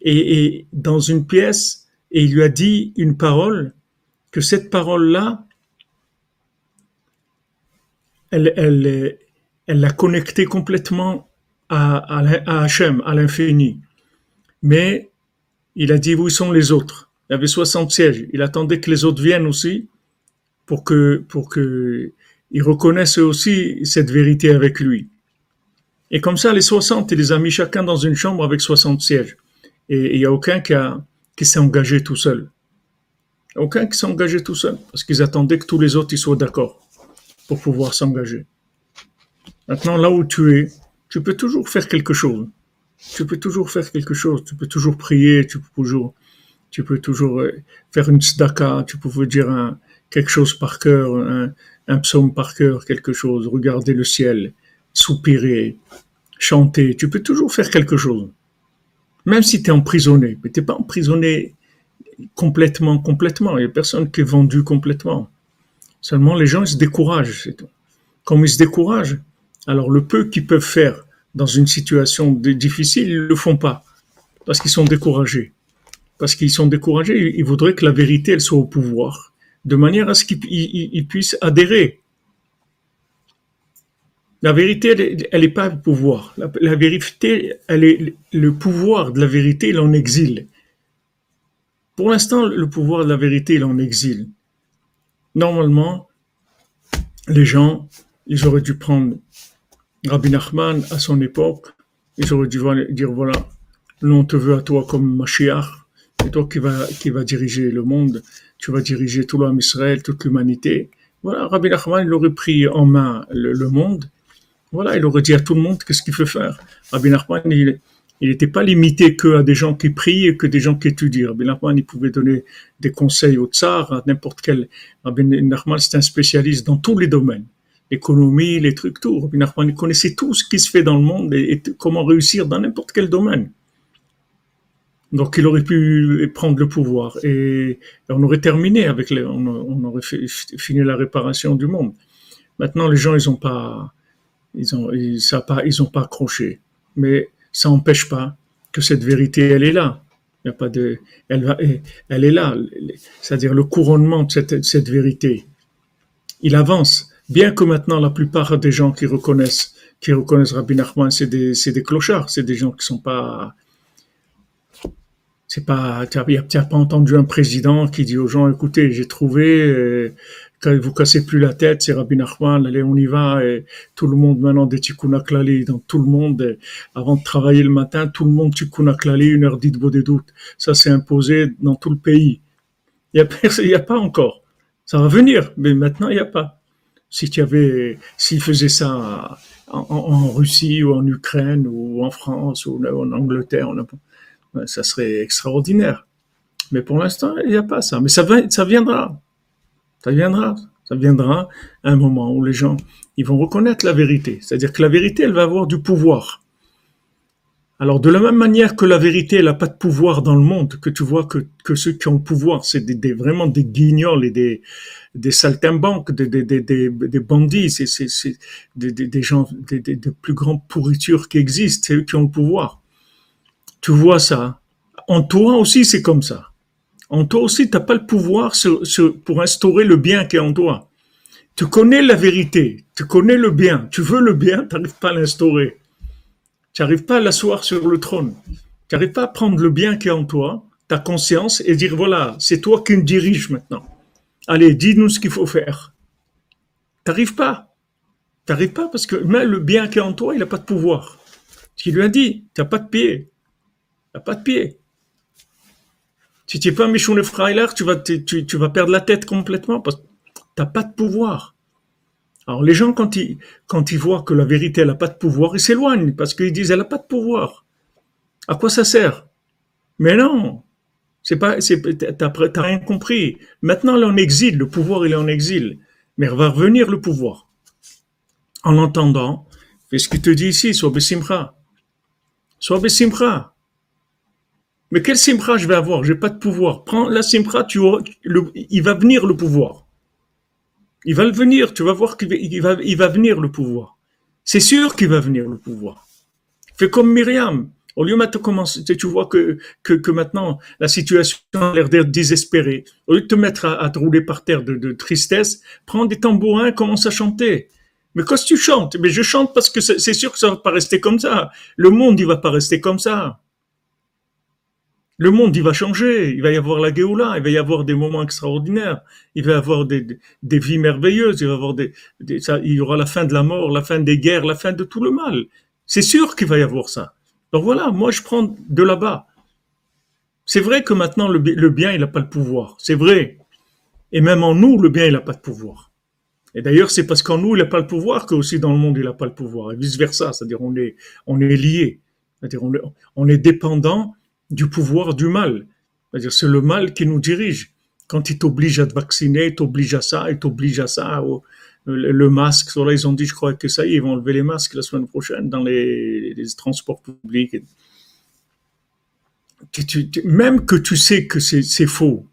et, 0.00 0.66
dans 0.72 1.00
une 1.00 1.26
pièce 1.26 1.88
et 2.10 2.24
il 2.24 2.34
lui 2.34 2.42
a 2.42 2.48
dit 2.48 2.92
une 2.96 3.16
parole 3.16 3.74
que 4.30 4.40
cette 4.40 4.70
parole-là, 4.70 5.46
elle, 8.30 9.18
l'a 9.68 9.90
connecté 9.90 10.44
complètement 10.44 11.28
à, 11.68 11.96
à, 11.96 12.26
à 12.46 12.64
Hachem, 12.64 13.02
à 13.06 13.14
l'infini. 13.14 13.80
Mais 14.62 15.10
il 15.76 15.92
a 15.92 15.98
dit 15.98 16.14
où 16.14 16.28
sont 16.28 16.52
les 16.52 16.72
autres? 16.72 17.10
Il 17.30 17.34
avait 17.34 17.46
60 17.46 17.90
sièges. 17.90 18.26
Il 18.32 18.42
attendait 18.42 18.80
que 18.80 18.90
les 18.90 19.04
autres 19.04 19.22
viennent 19.22 19.46
aussi 19.46 19.88
pour 20.66 20.84
que, 20.84 21.24
pour 21.28 21.48
que 21.48 22.12
reconnaissent 22.60 23.18
aussi 23.18 23.84
cette 23.84 24.10
vérité 24.10 24.50
avec 24.50 24.80
lui. 24.80 25.08
Et 26.10 26.20
comme 26.20 26.36
ça, 26.36 26.52
les 26.52 26.60
60, 26.60 27.10
il 27.10 27.18
les 27.18 27.32
a 27.32 27.38
mis 27.38 27.50
chacun 27.50 27.82
dans 27.82 27.96
une 27.96 28.14
chambre 28.14 28.44
avec 28.44 28.60
60 28.60 29.00
sièges. 29.00 29.36
Et 29.88 30.14
il 30.14 30.18
n'y 30.18 30.24
a 30.24 30.32
aucun 30.32 30.60
qui, 30.60 30.74
qui 31.36 31.44
s'est 31.44 31.58
engagé 31.58 32.02
tout 32.02 32.16
seul. 32.16 32.50
Aucun 33.56 33.86
qui 33.86 33.98
s'est 33.98 34.06
engagé 34.06 34.42
tout 34.42 34.54
seul, 34.54 34.78
parce 34.90 35.04
qu'ils 35.04 35.22
attendaient 35.22 35.58
que 35.58 35.66
tous 35.66 35.78
les 35.78 35.96
autres 35.96 36.12
y 36.12 36.18
soient 36.18 36.36
d'accord 36.36 36.80
pour 37.46 37.60
pouvoir 37.60 37.94
s'engager. 37.94 38.46
Maintenant, 39.68 39.96
là 39.96 40.10
où 40.10 40.24
tu 40.24 40.58
es, 40.58 40.72
tu 41.08 41.22
peux 41.22 41.34
toujours 41.34 41.68
faire 41.68 41.86
quelque 41.88 42.14
chose. 42.14 42.48
Tu 43.14 43.24
peux 43.26 43.36
toujours 43.36 43.70
faire 43.70 43.90
quelque 43.90 44.14
chose. 44.14 44.44
Tu 44.44 44.56
peux 44.56 44.66
toujours 44.66 44.96
prier, 44.96 45.46
tu 45.46 45.58
peux 45.58 45.68
toujours, 45.74 46.14
tu 46.74 46.82
peux 46.82 46.98
toujours 46.98 47.40
euh, 47.40 47.52
faire 47.92 48.08
une 48.08 48.20
tzedaka, 48.20 48.84
tu 48.84 48.98
peux 48.98 49.26
dire 49.26 49.76
quelque 50.10 50.28
chose 50.28 50.54
par 50.54 50.80
cœur, 50.80 51.14
un, 51.16 51.52
un 51.86 51.98
psaume 51.98 52.34
par 52.34 52.56
cœur, 52.56 52.84
quelque 52.84 53.12
chose, 53.12 53.46
regarder 53.46 53.94
le 53.94 54.02
ciel, 54.02 54.52
soupirer, 54.92 55.76
chanter. 56.36 56.96
Tu 56.96 57.08
peux 57.08 57.20
toujours 57.20 57.54
faire 57.54 57.70
quelque 57.70 57.96
chose. 57.96 58.28
Même 59.24 59.44
si 59.44 59.62
tu 59.62 59.70
es 59.70 59.72
emprisonné, 59.72 60.36
mais 60.42 60.50
tu 60.50 60.58
n'es 60.58 60.66
pas 60.66 60.74
emprisonné 60.74 61.54
complètement, 62.34 62.98
complètement. 62.98 63.56
Il 63.56 63.66
n'y 63.66 63.70
a 63.70 63.72
personne 63.72 64.10
qui 64.10 64.22
est 64.22 64.30
vendu 64.36 64.64
complètement. 64.64 65.30
Seulement, 66.00 66.34
les 66.34 66.46
gens, 66.46 66.62
ils 66.62 66.72
se 66.74 66.76
découragent, 66.76 67.44
c'est 67.44 67.56
tout. 67.56 67.70
Comme 68.24 68.44
ils 68.44 68.48
se 68.48 68.58
découragent, 68.58 69.20
alors 69.68 69.92
le 69.92 70.04
peu 70.04 70.24
qu'ils 70.24 70.48
peuvent 70.48 70.70
faire 70.80 71.06
dans 71.36 71.46
une 71.46 71.68
situation 71.68 72.32
difficile, 72.32 73.10
ils 73.10 73.22
ne 73.22 73.28
le 73.28 73.36
font 73.36 73.56
pas. 73.56 73.84
Parce 74.44 74.58
qu'ils 74.58 74.72
sont 74.72 74.84
découragés. 74.84 75.52
Parce 76.18 76.34
qu'ils 76.34 76.50
sont 76.50 76.66
découragés, 76.66 77.34
ils 77.36 77.44
voudraient 77.44 77.74
que 77.74 77.84
la 77.84 77.92
vérité, 77.92 78.38
soit 78.38 78.58
au 78.58 78.66
pouvoir. 78.66 79.34
De 79.64 79.76
manière 79.76 80.08
à 80.08 80.14
ce 80.14 80.24
qu'ils 80.24 81.06
puissent 81.08 81.38
adhérer. 81.40 82.00
La 84.42 84.52
vérité, 84.52 85.16
elle 85.32 85.40
n'est 85.40 85.48
pas 85.48 85.70
au 85.70 85.76
pouvoir. 85.76 86.34
La, 86.36 86.76
vérité, 86.76 87.54
elle 87.66 87.82
est 87.82 88.14
le 88.32 88.54
pouvoir 88.54 89.12
de 89.12 89.20
la 89.20 89.26
vérité, 89.26 89.70
il 89.70 89.78
en 89.78 89.92
exil. 89.92 90.48
Pour 91.96 92.10
l'instant, 92.10 92.46
le 92.46 92.68
pouvoir 92.68 93.04
de 93.04 93.08
la 93.08 93.16
vérité, 93.16 93.54
il 93.54 93.60
est 93.60 93.64
en 93.64 93.78
exil. 93.78 94.28
Normalement, 95.34 96.08
les 97.28 97.44
gens, 97.44 97.88
ils 98.26 98.46
auraient 98.46 98.60
dû 98.60 98.76
prendre 98.76 99.16
Rabbi 100.06 100.28
Nachman 100.28 100.82
à 100.90 100.98
son 100.98 101.20
époque, 101.22 101.68
ils 102.18 102.32
auraient 102.34 102.48
dû 102.48 102.60
dire 102.90 103.10
voilà, 103.10 103.48
nous 104.02 104.16
on 104.16 104.24
te 104.24 104.36
veut 104.36 104.54
à 104.54 104.62
toi 104.62 104.86
comme 104.86 105.16
Mashiach, 105.16 105.83
c'est 106.22 106.30
toi 106.30 106.48
qui 106.50 106.58
va, 106.58 106.86
qui 107.00 107.10
va 107.10 107.24
diriger 107.24 107.70
le 107.70 107.82
monde, 107.82 108.22
tu 108.58 108.72
vas 108.72 108.80
diriger 108.80 109.24
tout 109.26 109.38
l'homme 109.38 109.58
Israël, 109.58 110.02
toute 110.02 110.24
l'humanité. 110.24 110.90
Voilà, 111.22 111.48
Rabbi 111.48 111.68
Nachman, 111.68 112.06
il 112.06 112.12
aurait 112.12 112.30
pris 112.30 112.68
en 112.68 112.86
main 112.86 113.26
le, 113.30 113.68
monde. 113.68 114.10
Voilà, 114.72 114.96
il 114.96 115.04
aurait 115.04 115.22
dit 115.22 115.34
à 115.34 115.40
tout 115.40 115.54
le 115.54 115.60
monde 115.60 115.82
qu'est-ce 115.82 116.02
qu'il 116.02 116.14
faut 116.14 116.26
faire? 116.26 116.58
Rabbi 116.92 117.10
Nachman, 117.10 117.42
il, 117.50 117.80
il 118.20 118.30
n'était 118.30 118.46
pas 118.46 118.62
limité 118.62 119.16
que 119.16 119.36
à 119.36 119.42
des 119.42 119.54
gens 119.54 119.74
qui 119.74 119.90
prient 119.90 120.28
et 120.28 120.36
que 120.36 120.46
des 120.46 120.60
gens 120.60 120.76
qui 120.76 120.88
étudient. 120.88 121.28
Rabbi 121.28 121.44
Nachman, 121.44 121.76
il 121.76 121.84
pouvait 121.84 122.10
donner 122.10 122.44
des 122.80 122.90
conseils 122.90 123.36
au 123.36 123.46
tsar, 123.46 123.92
à 123.92 124.02
n'importe 124.06 124.40
quel. 124.40 124.68
Rabbi 125.04 125.24
Nachman, 125.24 125.78
c'est 125.78 125.96
un 125.96 126.00
spécialiste 126.00 126.66
dans 126.66 126.76
tous 126.76 126.98
les 126.98 127.06
domaines. 127.08 127.46
L'économie, 127.90 128.60
les 128.60 128.74
trucs, 128.74 129.00
tout. 129.00 129.20
Rabbi 129.20 129.36
Nachman, 129.36 129.68
il 129.68 129.74
connaissait 129.74 130.14
tout 130.14 130.32
ce 130.32 130.44
qui 130.48 130.58
se 130.58 130.70
fait 130.70 130.82
dans 130.82 130.96
le 130.96 131.02
monde 131.02 131.34
et, 131.34 131.62
comment 131.76 132.04
réussir 132.04 132.46
dans 132.46 132.60
n'importe 132.60 132.92
quel 132.92 133.10
domaine. 133.10 133.50
Donc, 135.14 135.36
il 135.38 135.46
aurait 135.46 135.62
pu 135.62 136.28
prendre 136.34 136.58
le 136.58 136.68
pouvoir 136.68 137.16
et, 137.22 137.78
on 138.08 138.20
aurait 138.24 138.40
terminé 138.40 138.86
avec 138.86 139.10
les, 139.10 139.24
on, 139.24 139.84
aurait 139.84 140.02
fini 140.02 140.80
la 140.80 140.96
réparation 140.96 141.54
du 141.54 141.68
monde. 141.68 141.92
Maintenant, 142.58 142.88
les 142.88 142.96
gens, 142.96 143.14
ils 143.14 143.30
ont 143.30 143.36
pas, 143.36 143.94
ils 144.54 144.74
ont, 144.74 144.90
ça 145.20 145.40
pas, 145.40 145.64
ils 145.64 145.80
ont 145.82 145.86
pas 145.86 146.02
accroché. 146.02 146.60
Mais 146.96 147.28
ça 147.52 147.68
n'empêche 147.68 148.08
pas 148.08 148.36
que 148.72 148.80
cette 148.80 149.04
vérité, 149.04 149.42
elle 149.50 149.62
est 149.62 149.72
là. 149.72 150.02
Il 150.44 150.48
y 150.48 150.50
a 150.50 150.52
pas 150.52 150.68
de, 150.68 150.98
elle, 151.28 151.44
va, 151.44 151.56
elle 152.08 152.24
est 152.24 152.32
là. 152.32 152.56
C'est-à-dire 153.22 153.54
le 153.54 153.62
couronnement 153.62 154.24
de 154.24 154.32
cette, 154.32 154.88
vérité. 154.88 155.46
Il 156.40 156.56
avance. 156.56 157.10
Bien 157.28 157.52
que 157.52 157.62
maintenant, 157.62 158.00
la 158.00 158.10
plupart 158.10 158.58
des 158.58 158.72
gens 158.72 158.90
qui 158.90 159.06
reconnaissent, 159.06 159.76
qui 160.00 160.12
reconnaissent 160.12 160.52
Rabbi 160.52 160.74
Nachman, 160.74 161.12
c'est 161.12 161.28
des, 161.28 161.54
c'est 161.54 161.72
des 161.72 161.84
clochards. 161.84 162.30
C'est 162.30 162.42
des 162.42 162.56
gens 162.56 162.72
qui 162.72 162.84
sont 162.84 162.98
pas, 162.98 163.54
c'est 165.54 165.64
pas, 165.64 166.04
tu 166.10 166.18
n'as 166.18 166.64
pas 166.64 166.76
entendu 166.76 167.16
un 167.16 167.22
président 167.22 167.86
qui 167.86 168.04
dit 168.04 168.18
aux 168.18 168.26
gens, 168.26 168.50
écoutez, 168.50 168.90
j'ai 168.90 169.06
trouvé, 169.06 169.64
euh, 169.64 170.12
quand 170.60 170.76
vous 170.76 170.92
cassez 170.92 171.24
plus 171.24 171.38
la 171.38 171.54
tête, 171.54 171.80
c'est 171.82 171.92
Rabbi 171.92 172.16
Nachman, 172.16 172.66
allez, 172.66 172.82
on 172.82 172.96
y 172.96 173.06
va, 173.06 173.44
et 173.44 173.64
tout 173.94 174.08
le 174.08 174.16
monde 174.16 174.40
maintenant 174.40 174.66
des 174.66 174.80
Tikkun 174.80 175.10
dans 175.10 175.78
tout 175.78 175.98
le 176.00 176.06
monde, 176.06 176.58
avant 176.96 177.14
de 177.14 177.22
travailler 177.22 177.62
le 177.62 177.70
matin, 177.70 178.08
tout 178.08 178.24
le 178.24 178.32
monde 178.32 178.52
Tikkun 178.52 178.92
une 179.06 179.44
heure 179.44 179.58
dite 179.58 179.78
des 179.78 180.02
doutes. 180.02 180.34
Ça 180.58 180.74
s'est 180.74 180.90
imposé 180.90 181.52
dans 181.60 181.76
tout 181.76 181.90
le 181.90 181.98
pays. 181.98 182.40
Il 183.12 183.18
y 183.18 183.74
a, 183.74 183.76
a 183.76 183.80
pas 183.80 183.96
encore. 183.96 184.42
Ça 184.84 184.98
va 184.98 185.06
venir, 185.06 185.52
mais 185.56 185.72
maintenant 185.72 186.08
il 186.08 186.14
n'y 186.14 186.20
a 186.20 186.24
pas. 186.24 186.60
Si 187.10 187.30
tu 187.30 187.40
avais, 187.40 188.00
s'ils 188.16 188.42
faisaient 188.42 188.68
ça 188.68 189.38
en, 189.68 190.30
Russie 190.30 190.82
ou 190.82 190.94
en 190.94 191.06
Ukraine 191.06 191.68
ou 191.68 192.04
en 192.04 192.10
France 192.10 192.66
ou 192.66 192.84
en 192.84 193.12
Angleterre, 193.12 193.72
ça 194.66 194.82
serait 194.82 195.20
extraordinaire. 195.20 196.06
Mais 196.72 196.82
pour 196.82 196.98
l'instant, 196.98 197.34
il 197.44 197.50
n'y 197.50 197.56
a 197.56 197.62
pas 197.62 197.82
ça. 197.82 198.00
Mais 198.00 198.08
ça, 198.08 198.22
va, 198.22 198.48
ça 198.50 198.64
viendra. 198.64 199.20
Ça 200.02 200.10
viendra. 200.10 200.54
Ça 200.84 200.96
viendra 200.96 201.48
un 201.82 201.96
moment 201.96 202.32
où 202.32 202.44
les 202.44 202.52
gens 202.52 202.76
ils 203.16 203.24
vont 203.24 203.38
reconnaître 203.38 203.84
la 203.84 203.92
vérité. 203.92 204.38
C'est-à-dire 204.40 204.72
que 204.72 204.82
la 204.82 204.88
vérité, 204.88 205.22
elle 205.22 205.32
va 205.32 205.42
avoir 205.42 205.66
du 205.66 205.80
pouvoir. 205.80 206.42
Alors, 207.80 208.00
de 208.00 208.08
la 208.08 208.20
même 208.20 208.36
manière 208.36 208.76
que 208.76 208.84
la 208.84 208.98
vérité, 208.98 209.36
elle 209.36 209.46
n'a 209.46 209.54
pas 209.54 209.66
de 209.66 209.74
pouvoir 209.74 210.22
dans 210.22 210.36
le 210.36 210.42
monde, 210.42 210.78
que 210.80 210.90
tu 210.90 211.02
vois 211.02 211.24
que, 211.24 211.46
que 211.64 211.74
ceux 211.74 211.92
qui 211.92 212.06
ont 212.08 212.14
le 212.14 212.22
pouvoir, 212.22 212.64
c'est 212.64 212.80
des, 212.80 213.12
vraiment 213.12 213.48
des 213.48 213.64
guignols 213.64 214.24
et 214.24 214.30
des, 214.30 214.62
des 215.14 215.32
saltimbanques, 215.32 216.12
des, 216.12 216.28
des, 216.28 216.44
des, 216.44 216.88
des 216.88 217.20
bandits, 217.20 217.70
c'est, 217.70 217.86
c'est, 217.86 218.38
des, 218.76 219.22
gens, 219.22 219.48
des, 219.68 219.80
des, 219.80 219.96
plus 219.96 220.34
grandes 220.34 220.66
pourritures 220.68 221.28
qui 221.28 221.38
existent, 221.38 221.86
c'est 221.88 221.94
eux 221.94 222.02
qui 222.02 222.14
ont 222.14 222.22
le 222.22 222.30
pouvoir. 222.30 222.80
Tu 223.84 223.90
vois 223.90 224.18
ça. 224.18 224.60
En 225.08 225.22
toi 225.22 225.58
aussi, 225.58 225.84
c'est 225.84 226.00
comme 226.00 226.22
ça. 226.22 226.52
En 227.10 227.26
toi 227.26 227.42
aussi, 227.42 227.68
tu 227.68 227.76
n'as 227.76 227.84
pas 227.84 227.92
le 227.92 228.06
pouvoir 228.06 228.54
pour 229.26 229.42
instaurer 229.42 229.84
le 229.84 229.96
bien 229.96 230.24
qui 230.24 230.36
est 230.36 230.38
en 230.38 230.54
toi. 230.54 230.88
Tu 231.54 231.66
connais 231.66 232.00
la 232.00 232.14
vérité, 232.14 232.86
tu 232.96 233.04
connais 233.04 233.36
le 233.36 233.50
bien, 233.50 233.86
tu 233.90 234.00
veux 234.00 234.22
le 234.22 234.32
bien, 234.32 234.64
tu 234.64 234.74
n'arrives 234.74 234.94
pas 234.94 235.10
à 235.10 235.12
l'instaurer. 235.12 235.76
Tu 236.72 236.80
n'arrives 236.80 237.04
pas 237.04 237.18
à 237.18 237.20
l'asseoir 237.20 237.62
sur 237.62 237.86
le 237.86 238.00
trône. 238.00 238.34
Tu 238.88 238.94
n'arrives 238.94 239.12
pas 239.12 239.24
à 239.24 239.28
prendre 239.28 239.60
le 239.60 239.68
bien 239.68 239.98
qui 239.98 240.08
est 240.08 240.12
en 240.12 240.24
toi, 240.24 240.64
ta 240.88 240.98
conscience, 240.98 241.62
et 241.66 241.76
dire 241.76 241.94
voilà, 241.94 242.36
c'est 242.38 242.62
toi 242.62 242.82
qui 242.82 242.96
me 242.96 243.02
dirige 243.02 243.50
maintenant. 243.50 243.84
Allez, 244.46 244.74
dis-nous 244.74 245.10
ce 245.10 245.20
qu'il 245.20 245.30
faut 245.30 245.46
faire. 245.46 245.92
Tu 247.04 247.10
n'arrives 247.10 247.34
pas. 247.34 247.76
Tu 248.46 248.52
n'arrives 248.52 248.72
pas 248.72 248.88
parce 248.88 249.06
que 249.06 249.16
même 249.16 249.50
le 249.50 249.58
bien 249.58 249.88
qui 249.88 249.98
est 249.98 250.02
en 250.02 250.14
toi, 250.14 250.34
il 250.34 250.38
n'a 250.38 250.46
pas 250.46 250.56
de 250.56 250.64
pouvoir. 250.64 251.18
Tu 251.76 251.90
lui 251.90 252.00
as 252.00 252.08
dit, 252.08 252.46
tu 252.54 252.62
n'as 252.62 252.66
pas 252.66 252.78
de 252.78 252.88
pied. 252.88 253.30
N'as 254.14 254.20
pas 254.20 254.34
de 254.34 254.42
pied. 254.42 254.78
Si 256.46 256.60
tu 256.60 256.68
n'es 256.68 256.74
pas 256.74 256.88
Michon 256.88 257.20
Freiler, 257.22 257.66
tu 257.74 257.84
vas, 257.84 257.96
tu, 257.96 258.24
tu, 258.24 258.56
vas 258.56 258.68
perdre 258.68 258.92
la 258.92 259.00
tête 259.00 259.24
complètement 259.24 259.80
parce 259.80 259.96
que 259.96 260.02
tu 260.02 260.42
n'as 260.58 260.66
pas 260.66 260.82
de 260.82 260.92
pouvoir. 260.92 261.54
Alors 262.46 262.62
les 262.62 262.74
gens, 262.74 262.92
quand 262.92 263.16
ils, 263.16 263.38
quand 263.66 263.90
ils 263.90 263.98
voient 263.98 264.22
que 264.22 264.34
la 264.34 264.44
vérité, 264.44 264.82
elle 264.82 264.88
n'a 264.88 264.94
pas 264.94 265.08
de 265.08 265.14
pouvoir, 265.14 265.56
ils 265.56 265.60
s'éloignent 265.60 266.12
parce 266.12 266.34
qu'ils 266.34 266.52
disent, 266.52 266.70
elle 266.70 266.78
n'a 266.78 266.84
pas 266.84 266.98
de 266.98 267.06
pouvoir. 267.06 267.64
À 268.46 268.54
quoi 268.56 268.68
ça 268.68 268.84
sert? 268.84 269.26
Mais 269.98 270.16
non, 270.16 270.62
c'est 271.22 271.38
pas, 271.38 271.56
t'as, 271.58 272.62
rien 272.62 272.78
compris. 272.80 273.38
Maintenant, 273.62 273.96
elle 273.96 274.02
est 274.02 274.06
en 274.06 274.16
exil, 274.16 274.58
le 274.58 274.68
pouvoir, 274.68 275.06
il 275.06 275.12
est 275.12 275.16
en 275.16 275.26
exil. 275.26 275.78
Mais 276.18 276.28
va 276.28 276.50
revenir 276.50 276.90
le 276.90 277.00
pouvoir. 277.00 277.48
En 278.62 278.76
entendant, 278.76 279.48
fais 279.88 279.98
ce 279.98 280.08
qu'il 280.08 280.20
te 280.20 280.30
dit 280.30 280.48
ici, 280.48 280.74
sois 280.74 280.90
Bessimcha. 280.90 281.54
Sois 282.58 282.78
Bessimcha. 282.78 283.53
Mais 284.94 285.02
quel 285.02 285.18
simcha 285.18 285.56
je 285.56 285.66
vais 285.66 285.74
avoir? 285.74 286.04
J'ai 286.04 286.14
pas 286.14 286.28
de 286.28 286.38
pouvoir. 286.38 286.84
Prends 286.84 287.08
la 287.08 287.22
simcha, 287.22 287.64
tu 287.64 287.80
il 288.70 288.82
va 288.84 288.94
venir 288.94 289.26
le 289.26 289.36
pouvoir. 289.36 289.88
Il 291.04 291.16
va 291.16 291.24
le 291.24 291.32
venir, 291.32 291.74
tu 291.74 291.82
vas 291.82 291.92
voir 291.92 292.16
qu'il 292.16 292.62
va, 292.62 292.76
il 292.80 292.96
va 292.96 293.08
venir 293.08 293.40
le 293.40 293.50
pouvoir. 293.50 293.98
C'est 294.44 294.60
sûr 294.60 294.94
qu'il 294.94 295.08
va 295.08 295.18
venir 295.18 295.48
le 295.48 295.58
pouvoir. 295.58 296.06
Fais 296.78 296.90
comme 296.90 297.12
Myriam. 297.12 297.70
Au 297.96 298.04
lieu 298.04 298.14
maintenant 298.14 298.40
commencer, 298.40 298.84
tu 298.84 299.08
vois 299.08 299.26
que, 299.26 299.58
que, 299.82 299.94
que 299.94 300.12
maintenant 300.12 300.60
la 300.78 300.86
situation 300.86 301.38
a 301.54 301.74
l'air 301.74 301.88
d'être 301.88 302.12
désespérée. 302.12 302.84
Au 303.08 303.14
lieu 303.14 303.22
de 303.22 303.26
te 303.26 303.34
mettre 303.34 303.64
à, 303.64 303.90
te 303.90 303.98
rouler 303.98 304.20
par 304.20 304.44
terre 304.44 304.62
de, 304.62 304.76
de, 304.76 304.92
tristesse, 304.92 305.60
prends 305.86 306.06
des 306.06 306.20
tambourins, 306.20 306.70
commence 306.70 307.06
à 307.06 307.10
chanter. 307.10 307.68
Mais 308.14 308.22
quand 308.22 308.36
tu 308.36 308.56
chantes, 308.56 308.94
mais 309.00 309.10
je 309.10 309.22
chante 309.22 309.52
parce 309.54 309.70
que 309.70 309.80
c'est 309.80 310.14
sûr 310.14 310.30
que 310.30 310.38
ça 310.38 310.50
va 310.50 310.56
pas 310.56 310.70
rester 310.70 311.00
comme 311.00 311.18
ça. 311.18 311.50
Le 311.76 311.90
monde, 311.90 312.20
il 312.20 312.26
va 312.26 312.36
pas 312.36 312.50
rester 312.50 312.80
comme 312.80 313.00
ça. 313.00 313.40
Le 315.16 315.30
monde, 315.30 315.56
il 315.56 315.62
va 315.62 315.72
changer. 315.72 316.34
Il 316.34 316.42
va 316.42 316.50
y 316.50 316.56
avoir 316.56 316.80
la 316.80 316.92
Géoula. 316.92 317.34
Il 317.36 317.42
va 317.42 317.50
y 317.50 317.58
avoir 317.58 317.84
des 317.84 317.94
moments 317.94 318.22
extraordinaires. 318.22 319.02
Il 319.34 319.44
va 319.44 319.52
y 319.52 319.54
avoir 319.54 319.84
des, 319.84 320.06
des, 320.42 320.58
vies 320.58 320.78
merveilleuses. 320.78 321.40
Il 321.40 321.46
va 321.46 321.52
y 321.52 321.56
avoir 321.56 321.74
des, 321.74 321.92
ça, 322.40 322.58
il 322.58 322.72
y 322.72 322.80
aura 322.80 322.96
la 322.96 323.06
fin 323.06 323.24
de 323.24 323.32
la 323.32 323.42
mort, 323.42 323.70
la 323.70 323.82
fin 323.82 324.00
des 324.00 324.18
guerres, 324.18 324.44
la 324.44 324.56
fin 324.56 324.72
de 324.72 324.84
tout 324.84 325.02
le 325.02 325.10
mal. 325.10 325.46
C'est 325.86 326.02
sûr 326.02 326.34
qu'il 326.34 326.48
va 326.48 326.58
y 326.58 326.62
avoir 326.62 326.88
ça. 326.88 327.14
Donc 327.52 327.62
voilà, 327.62 327.90
moi 327.90 328.10
je 328.10 328.22
prends 328.22 328.54
de 328.68 328.82
là-bas. 328.82 329.28
C'est 330.46 330.60
vrai 330.60 330.82
que 330.82 330.92
maintenant 330.92 331.28
le, 331.28 331.38
bien, 331.38 331.92
il 331.92 332.00
n'a 332.00 332.06
pas 332.06 332.20
le 332.20 332.28
pouvoir. 332.28 332.76
C'est 332.78 332.94
vrai. 332.94 333.38
Et 334.12 334.20
même 334.20 334.42
en 334.42 334.54
nous, 334.54 334.78
le 334.80 334.88
bien, 334.88 335.06
il 335.06 335.12
n'a 335.12 335.20
pas 335.20 335.32
de 335.32 335.38
pouvoir. 335.38 335.92
Et 336.54 336.62
d'ailleurs, 336.62 336.90
c'est 336.90 337.06
parce 337.06 337.22
qu'en 337.22 337.38
nous, 337.38 337.56
il 337.56 337.58
n'a 337.58 337.64
pas 337.66 337.80
le 337.80 337.86
pouvoir 337.86 338.26
qu'aussi 338.26 338.60
dans 338.60 338.72
le 338.72 338.78
monde, 338.78 338.96
il 338.98 339.04
n'a 339.04 339.12
pas 339.12 339.24
le 339.26 339.34
pouvoir. 339.34 339.72
Et 339.72 339.76
vice-versa. 339.76 340.32
C'est-à-dire, 340.32 340.60
on 340.60 340.76
est, 340.76 340.96
on 341.26 341.40
est 341.40 341.56
lié. 341.56 342.00
C'est-à-dire, 342.40 342.62
on 342.62 342.74
est, 342.74 342.80
on 343.16 343.28
est 343.28 343.38
dépendant 343.38 344.14
du 344.50 344.68
pouvoir 344.68 345.14
du 345.14 345.26
mal. 345.26 345.66
C'est 346.30 346.46
le 346.46 346.60
mal 346.60 346.94
qui 346.94 347.06
nous 347.06 347.20
dirige. 347.20 347.72
Quand 348.06 348.30
il 348.30 348.38
t'oblige 348.38 348.78
à 348.80 348.86
te 348.86 348.94
vacciner, 348.94 349.46
il 349.46 349.54
t'oblige 349.54 349.94
à 349.94 350.00
ça, 350.00 350.30
il 350.30 350.38
t'oblige 350.38 350.78
à 350.80 350.86
ça 350.86 351.22
le, 351.86 352.30
masque. 352.30 352.76
Là, 352.76 352.92
ils 352.92 353.08
ont 353.08 353.12
dit, 353.12 353.26
je 353.26 353.34
crois 353.34 353.54
que 353.54 353.68
ça 353.68 353.86
y 353.86 353.92
est, 353.92 353.96
ils 353.96 354.02
vont 354.02 354.12
enlever 354.12 354.34
les 354.34 354.42
masques 354.42 354.74
la 354.74 354.82
semaine 354.82 355.08
prochaine 355.08 355.48
dans 355.48 355.62
les, 355.62 356.34
transports 356.56 357.02
publics. 357.02 357.56
même 360.24 360.64
que 360.64 360.76
tu 360.76 360.96
sais 360.96 361.26
que 361.26 361.40
c'est 361.40 361.86
faux, 361.86 362.26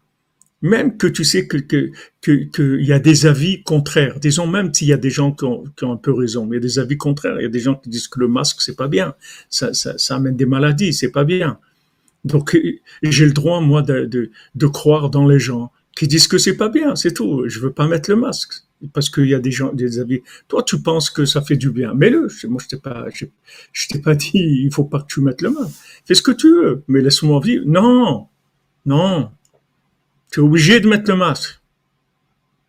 même 0.60 0.96
que 0.96 1.06
tu 1.06 1.24
sais 1.24 1.48
qu'il 1.48 2.84
y 2.84 2.92
a 2.92 2.98
des 2.98 3.26
avis 3.26 3.62
contraires, 3.62 4.20
disons 4.20 4.46
même 4.46 4.72
s'il 4.72 4.88
y 4.88 4.92
a 4.92 4.98
des 4.98 5.10
gens 5.10 5.32
qui 5.32 5.44
ont, 5.44 5.64
un 5.82 5.96
peu 5.96 6.12
raison, 6.12 6.46
mais 6.46 6.56
il 6.56 6.60
y 6.60 6.64
a 6.64 6.68
des 6.68 6.78
avis 6.78 6.96
contraires, 6.96 7.40
il 7.40 7.42
y 7.42 7.46
a 7.46 7.50
des 7.50 7.58
gens 7.60 7.74
qui 7.74 7.88
disent 7.88 8.08
que 8.08 8.20
le 8.20 8.28
masque 8.28 8.60
c'est 8.60 8.76
pas 8.76 8.88
bien, 8.88 9.14
ça, 9.50 9.74
ça 9.74 10.16
amène 10.16 10.36
des 10.36 10.46
maladies, 10.46 10.92
c'est 10.92 11.10
pas 11.10 11.24
bien. 11.24 11.58
Donc 12.24 12.56
j'ai 13.02 13.26
le 13.26 13.32
droit 13.32 13.60
moi 13.60 13.82
de, 13.82 14.30
croire 14.66 15.10
dans 15.10 15.26
les 15.26 15.38
gens 15.38 15.72
qui 15.96 16.08
disent 16.08 16.28
que 16.28 16.38
c'est 16.38 16.56
pas 16.56 16.68
bien, 16.68 16.96
c'est 16.96 17.12
tout. 17.12 17.48
Je 17.48 17.60
veux 17.60 17.72
pas 17.72 17.86
mettre 17.86 18.10
le 18.10 18.16
masque 18.16 18.52
parce 18.92 19.10
qu'il 19.10 19.26
y 19.26 19.34
a 19.34 19.40
des 19.40 19.50
gens, 19.50 19.72
des 19.72 20.00
avis. 20.00 20.22
Toi, 20.48 20.62
tu 20.62 20.80
penses 20.80 21.10
que 21.10 21.24
ça 21.24 21.42
fait 21.42 21.56
du 21.56 21.70
bien, 21.70 21.94
mets-le. 21.94 22.28
Moi, 22.48 22.60
je 22.62 22.68
t'ai 22.68 22.78
pas, 22.78 23.06
je, 23.12 23.88
t'ai 23.88 24.00
pas 24.00 24.14
dit, 24.14 24.30
il 24.34 24.72
faut 24.72 24.84
pas 24.84 25.00
que 25.00 25.06
tu 25.06 25.20
mettes 25.20 25.42
le 25.42 25.50
main. 25.50 25.68
Fais 26.04 26.14
ce 26.14 26.22
que 26.22 26.32
tu 26.32 26.48
veux, 26.48 26.82
mais 26.88 27.00
laisse-moi 27.00 27.40
vivre. 27.40 27.64
Non, 27.66 28.28
non. 28.86 29.30
Tu 30.32 30.40
es 30.40 30.42
obligé 30.42 30.80
de 30.80 30.88
mettre 30.88 31.10
le 31.10 31.16
masque. 31.16 31.60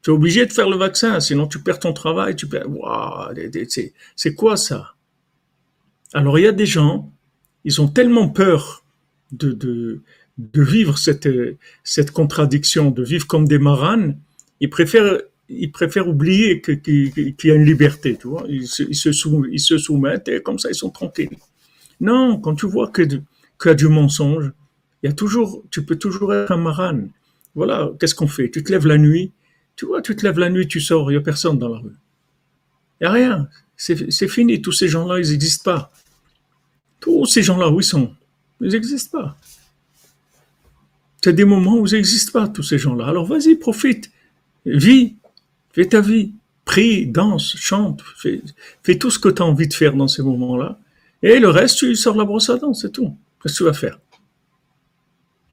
Tu 0.01 0.11
es 0.11 0.13
obligé 0.13 0.45
de 0.45 0.51
faire 0.51 0.69
le 0.69 0.75
vaccin, 0.75 1.19
sinon 1.19 1.47
tu 1.47 1.59
perds 1.59 1.79
ton 1.79 1.93
travail, 1.93 2.35
tu 2.35 2.47
perds. 2.47 2.69
Waouh, 2.69 3.33
c'est 4.15 4.35
quoi 4.35 4.57
ça? 4.57 4.95
Alors 6.13 6.37
il 6.37 6.43
y 6.43 6.47
a 6.47 6.51
des 6.51 6.65
gens, 6.65 7.11
ils 7.63 7.81
ont 7.81 7.87
tellement 7.87 8.29
peur 8.29 8.82
de, 9.33 9.51
de, 9.51 10.01
de 10.37 10.61
vivre 10.61 10.97
cette, 10.97 11.29
cette 11.83 12.11
contradiction, 12.11 12.91
de 12.91 13.03
vivre 13.03 13.27
comme 13.27 13.47
des 13.47 13.59
maranes, 13.59 14.17
ils 14.59 14.69
préfèrent 14.69 15.19
ils 15.49 15.71
préfèrent 15.71 16.07
oublier 16.07 16.61
qu'il 16.61 17.35
y 17.43 17.51
a 17.51 17.53
une 17.53 17.65
liberté, 17.65 18.17
tu 18.19 18.27
vois. 18.27 18.45
Ils 18.47 18.67
se, 18.67 18.83
ils, 18.83 19.59
se 19.59 19.77
soumettent 19.77 20.27
et 20.29 20.41
comme 20.41 20.57
ça, 20.57 20.69
ils 20.69 20.75
sont 20.75 20.89
tranquilles. 20.89 21.37
Non, 21.99 22.39
quand 22.39 22.55
tu 22.55 22.65
vois 22.65 22.91
qu'il 22.91 23.21
y 23.65 23.69
a 23.69 23.73
du 23.73 23.87
mensonge, 23.87 24.51
il 25.01 25.07
y 25.07 25.09
a 25.09 25.13
toujours, 25.13 25.63
tu 25.69 25.85
peux 25.85 25.97
toujours 25.97 26.33
être 26.33 26.51
un 26.51 26.57
marane. 26.57 27.09
Voilà, 27.55 27.91
qu'est-ce 27.99 28.15
qu'on 28.15 28.27
fait? 28.27 28.49
Tu 28.49 28.63
te 28.63 28.71
lèves 28.71 28.87
la 28.87 28.97
nuit, 28.97 29.31
tu 29.75 29.85
vois, 29.85 30.01
tu 30.01 30.15
te 30.15 30.25
lèves 30.25 30.39
la 30.39 30.49
nuit, 30.49 30.67
tu 30.67 30.79
sors, 30.79 31.11
il 31.11 31.15
n'y 31.15 31.19
a 31.19 31.21
personne 31.21 31.59
dans 31.59 31.69
la 31.69 31.77
rue. 31.77 31.95
Il 32.99 33.03
n'y 33.03 33.07
a 33.07 33.11
rien. 33.11 33.47
C'est 33.75 34.27
fini, 34.27 34.61
tous 34.61 34.71
ces 34.71 34.87
gens-là, 34.87 35.19
ils 35.19 35.31
n'existent 35.31 35.71
pas. 35.71 35.91
Tous 36.99 37.25
ces 37.25 37.43
gens-là, 37.43 37.69
où 37.69 37.81
ils 37.81 37.83
sont? 37.83 38.15
Ils 38.63 38.71
n'existent 38.71 39.19
pas. 39.19 39.37
C'est 41.21 41.33
des 41.33 41.45
moments 41.45 41.77
où 41.77 41.85
ils 41.87 41.93
n'existent 41.93 42.31
pas, 42.31 42.47
tous 42.47 42.63
ces 42.63 42.77
gens-là. 42.77 43.05
Alors 43.07 43.25
vas-y, 43.25 43.55
profite, 43.55 44.11
vis, 44.65 45.15
Fais 45.73 45.87
ta 45.87 46.01
vie. 46.01 46.31
Prie, 46.65 47.07
danse, 47.07 47.57
chante, 47.57 48.01
fais, 48.15 48.97
tout 48.97 49.11
ce 49.11 49.19
que 49.19 49.27
tu 49.27 49.41
as 49.41 49.45
envie 49.45 49.67
de 49.67 49.73
faire 49.73 49.95
dans 49.95 50.07
ces 50.07 50.23
moments-là. 50.23 50.79
Et 51.21 51.39
le 51.39 51.49
reste, 51.49 51.79
tu 51.79 51.93
sors 51.95 52.15
la 52.15 52.23
brosse 52.23 52.49
à 52.49 52.55
dents, 52.55 52.73
c'est 52.73 52.91
tout. 52.91 53.17
Qu'est-ce 53.41 53.55
que 53.55 53.57
tu 53.57 53.63
vas 53.65 53.73
faire? 53.73 53.99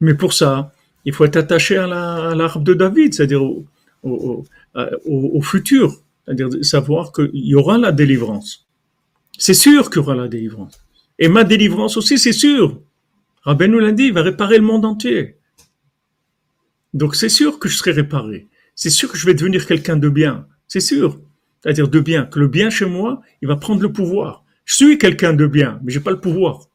Mais 0.00 0.14
pour 0.14 0.32
ça, 0.32 0.72
il 1.04 1.12
faut 1.12 1.24
être 1.24 1.36
attaché 1.36 1.76
à 1.76 1.88
l'arbre 1.88 2.62
de 2.62 2.74
David, 2.74 3.12
c'est-à-dire 3.12 3.42
au, 3.42 3.66
au, 4.04 5.42
futur, 5.42 5.96
c'est-à-dire 6.24 6.48
savoir 6.64 7.10
qu'il 7.12 7.30
y 7.32 7.56
aura 7.56 7.76
la 7.76 7.90
délivrance. 7.90 8.68
C'est 9.36 9.54
sûr 9.54 9.90
qu'il 9.90 9.96
y 9.96 10.04
aura 10.04 10.14
la 10.14 10.28
délivrance. 10.28 10.80
Et 11.18 11.26
ma 11.26 11.42
délivrance 11.42 11.96
aussi, 11.96 12.18
c'est 12.18 12.32
sûr. 12.32 12.80
Rabbi 13.42 13.68
nous 13.68 13.78
l'a 13.78 13.92
dit, 13.92 14.04
il 14.04 14.12
va 14.12 14.22
réparer 14.22 14.56
le 14.56 14.64
monde 14.64 14.84
entier. 14.84 15.36
Donc 16.92 17.14
c'est 17.14 17.28
sûr 17.28 17.58
que 17.58 17.68
je 17.68 17.76
serai 17.76 17.92
réparé 17.92 18.48
c'est 18.80 18.88
sûr 18.88 19.12
que 19.12 19.18
je 19.18 19.26
vais 19.26 19.34
devenir 19.34 19.66
quelqu'un 19.66 19.98
de 19.98 20.08
bien. 20.08 20.46
C'est 20.66 20.80
sûr. 20.80 21.20
C'est-à-dire 21.60 21.88
de 21.88 22.00
bien. 22.00 22.24
Que 22.24 22.40
le 22.40 22.48
bien 22.48 22.70
chez 22.70 22.86
moi, 22.86 23.20
il 23.42 23.48
va 23.48 23.56
prendre 23.56 23.82
le 23.82 23.92
pouvoir. 23.92 24.42
Je 24.64 24.74
suis 24.74 24.96
quelqu'un 24.96 25.34
de 25.34 25.46
bien, 25.46 25.78
mais 25.84 25.92
j'ai 25.92 26.00
pas 26.00 26.12
le 26.12 26.18
pouvoir. 26.18 26.70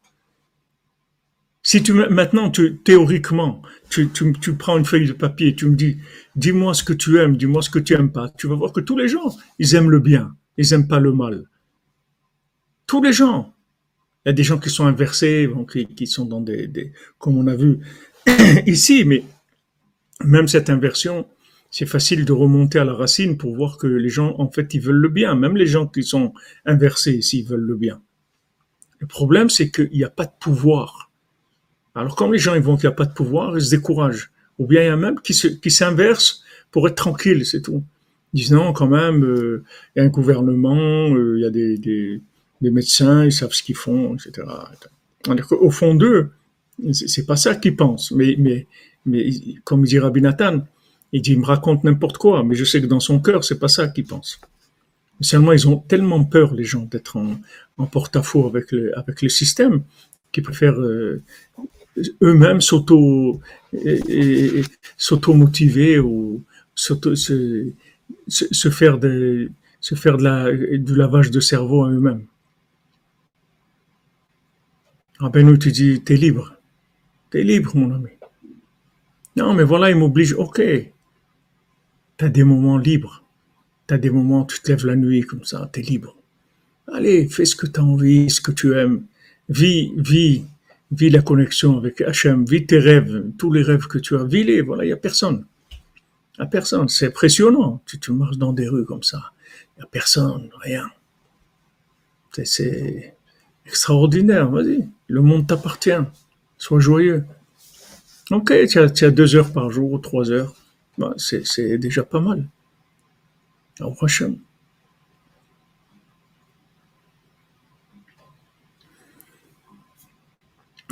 Si 1.63 1.81
tu 1.81 1.93
maintenant, 1.93 2.51
théoriquement, 2.83 3.63
tu, 3.89 4.07
tu, 4.11 4.53
prends 4.53 4.77
une 4.77 4.85
feuille 4.85 5.07
de 5.07 5.13
papier 5.13 5.47
et 5.47 5.55
tu 5.55 5.65
me 5.65 5.75
dis, 5.75 5.97
dis-moi 6.35 6.75
ce 6.75 6.83
que 6.83 6.93
tu 6.93 7.17
aimes, 7.17 7.37
dis-moi 7.37 7.63
ce 7.63 7.71
que 7.71 7.79
tu 7.79 7.95
aimes 7.95 8.11
pas, 8.11 8.29
tu 8.37 8.47
vas 8.47 8.53
voir 8.53 8.71
que 8.71 8.81
tous 8.81 8.95
les 8.95 9.07
gens, 9.07 9.35
ils 9.57 9.73
aiment 9.73 9.89
le 9.89 9.99
bien, 9.99 10.35
ils 10.57 10.73
aiment 10.73 10.87
pas 10.87 10.99
le 10.99 11.11
mal. 11.11 11.45
Tous 12.85 13.01
les 13.01 13.13
gens. 13.13 13.54
Il 14.25 14.29
y 14.29 14.31
a 14.31 14.33
des 14.33 14.43
gens 14.43 14.57
qui 14.57 14.69
sont 14.69 14.85
inversés, 14.85 15.49
qui, 15.71 15.85
qui 15.85 16.07
sont 16.07 16.25
dans 16.25 16.41
des, 16.41 16.91
comme 17.19 17.37
on 17.37 17.47
a 17.47 17.55
vu 17.55 17.79
ici, 18.65 19.03
mais 19.05 19.23
même 20.23 20.47
cette 20.47 20.69
inversion, 20.69 21.27
c'est 21.69 21.85
facile 21.85 22.25
de 22.25 22.31
remonter 22.31 22.79
à 22.79 22.85
la 22.85 22.93
racine 22.93 23.37
pour 23.37 23.55
voir 23.55 23.77
que 23.77 23.87
les 23.87 24.09
gens, 24.09 24.33
en 24.39 24.49
fait, 24.49 24.73
ils 24.73 24.81
veulent 24.81 24.95
le 24.95 25.09
bien. 25.09 25.35
Même 25.35 25.57
les 25.57 25.67
gens 25.67 25.87
qui 25.87 26.03
sont 26.03 26.33
inversés, 26.65 27.21
s'ils 27.21 27.45
veulent 27.45 27.59
le 27.59 27.75
bien. 27.75 28.01
Le 28.99 29.07
problème, 29.07 29.49
c'est 29.49 29.69
qu'il 29.69 29.91
n'y 29.91 30.03
a 30.03 30.09
pas 30.09 30.25
de 30.25 30.31
pouvoir. 30.39 31.11
Alors, 31.93 32.15
quand 32.15 32.31
les 32.31 32.39
gens 32.39 32.55
ils 32.55 32.61
voient 32.61 32.75
qu'il 32.75 32.87
n'y 32.87 32.93
a 32.93 32.95
pas 32.95 33.05
de 33.05 33.13
pouvoir, 33.13 33.57
ils 33.57 33.65
se 33.65 33.75
découragent. 33.75 34.31
Ou 34.57 34.67
bien 34.67 34.83
il 34.83 34.85
y 34.85 34.89
a 34.89 34.95
même 34.95 35.19
qui 35.19 35.71
s'inversent 35.71 36.43
pour 36.71 36.87
être 36.87 36.95
tranquille, 36.95 37.45
c'est 37.45 37.61
tout. 37.61 37.83
Ils 38.33 38.41
disent 38.41 38.51
non, 38.51 38.73
quand 38.73 38.87
même, 38.87 39.23
euh, 39.23 39.63
il 39.95 39.99
y 39.99 40.01
a 40.01 40.05
un 40.05 40.09
gouvernement, 40.09 41.13
euh, 41.13 41.37
il 41.37 41.43
y 41.43 41.45
a 41.45 41.49
des, 41.49 42.21
médecins, 42.61 43.25
ils 43.25 43.31
savent 43.31 43.53
ce 43.53 43.63
qu'ils 43.63 43.75
font, 43.75 44.15
etc. 44.15 44.47
Au 45.51 45.71
fond 45.71 45.95
d'eux, 45.95 46.31
c'est 46.91 47.25
pas 47.25 47.35
ça 47.35 47.55
qu'ils 47.55 47.75
pensent. 47.75 48.11
Mais, 48.11 48.35
mais, 48.37 48.67
mais 49.05 49.29
comme 49.63 49.83
dit 49.83 49.99
Rabbi 49.99 50.21
Nathan, 50.21 50.65
il 51.11 51.21
dit, 51.21 51.33
il 51.33 51.39
me 51.39 51.45
raconte 51.45 51.83
n'importe 51.83 52.17
quoi, 52.17 52.43
mais 52.43 52.55
je 52.55 52.65
sais 52.65 52.81
que 52.81 52.87
dans 52.87 52.99
son 52.99 53.19
cœur, 53.19 53.43
c'est 53.43 53.59
pas 53.59 53.67
ça 53.67 53.87
qu'il 53.87 54.05
pense. 54.05 54.39
Seulement, 55.21 55.53
ils 55.53 55.67
ont 55.67 55.77
tellement 55.77 56.23
peur, 56.25 56.53
les 56.53 56.65
gens, 56.65 56.83
d'être 56.83 57.17
en, 57.17 57.85
porte-à-faux 57.85 58.47
avec 58.47 58.71
le, 58.71 58.97
avec 58.97 59.21
le 59.21 59.29
système, 59.29 59.83
qu'ils 60.31 60.43
préfèrent 60.43 60.79
euh, 60.79 61.23
eux-mêmes 62.21 62.59
s'auto, 62.59 63.39
s'auto-motiver 64.97 65.99
ou 65.99 66.43
se, 66.75 66.93
se, 67.15 68.69
faire, 68.69 68.97
de, 68.97 69.51
se 69.79 69.95
faire 69.95 70.17
de 70.17 70.23
la, 70.23 70.51
du 70.51 70.95
lavage 70.95 71.31
de 71.31 71.39
cerveau 71.39 71.85
à 71.85 71.89
eux-mêmes. 71.91 72.25
Nous, 75.21 75.57
tu 75.57 75.71
dis, 75.71 76.01
t'es 76.01 76.15
libre. 76.15 76.55
T'es 77.29 77.43
libre, 77.43 77.75
mon 77.75 77.93
ami. 77.93 78.09
Non, 79.35 79.53
mais 79.53 79.63
voilà, 79.63 79.89
il 79.89 79.97
m'oblige, 79.97 80.33
ok. 80.33 80.61
T'as 82.17 82.29
des 82.29 82.43
moments 82.43 82.77
libres. 82.77 83.23
T'as 83.87 83.97
des 83.97 84.09
moments 84.09 84.45
tu 84.45 84.59
te 84.61 84.71
lèves 84.71 84.85
la 84.85 84.95
nuit 84.95 85.21
comme 85.21 85.43
ça, 85.43 85.69
t'es 85.71 85.81
libre. 85.81 86.17
Allez, 86.91 87.27
fais 87.27 87.45
ce 87.45 87.55
que 87.55 87.67
tu 87.67 87.79
as 87.79 87.83
envie, 87.83 88.29
ce 88.29 88.41
que 88.41 88.51
tu 88.51 88.73
aimes. 88.77 89.05
Vis, 89.49 89.91
vis, 89.97 90.45
vis 90.91 91.09
la 91.09 91.21
connexion 91.21 91.77
avec 91.77 92.01
Hachem, 92.01 92.45
vis 92.45 92.65
tes 92.65 92.79
rêves, 92.79 93.31
tous 93.37 93.51
les 93.51 93.61
rêves 93.61 93.87
que 93.87 93.99
tu 93.99 94.15
as, 94.15 94.23
vis-les. 94.23 94.61
Voilà, 94.61 94.85
il 94.85 94.87
n'y 94.87 94.93
a 94.93 94.97
personne. 94.97 95.45
Il 96.37 96.43
a 96.43 96.45
personne. 96.45 96.87
C'est 96.87 97.07
impressionnant. 97.07 97.81
Tu, 97.85 97.99
tu 97.99 98.11
marches 98.11 98.37
dans 98.37 98.53
des 98.53 98.67
rues 98.67 98.85
comme 98.85 99.03
ça. 99.03 99.33
Il 99.75 99.81
n'y 99.81 99.83
a 99.83 99.87
personne, 99.87 100.49
rien. 100.61 100.89
C'est 102.43 103.15
extraordinaire. 103.65 104.49
Vas-y, 104.49 104.89
le 105.07 105.21
monde 105.21 105.47
t'appartient. 105.47 105.91
Sois 106.57 106.79
joyeux. 106.79 107.25
Ok, 108.31 108.53
tu 108.67 108.79
as, 108.79 109.11
deux 109.11 109.35
heures 109.35 109.51
par 109.51 109.69
jour 109.69 109.91
ou 109.91 109.99
trois 109.99 110.31
heures. 110.31 110.55
Bah, 110.97 111.13
c'est 111.17 111.77
déjà 111.77 112.03
pas 112.03 112.19
mal. 112.19 112.47
Au 113.81 113.91
prochain. 113.91 114.33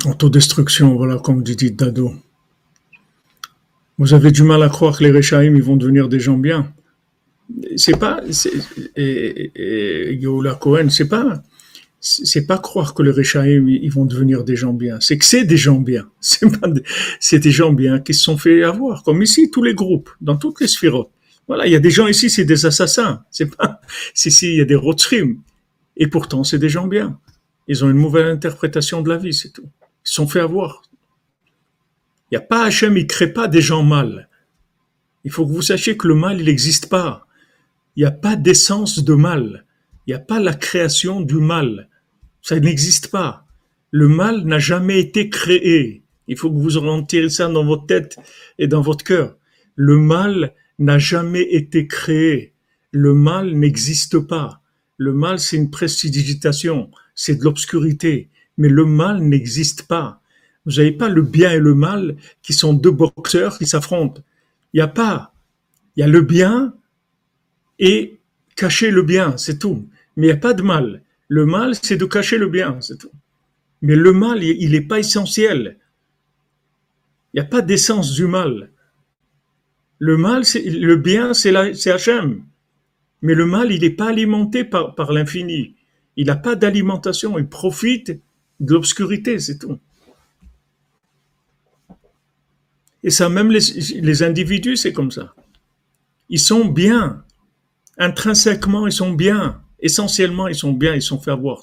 Autodestruction, 0.04 0.94
voilà, 0.96 1.18
comme 1.18 1.42
dit 1.42 1.72
Dado. 1.72 2.14
Vous 3.96 4.12
avez 4.12 4.32
du 4.32 4.42
mal 4.42 4.62
à 4.62 4.68
croire 4.68 4.98
que 4.98 5.04
les 5.04 5.10
Réchaïm, 5.10 5.56
ils 5.56 5.62
vont 5.62 5.76
devenir 5.76 6.08
des 6.08 6.20
gens 6.20 6.36
bien. 6.36 6.72
C'est 7.76 7.98
pas, 7.98 8.20
et, 8.96 10.12
et, 10.14 10.20
Cohen, 10.60 10.88
c'est 10.90 11.08
pas, 11.08 11.42
c'est 12.06 12.46
pas 12.46 12.58
croire 12.58 12.92
que 12.92 13.02
les 13.02 13.10
Réchaïm, 13.10 13.66
ils 13.66 13.90
vont 13.90 14.04
devenir 14.04 14.44
des 14.44 14.56
gens 14.56 14.74
bien. 14.74 15.00
C'est 15.00 15.16
que 15.16 15.24
c'est 15.24 15.44
des 15.44 15.56
gens 15.56 15.80
bien. 15.80 16.06
C'est 16.20 17.38
des- 17.38 17.50
gens 17.50 17.72
bien 17.72 17.98
qui 17.98 18.12
se 18.12 18.22
sont 18.22 18.36
fait 18.36 18.62
avoir. 18.62 19.02
Comme 19.04 19.22
ici, 19.22 19.50
tous 19.50 19.62
les 19.62 19.74
groupes, 19.74 20.10
dans 20.20 20.36
toutes 20.36 20.60
les 20.60 20.68
sphérotes. 20.68 21.10
Voilà, 21.48 21.66
il 21.66 21.72
y 21.72 21.76
a 21.76 21.80
des 21.80 21.90
gens 21.90 22.06
ici, 22.06 22.28
c'est 22.28 22.44
des 22.44 22.66
assassins. 22.66 23.24
C'est 23.30 23.56
pas, 23.56 23.80
si, 24.14 24.30
si, 24.30 24.48
il 24.52 24.56
y 24.58 24.60
a 24.60 24.66
des 24.66 24.74
Rothschild. 24.74 25.38
Et 25.96 26.06
pourtant, 26.06 26.44
c'est 26.44 26.58
des 26.58 26.68
gens 26.68 26.86
bien. 26.86 27.18
Ils 27.68 27.82
ont 27.84 27.90
une 27.90 27.96
mauvaise 27.96 28.26
interprétation 28.26 29.00
de 29.00 29.08
la 29.08 29.16
vie, 29.16 29.32
c'est 29.32 29.50
tout. 29.50 29.64
Ils 29.64 30.08
se 30.08 30.14
sont 30.14 30.26
fait 30.28 30.40
avoir. 30.40 30.82
Il 32.30 32.34
n'y 32.34 32.38
a 32.38 32.42
pas 32.42 32.64
Hachem, 32.64 32.98
il 32.98 33.06
crée 33.06 33.32
pas 33.32 33.48
des 33.48 33.62
gens 33.62 33.82
mal. 33.82 34.28
Il 35.24 35.30
faut 35.30 35.46
que 35.46 35.52
vous 35.52 35.62
sachiez 35.62 35.96
que 35.96 36.06
le 36.08 36.14
mal, 36.14 36.38
il 36.40 36.46
n'existe 36.46 36.90
pas. 36.90 37.26
Il 37.96 38.00
n'y 38.02 38.06
a 38.06 38.10
pas 38.10 38.36
d'essence 38.36 39.02
de 39.02 39.14
mal. 39.14 39.64
Il 40.06 40.10
n'y 40.10 40.14
a 40.14 40.20
pas 40.20 40.40
la 40.40 40.52
création 40.52 41.22
du 41.22 41.36
mal. 41.36 41.88
Ça 42.44 42.60
n'existe 42.60 43.08
pas. 43.08 43.46
Le 43.90 44.06
mal 44.06 44.44
n'a 44.44 44.58
jamais 44.58 45.00
été 45.00 45.30
créé. 45.30 46.02
Il 46.28 46.36
faut 46.36 46.50
que 46.50 46.58
vous 46.58 46.78
rentrez 46.78 47.30
ça 47.30 47.48
dans 47.48 47.64
votre 47.64 47.86
tête 47.86 48.18
et 48.58 48.66
dans 48.66 48.82
votre 48.82 49.02
cœur. 49.02 49.38
Le 49.76 49.96
mal 49.96 50.52
n'a 50.78 50.98
jamais 50.98 51.54
été 51.54 51.86
créé. 51.86 52.52
Le 52.90 53.14
mal 53.14 53.54
n'existe 53.54 54.18
pas. 54.18 54.60
Le 54.98 55.14
mal, 55.14 55.40
c'est 55.40 55.56
une 55.56 55.70
prestidigitation, 55.70 56.90
c'est 57.14 57.36
de 57.36 57.44
l'obscurité. 57.44 58.28
Mais 58.58 58.68
le 58.68 58.84
mal 58.84 59.22
n'existe 59.22 59.84
pas. 59.84 60.20
Vous 60.66 60.72
n'avez 60.72 60.92
pas 60.92 61.08
le 61.08 61.22
bien 61.22 61.50
et 61.50 61.58
le 61.58 61.74
mal 61.74 62.14
qui 62.42 62.52
sont 62.52 62.74
deux 62.74 62.90
boxeurs 62.90 63.56
qui 63.56 63.66
s'affrontent. 63.66 64.22
Il 64.74 64.76
n'y 64.76 64.82
a 64.82 64.88
pas. 64.88 65.32
Il 65.96 66.00
y 66.00 66.02
a 66.02 66.08
le 66.08 66.20
bien 66.20 66.74
et 67.78 68.18
cacher 68.54 68.90
le 68.90 69.02
bien, 69.02 69.38
c'est 69.38 69.58
tout. 69.58 69.88
Mais 70.18 70.26
il 70.26 70.30
n'y 70.30 70.36
a 70.36 70.36
pas 70.36 70.52
de 70.52 70.62
mal. 70.62 71.00
Le 71.28 71.46
mal, 71.46 71.74
c'est 71.74 71.96
de 71.96 72.04
cacher 72.04 72.38
le 72.38 72.48
bien, 72.48 72.80
c'est 72.80 72.98
tout. 72.98 73.10
Mais 73.82 73.96
le 73.96 74.12
mal, 74.12 74.42
il 74.42 74.70
n'est 74.70 74.80
pas 74.80 74.98
essentiel. 74.98 75.78
Il 77.32 77.40
n'y 77.40 77.46
a 77.46 77.48
pas 77.48 77.62
d'essence 77.62 78.12
du 78.12 78.26
mal. 78.26 78.70
Le 79.98 80.16
mal, 80.16 80.42
le 80.54 80.96
bien, 80.96 81.34
c'est 81.34 81.90
Hachem. 81.90 82.44
Mais 83.22 83.34
le 83.34 83.46
mal, 83.46 83.72
il 83.72 83.80
n'est 83.80 83.90
pas 83.90 84.08
alimenté 84.08 84.64
par, 84.64 85.12
l'infini. 85.12 85.74
Il 86.16 86.26
n'a 86.26 86.36
pas 86.36 86.56
d'alimentation. 86.56 87.38
Il 87.38 87.48
profite 87.48 88.20
de 88.60 88.72
l'obscurité, 88.72 89.38
c'est 89.38 89.58
tout. 89.58 89.78
Et 93.02 93.10
ça, 93.10 93.28
même 93.28 93.50
les 93.50 94.22
individus, 94.22 94.76
c'est 94.76 94.92
comme 94.92 95.10
ça. 95.10 95.34
Ils 96.28 96.38
sont 96.40 96.66
bien. 96.66 97.24
Intrinsèquement, 97.98 98.86
ils 98.86 98.92
sont 98.92 99.12
bien. 99.12 99.63
Essentiellement, 99.84 100.48
ils 100.48 100.54
sont 100.54 100.72
bien. 100.72 100.94
Ils 100.94 101.02
sont 101.02 101.20
fait 101.20 101.30
avoir. 101.30 101.60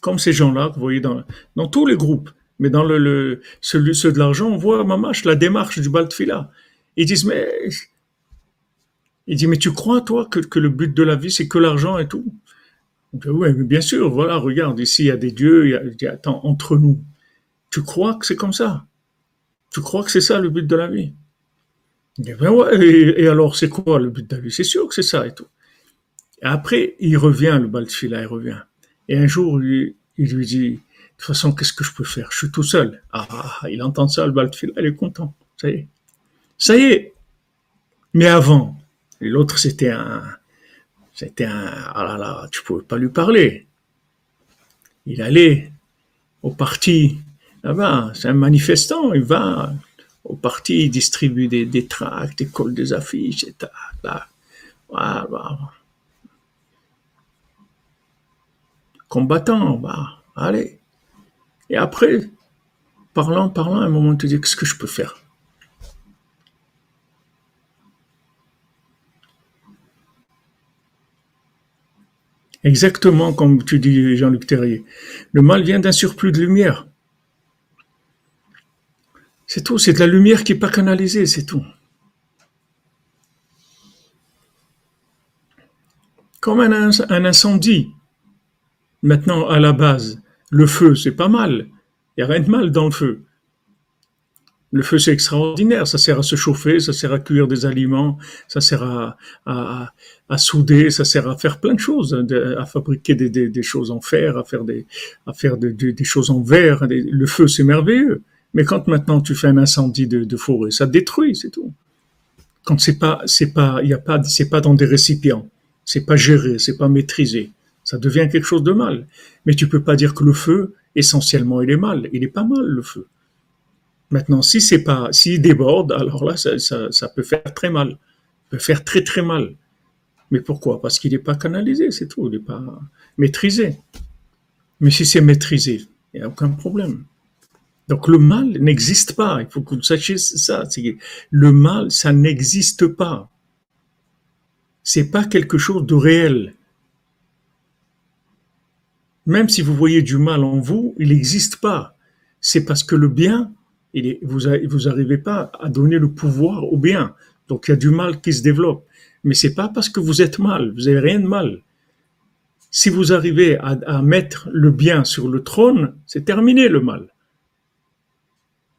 Comme 0.00 0.20
ces 0.20 0.32
gens-là, 0.32 0.68
vous 0.68 0.80
voyez, 0.80 1.00
dans, 1.00 1.24
tous 1.66 1.84
les 1.84 1.96
groupes. 1.96 2.30
Mais 2.60 2.70
dans 2.70 2.84
le, 2.84 3.42
ceux, 3.60 3.82
de 3.82 4.18
l'argent, 4.18 4.48
on 4.48 4.56
voit, 4.56 4.84
mamache, 4.84 5.24
la 5.24 5.34
démarche 5.34 5.80
du 5.80 5.90
Baltfila. 5.90 6.50
Ils 6.96 7.06
disent, 7.06 7.24
mais 7.24 7.50
il 9.26 9.36
dit, 9.36 9.48
mais 9.48 9.58
tu 9.58 9.72
crois, 9.72 10.00
toi, 10.00 10.26
que, 10.30 10.58
le 10.58 10.68
but 10.68 10.94
de 10.94 11.02
la 11.02 11.16
vie, 11.16 11.32
c'est 11.32 11.48
que 11.48 11.58
l'argent 11.58 11.98
et 11.98 12.06
tout? 12.06 12.24
Oui, 13.26 13.52
mais 13.52 13.64
bien 13.64 13.80
sûr, 13.80 14.08
voilà, 14.08 14.36
regarde, 14.36 14.78
ici, 14.78 15.02
il 15.02 15.06
y 15.06 15.10
a 15.10 15.16
des 15.16 15.32
dieux, 15.32 15.66
il 15.66 15.70
y 15.70 16.06
a, 16.06 16.14
il 16.14 16.20
entre 16.24 16.76
nous. 16.78 17.02
Tu 17.70 17.82
crois 17.82 18.14
que 18.14 18.26
c'est 18.26 18.36
comme 18.36 18.52
ça? 18.52 18.86
Tu 19.72 19.80
crois 19.80 20.04
que 20.04 20.10
c'est 20.12 20.20
ça 20.20 20.38
le 20.38 20.50
but 20.50 20.66
de 20.66 20.76
la 20.76 20.86
vie? 20.86 21.12
Dit, 22.16 22.34
ben 22.34 22.50
ouais, 22.50 22.80
et, 22.80 23.22
et 23.24 23.28
alors, 23.28 23.56
c'est 23.56 23.68
quoi 23.68 23.98
le 23.98 24.10
but 24.10 24.30
de 24.30 24.36
la 24.36 24.40
vie? 24.40 24.52
C'est 24.52 24.64
sûr 24.64 24.86
que 24.86 24.94
c'est 24.94 25.02
ça 25.02 25.26
et 25.26 25.34
tout. 25.34 25.46
Après, 26.52 26.94
il 27.00 27.16
revient, 27.16 27.58
le 27.60 27.66
Baltfila, 27.66 28.22
il 28.22 28.26
revient. 28.26 28.60
Et 29.08 29.18
un 29.18 29.26
jour, 29.26 29.62
il, 29.62 29.94
lui 30.16 30.46
dit, 30.46 30.70
de 30.70 30.76
toute 31.16 31.26
façon, 31.26 31.52
qu'est-ce 31.52 31.72
que 31.72 31.84
je 31.84 31.92
peux 31.92 32.04
faire? 32.04 32.28
Je 32.30 32.38
suis 32.38 32.50
tout 32.50 32.62
seul. 32.62 33.02
Ah, 33.12 33.26
ah, 33.30 33.70
il 33.70 33.82
entend 33.82 34.06
ça, 34.06 34.26
le 34.26 34.32
Baltfila, 34.32 34.74
il 34.78 34.86
est 34.86 34.94
content. 34.94 35.34
Ça 35.56 35.68
y 35.68 35.72
est. 35.72 35.88
Ça 36.58 36.76
y 36.76 36.82
est. 36.82 37.14
Mais 38.14 38.26
avant, 38.26 38.78
l'autre, 39.20 39.58
c'était 39.58 39.90
un, 39.90 40.22
c'était 41.14 41.44
un, 41.44 41.72
ah 41.94 42.04
là 42.04 42.16
là, 42.16 42.48
tu 42.52 42.62
pouvais 42.62 42.84
pas 42.84 42.96
lui 42.96 43.08
parler. 43.08 43.66
Il 45.06 45.22
allait 45.22 45.72
au 46.42 46.50
parti, 46.50 47.18
là-bas, 47.62 48.12
c'est 48.14 48.28
un 48.28 48.34
manifestant, 48.34 49.12
il 49.12 49.22
va 49.22 49.74
au 50.24 50.36
parti, 50.36 50.84
il 50.84 50.90
distribue 50.90 51.48
des, 51.48 51.66
des 51.66 51.86
tracts, 51.86 52.40
il 52.40 52.50
colle 52.50 52.74
des 52.74 52.92
affiches, 52.92 53.44
et 53.44 53.52
tac, 53.52 53.70
là. 54.02 54.28
Voilà, 54.88 55.26
voilà. 55.28 55.58
Combattant, 59.08 59.76
bah, 59.76 60.22
allez. 60.34 60.80
Et 61.70 61.76
après, 61.76 62.28
parlant, 63.14 63.48
parlant, 63.48 63.80
à 63.80 63.84
un 63.86 63.88
moment, 63.88 64.16
tu 64.16 64.26
dis, 64.26 64.40
qu'est-ce 64.40 64.56
que 64.56 64.66
je 64.66 64.76
peux 64.76 64.86
faire? 64.86 65.16
Exactement 72.64 73.32
comme 73.32 73.62
tu 73.62 73.78
dis, 73.78 74.16
Jean-Luc 74.16 74.44
Terrier. 74.44 74.84
Le 75.30 75.40
mal 75.40 75.62
vient 75.62 75.78
d'un 75.78 75.92
surplus 75.92 76.32
de 76.32 76.40
lumière. 76.40 76.88
C'est 79.46 79.62
tout, 79.62 79.78
c'est 79.78 79.92
de 79.92 80.00
la 80.00 80.08
lumière 80.08 80.42
qui 80.42 80.52
n'est 80.52 80.58
pas 80.58 80.68
canalisée, 80.68 81.26
c'est 81.26 81.46
tout. 81.46 81.64
Comme 86.40 86.58
un, 86.58 86.90
un 87.08 87.24
incendie. 87.24 87.92
Maintenant, 89.02 89.48
à 89.48 89.58
la 89.58 89.72
base, 89.72 90.20
le 90.50 90.66
feu, 90.66 90.94
c'est 90.94 91.12
pas 91.12 91.28
mal. 91.28 91.66
Il 92.16 92.24
n'y 92.24 92.24
a 92.24 92.26
rien 92.26 92.40
de 92.40 92.50
mal 92.50 92.70
dans 92.70 92.86
le 92.86 92.90
feu. 92.90 93.20
Le 94.72 94.82
feu, 94.82 94.98
c'est 94.98 95.12
extraordinaire. 95.12 95.86
Ça 95.86 95.96
sert 95.98 96.18
à 96.18 96.22
se 96.22 96.36
chauffer, 96.36 96.80
ça 96.80 96.92
sert 96.92 97.12
à 97.12 97.18
cuire 97.18 97.46
des 97.46 97.66
aliments, 97.66 98.18
ça 98.48 98.60
sert 98.60 98.82
à, 98.82 99.96
souder, 100.36 100.90
ça 100.90 101.04
sert 101.04 101.28
à 101.28 101.36
faire 101.36 101.60
plein 101.60 101.74
de 101.74 101.80
choses, 101.80 102.10
de- 102.10 102.56
à 102.58 102.66
fabriquer 102.66 103.14
des, 103.14 103.62
choses 103.62 103.90
en 103.90 104.00
fer, 104.00 104.36
à 104.36 104.44
faire 104.44 104.64
des, 104.64 104.86
choses 106.04 106.30
en 106.30 106.40
verre. 106.40 106.86
Le 106.88 107.26
feu, 107.26 107.46
c'est 107.46 107.64
merveilleux. 107.64 108.22
Mais 108.54 108.64
quand 108.64 108.88
maintenant 108.88 109.20
tu 109.20 109.34
fais 109.34 109.48
un 109.48 109.58
incendie 109.58 110.06
de, 110.06 110.24
de 110.24 110.36
forêt, 110.36 110.70
ça 110.70 110.86
détruit, 110.86 111.36
c'est 111.36 111.50
tout. 111.50 111.72
Quand 112.64 112.80
c'est 112.80 112.98
pas, 112.98 113.20
c'est 113.26 113.52
pas, 113.52 113.80
il 113.82 113.90
y 113.90 113.94
a 113.94 113.98
pas, 113.98 114.22
c'est 114.24 114.48
pas 114.48 114.60
dans 114.60 114.74
des 114.74 114.86
récipients, 114.86 115.48
c'est 115.84 116.04
pas 116.04 116.16
géré, 116.16 116.58
c'est 116.58 116.76
pas 116.76 116.88
maîtrisé, 116.88 117.50
ça 117.86 117.98
devient 117.98 118.28
quelque 118.30 118.44
chose 118.44 118.64
de 118.64 118.72
mal. 118.72 119.06
Mais 119.46 119.54
tu 119.54 119.68
peux 119.68 119.82
pas 119.82 119.94
dire 119.94 120.12
que 120.12 120.24
le 120.24 120.32
feu, 120.32 120.74
essentiellement, 120.96 121.62
il 121.62 121.70
est 121.70 121.76
mal. 121.76 122.10
Il 122.12 122.24
est 122.24 122.28
pas 122.28 122.42
mal 122.42 122.66
le 122.66 122.82
feu. 122.82 123.06
Maintenant, 124.10 124.42
si 124.42 124.60
c'est 124.60 124.82
pas, 124.82 125.08
s'il 125.12 125.40
déborde, 125.40 125.92
alors 125.92 126.24
là, 126.24 126.36
ça, 126.36 126.58
ça, 126.58 126.90
ça 126.90 127.08
peut 127.08 127.22
faire 127.22 127.54
très 127.54 127.70
mal. 127.70 127.96
Peut 128.50 128.58
faire 128.58 128.82
très 128.82 129.04
très 129.04 129.22
mal. 129.22 129.54
Mais 130.32 130.40
pourquoi? 130.40 130.82
Parce 130.82 130.98
qu'il 130.98 131.12
n'est 131.12 131.20
pas 131.20 131.36
canalisé, 131.36 131.92
c'est 131.92 132.08
tout. 132.08 132.26
Il 132.26 132.32
n'est 132.32 132.44
pas 132.44 132.60
maîtrisé. 133.18 133.76
Mais 134.80 134.90
si 134.90 135.06
c'est 135.06 135.20
maîtrisé, 135.20 135.86
il 136.12 136.20
n'y 136.20 136.24
a 136.24 136.28
aucun 136.28 136.50
problème. 136.50 137.04
Donc 137.86 138.08
le 138.08 138.18
mal 138.18 138.48
n'existe 138.58 139.14
pas. 139.14 139.40
Il 139.42 139.46
faut 139.48 139.60
que 139.60 139.76
vous 139.76 139.82
sachiez 139.82 140.18
ça. 140.18 140.64
Le 141.30 141.52
mal, 141.52 141.92
ça 141.92 142.12
n'existe 142.12 142.88
pas. 142.88 143.30
C'est 144.82 145.08
pas 145.12 145.22
quelque 145.24 145.56
chose 145.56 145.86
de 145.86 145.94
réel. 145.94 146.55
Même 149.26 149.48
si 149.48 149.60
vous 149.60 149.74
voyez 149.74 150.02
du 150.02 150.18
mal 150.18 150.44
en 150.44 150.60
vous, 150.60 150.94
il 150.98 151.08
n'existe 151.08 151.56
pas. 151.56 151.96
C'est 152.40 152.64
parce 152.64 152.84
que 152.84 152.94
le 152.94 153.08
bien, 153.08 153.52
il 153.92 154.06
est, 154.06 154.20
vous 154.22 154.40
vous 154.70 154.88
arrivez 154.88 155.18
pas 155.18 155.50
à 155.60 155.68
donner 155.68 155.98
le 155.98 156.10
pouvoir 156.10 156.64
au 156.64 156.76
bien. 156.76 157.14
Donc 157.48 157.66
il 157.66 157.72
y 157.72 157.74
a 157.74 157.76
du 157.76 157.90
mal 157.90 158.20
qui 158.20 158.32
se 158.32 158.42
développe. 158.42 158.86
Mais 159.24 159.34
c'est 159.34 159.54
pas 159.54 159.68
parce 159.68 159.88
que 159.88 159.98
vous 159.98 160.22
êtes 160.22 160.38
mal. 160.38 160.72
Vous 160.74 160.86
avez 160.86 161.00
rien 161.00 161.18
de 161.18 161.26
mal. 161.26 161.62
Si 162.70 162.88
vous 162.90 163.12
arrivez 163.12 163.58
à, 163.58 164.02
mettre 164.02 164.48
le 164.52 164.70
bien 164.70 165.02
sur 165.02 165.28
le 165.28 165.42
trône, 165.42 165.94
c'est 166.06 166.24
terminé 166.24 166.68
le 166.68 166.80
mal. 166.80 167.08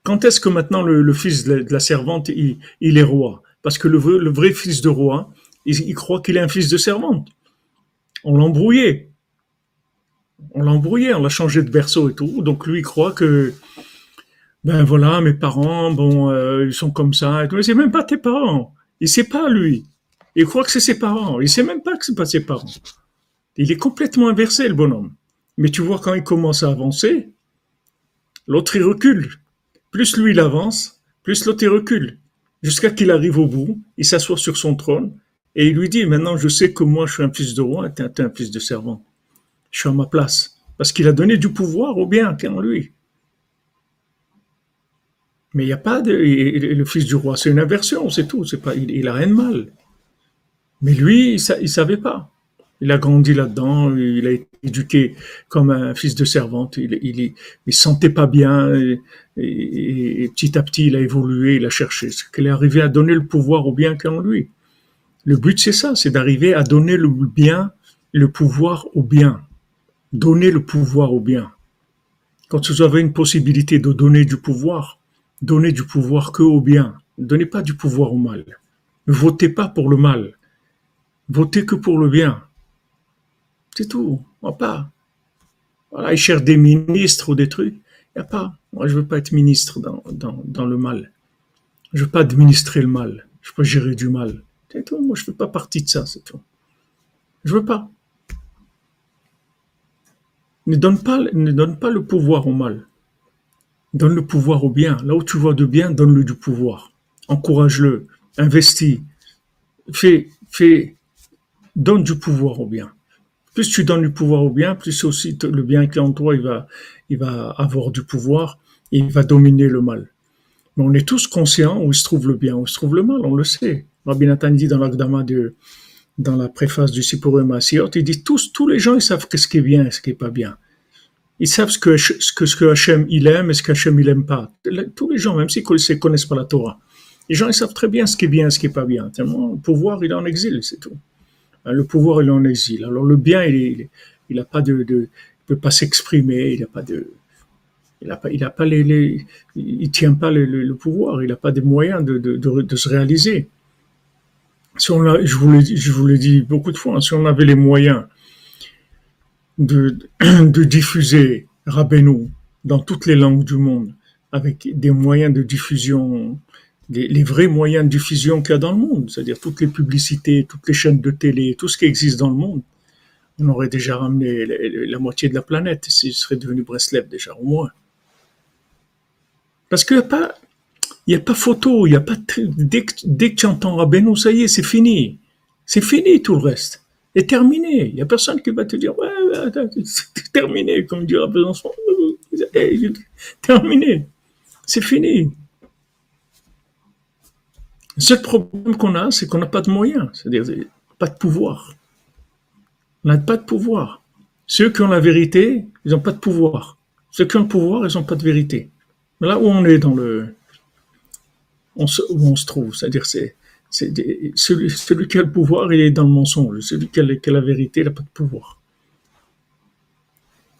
Quand 0.03 0.23
est-ce 0.23 0.39
que 0.39 0.49
maintenant 0.49 0.83
le, 0.83 1.13
fils 1.13 1.43
de 1.43 1.65
la, 1.69 1.79
servante, 1.79 2.29
il, 2.29 2.59
est 2.79 3.03
roi? 3.03 3.41
Parce 3.63 3.77
que 3.77 3.87
le, 3.87 3.97
vrai- 3.97 4.53
fils 4.53 4.81
de 4.81 4.89
roi, 4.89 5.33
il, 5.65 5.81
il 5.81 5.95
croit 5.95 6.21
qu'il 6.21 6.37
est 6.37 6.41
un 6.41 6.47
fils 6.47 6.69
de 6.69 6.77
servante. 6.77 7.27
On 8.23 8.37
l'a 8.37 8.43
embrouillé. 8.43 9.06
On 10.51 10.61
l'a 10.61 10.71
embrouillé, 10.71 11.13
on 11.13 11.21
l'a 11.21 11.29
changé 11.29 11.63
de 11.63 11.69
berceau 11.69 12.09
et 12.09 12.13
tout. 12.13 12.41
Donc 12.41 12.67
lui, 12.67 12.79
il 12.79 12.83
croit 12.83 13.11
que 13.11 13.53
ben 14.63 14.83
voilà, 14.83 15.21
mes 15.21 15.33
parents, 15.33 15.91
bon, 15.91 16.29
euh, 16.29 16.65
ils 16.65 16.73
sont 16.73 16.91
comme 16.91 17.13
ça. 17.13 17.45
Et 17.45 17.47
tout. 17.47 17.55
Mais 17.55 17.73
même 17.73 17.91
pas 17.91 18.03
tes 18.03 18.17
parents. 18.17 18.73
Il 18.99 19.07
sait 19.07 19.23
pas, 19.23 19.49
lui. 19.49 19.85
Il 20.35 20.45
croit 20.45 20.63
que 20.63 20.71
c'est 20.71 20.79
ses 20.79 20.99
parents. 20.99 21.39
Il 21.39 21.49
sait 21.49 21.63
même 21.63 21.81
pas 21.81 21.95
que 21.97 22.05
c'est 22.05 22.15
pas 22.15 22.25
ses 22.25 22.41
parents. 22.41 22.69
Il 23.55 23.71
est 23.71 23.77
complètement 23.77 24.29
inversé, 24.29 24.67
le 24.67 24.73
bonhomme. 24.73 25.13
Mais 25.57 25.69
tu 25.69 25.81
vois, 25.81 25.99
quand 25.99 26.13
il 26.13 26.23
commence 26.23 26.63
à 26.63 26.69
avancer, 26.69 27.29
l'autre, 28.45 28.75
il 28.75 28.83
recule. 28.83 29.29
Plus 29.91 30.17
lui, 30.17 30.31
il 30.31 30.39
avance, 30.39 31.01
plus 31.23 31.45
l'autre, 31.45 31.63
il 31.63 31.69
recule. 31.69 32.19
Jusqu'à 32.61 32.91
qu'il 32.91 33.09
arrive 33.09 33.39
au 33.39 33.47
bout, 33.47 33.81
il 33.97 34.05
s'assoit 34.05 34.37
sur 34.37 34.57
son 34.57 34.75
trône 34.75 35.17
et 35.55 35.67
il 35.69 35.75
lui 35.75 35.89
dit, 35.89 36.05
maintenant, 36.05 36.37
je 36.37 36.47
sais 36.47 36.73
que 36.73 36.83
moi, 36.83 37.07
je 37.07 37.13
suis 37.13 37.23
un 37.23 37.33
fils 37.33 37.53
de 37.53 37.61
roi 37.61 37.87
et 37.87 37.93
tu 37.93 38.03
es 38.03 38.21
un 38.21 38.29
fils 38.29 38.51
de 38.51 38.59
servant. 38.59 39.03
Je 39.71 39.81
suis 39.81 39.89
à 39.89 39.91
ma 39.91 40.05
place. 40.05 40.57
Parce 40.77 40.91
qu'il 40.91 41.07
a 41.07 41.13
donné 41.13 41.37
du 41.37 41.51
pouvoir 41.51 41.97
au 41.97 42.05
bien 42.05 42.35
qui 42.35 42.45
est 42.45 42.49
en 42.49 42.59
lui. 42.59 42.91
Mais 45.53 45.63
il 45.63 45.67
n'y 45.67 45.73
a 45.73 45.77
pas 45.77 46.01
de, 46.01 46.11
le 46.11 46.85
fils 46.85 47.05
du 47.05 47.15
roi, 47.15 47.35
c'est 47.35 47.49
une 47.49 47.59
inversion, 47.59 48.09
c'est 48.09 48.27
tout. 48.27 48.45
C'est 48.45 48.61
pas, 48.61 48.75
il, 48.75 49.07
a 49.07 49.13
rien 49.13 49.27
de 49.27 49.33
mal. 49.33 49.67
Mais 50.81 50.93
lui, 50.93 51.35
il, 51.35 51.61
ne 51.61 51.67
savait 51.67 51.97
pas. 51.97 52.31
Il 52.79 52.91
a 52.91 52.99
grandi 52.99 53.33
là-dedans, 53.33 53.95
il 53.95 54.27
a 54.27 54.31
été 54.31 54.47
éduqué 54.61 55.15
comme 55.47 55.71
un 55.71 55.95
fils 55.95 56.13
de 56.13 56.25
servante, 56.25 56.77
il, 56.77 56.99
il, 57.01 57.33
il 57.65 57.73
sentait 57.73 58.11
pas 58.11 58.27
bien, 58.27 58.71
et, 59.35 60.29
petit 60.35 60.57
à 60.59 60.63
petit, 60.63 60.87
il 60.87 60.95
a 60.95 60.99
évolué, 60.99 61.55
il 61.55 61.65
a 61.65 61.71
cherché. 61.71 62.11
C'est 62.11 62.29
qu'il 62.31 62.45
est 62.45 62.51
arrivé 62.51 62.81
à 62.81 62.87
donner 62.87 63.15
le 63.15 63.25
pouvoir 63.25 63.65
au 63.65 63.71
bien 63.71 63.97
qui 63.97 64.05
est 64.05 64.11
en 64.11 64.19
lui. 64.19 64.49
Le 65.25 65.37
but, 65.37 65.59
c'est 65.59 65.71
ça, 65.71 65.95
c'est 65.95 66.11
d'arriver 66.11 66.53
à 66.53 66.61
donner 66.61 66.97
le 66.97 67.09
bien, 67.09 67.71
le 68.13 68.29
pouvoir 68.29 68.85
au 68.93 69.01
bien. 69.01 69.41
Donner 70.13 70.51
le 70.51 70.63
pouvoir 70.63 71.13
au 71.13 71.19
bien. 71.19 71.51
Quand 72.49 72.69
vous 72.69 72.81
avez 72.81 73.01
une 73.01 73.13
possibilité 73.13 73.79
de 73.79 73.91
donner 73.91 74.23
du 74.23 74.37
pouvoir, 74.37 74.99
donnez 75.41 75.71
du 75.71 75.83
pouvoir 75.83 76.31
que 76.31 76.43
au 76.43 76.61
bien. 76.61 76.97
Ne 77.17 77.25
donnez 77.25 77.45
pas 77.45 77.61
du 77.61 77.75
pouvoir 77.75 78.13
au 78.13 78.17
mal. 78.17 78.45
Ne 79.07 79.13
votez 79.13 79.49
pas 79.49 79.67
pour 79.67 79.89
le 79.89 79.97
mal. 79.97 80.37
Votez 81.29 81.65
que 81.65 81.75
pour 81.75 81.97
le 81.97 82.09
bien. 82.09 82.43
C'est 83.75 83.89
tout. 83.89 84.21
Moi, 84.41 84.57
pas. 84.57 84.89
Voilà, 85.91 86.13
ils 86.13 86.43
des 86.43 86.57
ministres 86.57 87.29
ou 87.29 87.35
des 87.35 87.49
trucs. 87.49 87.75
Il 87.75 88.19
n'y 88.19 88.21
a 88.21 88.25
pas. 88.25 88.57
Moi, 88.73 88.87
je 88.87 88.95
veux 88.95 89.05
pas 89.05 89.17
être 89.17 89.31
ministre 89.31 89.79
dans, 89.79 90.03
dans, 90.43 90.65
le 90.65 90.77
mal. 90.77 91.11
Je 91.93 92.03
veux 92.03 92.09
pas 92.09 92.21
administrer 92.21 92.81
le 92.81 92.87
mal. 92.87 93.27
Je 93.41 93.49
veux 93.49 93.55
pas 93.55 93.63
gérer 93.63 93.95
du 93.95 94.09
mal. 94.09 94.43
C'est 94.71 94.85
tout. 94.85 95.01
Moi, 95.01 95.15
je 95.15 95.23
fais 95.23 95.33
pas 95.33 95.47
partie 95.47 95.83
de 95.83 95.89
ça, 95.89 96.05
c'est 96.05 96.23
tout. 96.23 96.39
Je 97.43 97.53
veux 97.53 97.65
pas. 97.65 97.89
Ne 100.67 100.75
donne 100.75 100.99
pas, 100.99 101.89
le 101.89 102.03
pouvoir 102.03 102.45
au 102.45 102.51
mal. 102.51 102.85
Donne 103.93 104.15
le 104.15 104.25
pouvoir 104.25 104.65
au 104.65 104.69
bien. 104.69 104.97
Là 105.05 105.15
où 105.15 105.23
tu 105.23 105.37
vois 105.37 105.53
de 105.53 105.65
bien, 105.65 105.91
donne-le 105.91 106.25
du 106.25 106.33
pouvoir. 106.33 106.91
Encourage-le. 107.29 108.07
Investis. 108.37 108.99
Fais, 109.93 110.27
fais, 110.49 110.95
donne 111.75 112.03
du 112.03 112.15
pouvoir 112.15 112.59
au 112.59 112.65
bien. 112.65 112.91
Plus 113.53 113.69
tu 113.69 113.85
donnes 113.85 114.01
du 114.01 114.11
pouvoir 114.11 114.43
au 114.43 114.49
bien, 114.49 114.75
plus 114.75 115.05
aussi 115.05 115.37
le 115.41 115.63
bien 115.63 115.87
qui 115.87 115.97
est 115.97 116.01
en 116.01 116.11
toi, 116.11 116.35
il 116.35 116.41
va, 116.41 116.67
il 117.09 117.17
va 117.17 117.49
avoir 117.51 117.89
du 117.89 118.03
pouvoir 118.03 118.59
et 118.91 118.99
il 118.99 119.11
va 119.11 119.23
dominer 119.23 119.67
le 119.67 119.81
mal. 119.81 120.09
Mais 120.75 120.83
on 120.83 120.93
est 120.93 121.07
tous 121.07 121.27
conscients 121.27 121.81
où 121.81 121.93
se 121.93 122.03
trouve 122.03 122.27
le 122.27 122.35
bien, 122.35 122.55
où 122.55 122.67
se 122.67 122.75
trouve 122.75 122.93
le 122.93 123.03
mal, 123.03 123.21
on 123.23 123.35
le 123.35 123.45
sait. 123.45 123.85
Rabbi 124.05 124.27
Nathan 124.27 124.51
dit 124.51 124.67
dans 124.67 124.77
l'Agdama 124.77 125.23
de, 125.23 125.55
dans 126.17 126.35
la 126.35 126.49
préface 126.49 126.91
du 126.91 127.03
Sipuré 127.03 127.43
Masiot, 127.43 127.89
il 127.93 128.03
dit 128.03 128.23
tous, 128.23 128.51
tous 128.51 128.67
les 128.67 128.79
gens, 128.79 128.95
ils 128.95 129.01
savent 129.01 129.27
ce 129.31 129.47
qui 129.47 129.57
est 129.57 129.61
bien 129.61 129.85
et 129.85 129.91
ce 129.91 130.01
qui 130.01 130.11
est 130.11 130.15
pas 130.15 130.29
bien. 130.29 130.57
Ils 131.39 131.47
savent 131.47 131.69
ce 131.69 131.77
que, 131.77 131.97
ce 131.97 132.33
que, 132.33 132.47
ce 132.47 132.65
Hachem 132.65 133.05
il 133.09 133.27
aime 133.27 133.51
et 133.51 133.53
ce 133.53 133.61
qu'Hachem 133.61 133.99
il 133.99 134.09
aime 134.09 134.25
pas. 134.25 134.51
Tous 134.95 135.09
les 135.11 135.19
gens, 135.19 135.35
même 135.35 135.49
s'ils 135.49 135.63
ne 135.63 135.95
connaissent 135.95 136.25
pas 136.25 136.35
la 136.35 136.45
Torah, 136.45 136.79
les 137.29 137.35
gens 137.35 137.47
ils 137.47 137.53
savent 137.53 137.73
très 137.73 137.87
bien 137.87 138.07
ce 138.07 138.17
qui 138.17 138.25
est 138.25 138.29
bien 138.29 138.47
et 138.47 138.49
ce 138.49 138.57
qui 138.57 138.65
est 138.65 138.69
pas 138.69 138.85
bien. 138.85 139.09
Tellement 139.09 139.51
le 139.51 139.57
pouvoir 139.57 140.03
il 140.03 140.09
est 140.09 140.15
en 140.15 140.25
exil, 140.25 140.59
c'est 140.63 140.79
tout. 140.79 140.97
Hein, 141.65 141.73
le 141.73 141.83
pouvoir 141.83 142.23
il 142.23 142.29
est 142.29 142.31
en 142.31 142.43
exil. 142.43 142.83
Alors 142.83 143.03
le 143.03 143.17
bien 143.17 143.43
il 143.43 143.87
il, 144.29 144.39
a 144.39 144.45
pas 144.45 144.61
de, 144.61 144.81
de 144.81 145.09
peut 145.45 145.57
pas 145.57 145.71
s'exprimer, 145.71 146.53
il 146.53 146.63
a 146.63 146.67
pas 146.67 146.81
de 146.81 147.11
il 148.01 148.11
a 148.11 148.17
pas, 148.17 148.29
il 148.31 148.43
a 148.43 148.49
pas 148.49 148.65
les, 148.65 149.25
il 149.55 149.91
tient 149.91 150.13
pas 150.13 150.31
le, 150.31 150.73
pouvoir, 150.75 151.23
il 151.23 151.31
a 151.31 151.35
pas 151.35 151.51
des 151.51 151.61
moyens 151.61 152.03
de, 152.03 152.17
de 152.17 152.75
se 152.75 152.89
réaliser. 152.89 153.49
Si 154.77 154.91
on 154.91 155.03
a, 155.05 155.23
je 155.23 155.35
vous 155.35 155.51
l'ai 155.51 155.65
je 155.65 155.91
vous 155.91 156.05
l'ai 156.07 156.17
dit 156.17 156.41
beaucoup 156.41 156.71
de 156.71 156.77
fois, 156.77 156.95
hein, 156.95 157.01
si 157.01 157.13
on 157.13 157.25
avait 157.25 157.45
les 157.45 157.55
moyens 157.55 158.03
de, 159.57 159.97
de 160.19 160.63
diffuser 160.63 161.47
Rabbeinu 161.65 162.29
dans 162.63 162.79
toutes 162.79 163.05
les 163.05 163.15
langues 163.15 163.43
du 163.43 163.55
monde, 163.55 163.93
avec 164.31 164.67
des 164.73 164.91
moyens 164.91 165.33
de 165.33 165.41
diffusion, 165.41 166.39
les 166.89 167.23
vrais 167.23 167.47
moyens 167.47 167.85
de 167.85 167.89
diffusion 167.89 168.41
qu'il 168.41 168.51
y 168.51 168.55
a 168.55 168.57
dans 168.57 168.71
le 168.71 168.77
monde, 168.77 169.09
c'est-à-dire 169.09 169.39
toutes 169.39 169.61
les 169.61 169.67
publicités, 169.67 170.45
toutes 170.47 170.67
les 170.67 170.73
chaînes 170.73 171.01
de 171.01 171.11
télé, 171.11 171.55
tout 171.57 171.67
ce 171.67 171.77
qui 171.77 171.85
existe 171.85 172.19
dans 172.19 172.29
le 172.29 172.35
monde, 172.35 172.61
on 173.39 173.49
aurait 173.49 173.69
déjà 173.69 173.97
ramené 173.97 174.45
la, 174.45 174.99
moitié 174.99 175.29
de 175.29 175.35
la 175.35 175.41
planète, 175.41 175.85
ce 175.89 176.11
serait 176.11 176.37
devenu 176.37 176.63
Breslev 176.63 177.07
déjà, 177.07 177.33
au 177.35 177.43
moins. 177.43 177.69
Parce 179.69 179.83
qu'il 179.83 179.97
n'y 179.97 180.03
a 180.03 180.07
pas, 180.07 180.35
il 181.07 181.15
a 181.15 181.19
pas 181.19 181.33
photo, 181.33 181.87
il 181.87 181.93
y 181.93 181.95
a 181.95 182.01
pas, 182.01 182.15
dès 182.37 182.85
que, 182.85 182.93
dès 183.05 183.31
que 183.31 183.35
tu 183.35 183.45
entends 183.45 183.75
Rabbeinu, 183.77 184.15
ça 184.15 184.31
y 184.31 184.43
est, 184.43 184.47
c'est 184.47 184.63
fini. 184.63 185.19
C'est 185.65 185.83
fini 185.83 186.21
tout 186.21 186.35
le 186.35 186.41
reste 186.41 186.83
est 187.17 187.29
terminé. 187.29 187.87
Il 187.89 187.95
n'y 187.95 188.01
a 188.01 188.05
personne 188.05 188.41
qui 188.41 188.51
va 188.51 188.65
te 188.65 188.75
dire, 188.75 188.97
ouais, 188.97 189.09
c'est 189.83 190.31
terminé, 190.31 190.85
comme 190.85 191.05
dira 191.05 191.27
Besançon. 191.27 191.71
Hey, 192.53 192.93
terminé. 193.41 194.05
C'est 194.65 194.83
fini. 194.83 195.31
Le 197.95 198.01
seul 198.01 198.21
problème 198.21 198.77
qu'on 198.77 198.93
a, 198.93 199.09
c'est 199.09 199.25
qu'on 199.27 199.39
n'a 199.39 199.47
pas 199.47 199.61
de 199.61 199.71
moyens, 199.71 200.09
c'est-à-dire 200.13 200.65
pas 200.99 201.07
de 201.07 201.15
pouvoir. 201.15 201.73
On 203.03 203.09
n'a 203.09 203.17
pas 203.17 203.37
de 203.37 203.43
pouvoir. 203.43 204.03
Ceux 204.45 204.69
qui 204.69 204.81
ont 204.81 204.87
la 204.87 204.99
vérité, 204.99 205.65
ils 205.85 205.91
n'ont 205.91 205.99
pas 205.99 206.11
de 206.11 206.19
pouvoir. 206.19 206.77
Ceux 207.09 207.25
qui 207.25 207.37
ont 207.37 207.41
le 207.41 207.47
pouvoir, 207.47 207.87
ils 207.87 207.97
n'ont 207.97 208.03
pas 208.03 208.15
de 208.15 208.23
vérité. 208.23 208.69
Là 209.19 209.39
où 209.39 209.47
on 209.47 209.65
est 209.65 209.79
dans 209.79 209.95
le, 209.95 210.35
où 211.77 212.27
on 212.27 212.35
se 212.35 212.45
trouve, 212.45 212.75
c'est-à-dire 212.75 213.05
c'est 213.05 213.35
celui, 213.69 214.69
celui, 214.69 215.07
qui 215.07 215.17
a 215.17 215.23
le 215.23 215.31
pouvoir, 215.31 215.71
il 215.73 215.81
est 215.81 215.91
dans 215.91 216.03
le 216.03 216.09
mensonge. 216.09 216.61
Celui 216.61 216.87
qui 216.87 216.99
a, 216.99 217.03
la 217.03 217.41
vérité, 217.41 217.81
il 217.81 217.85
n'a 217.85 217.91
pas 217.91 218.03
de 218.03 218.09
pouvoir. 218.13 218.59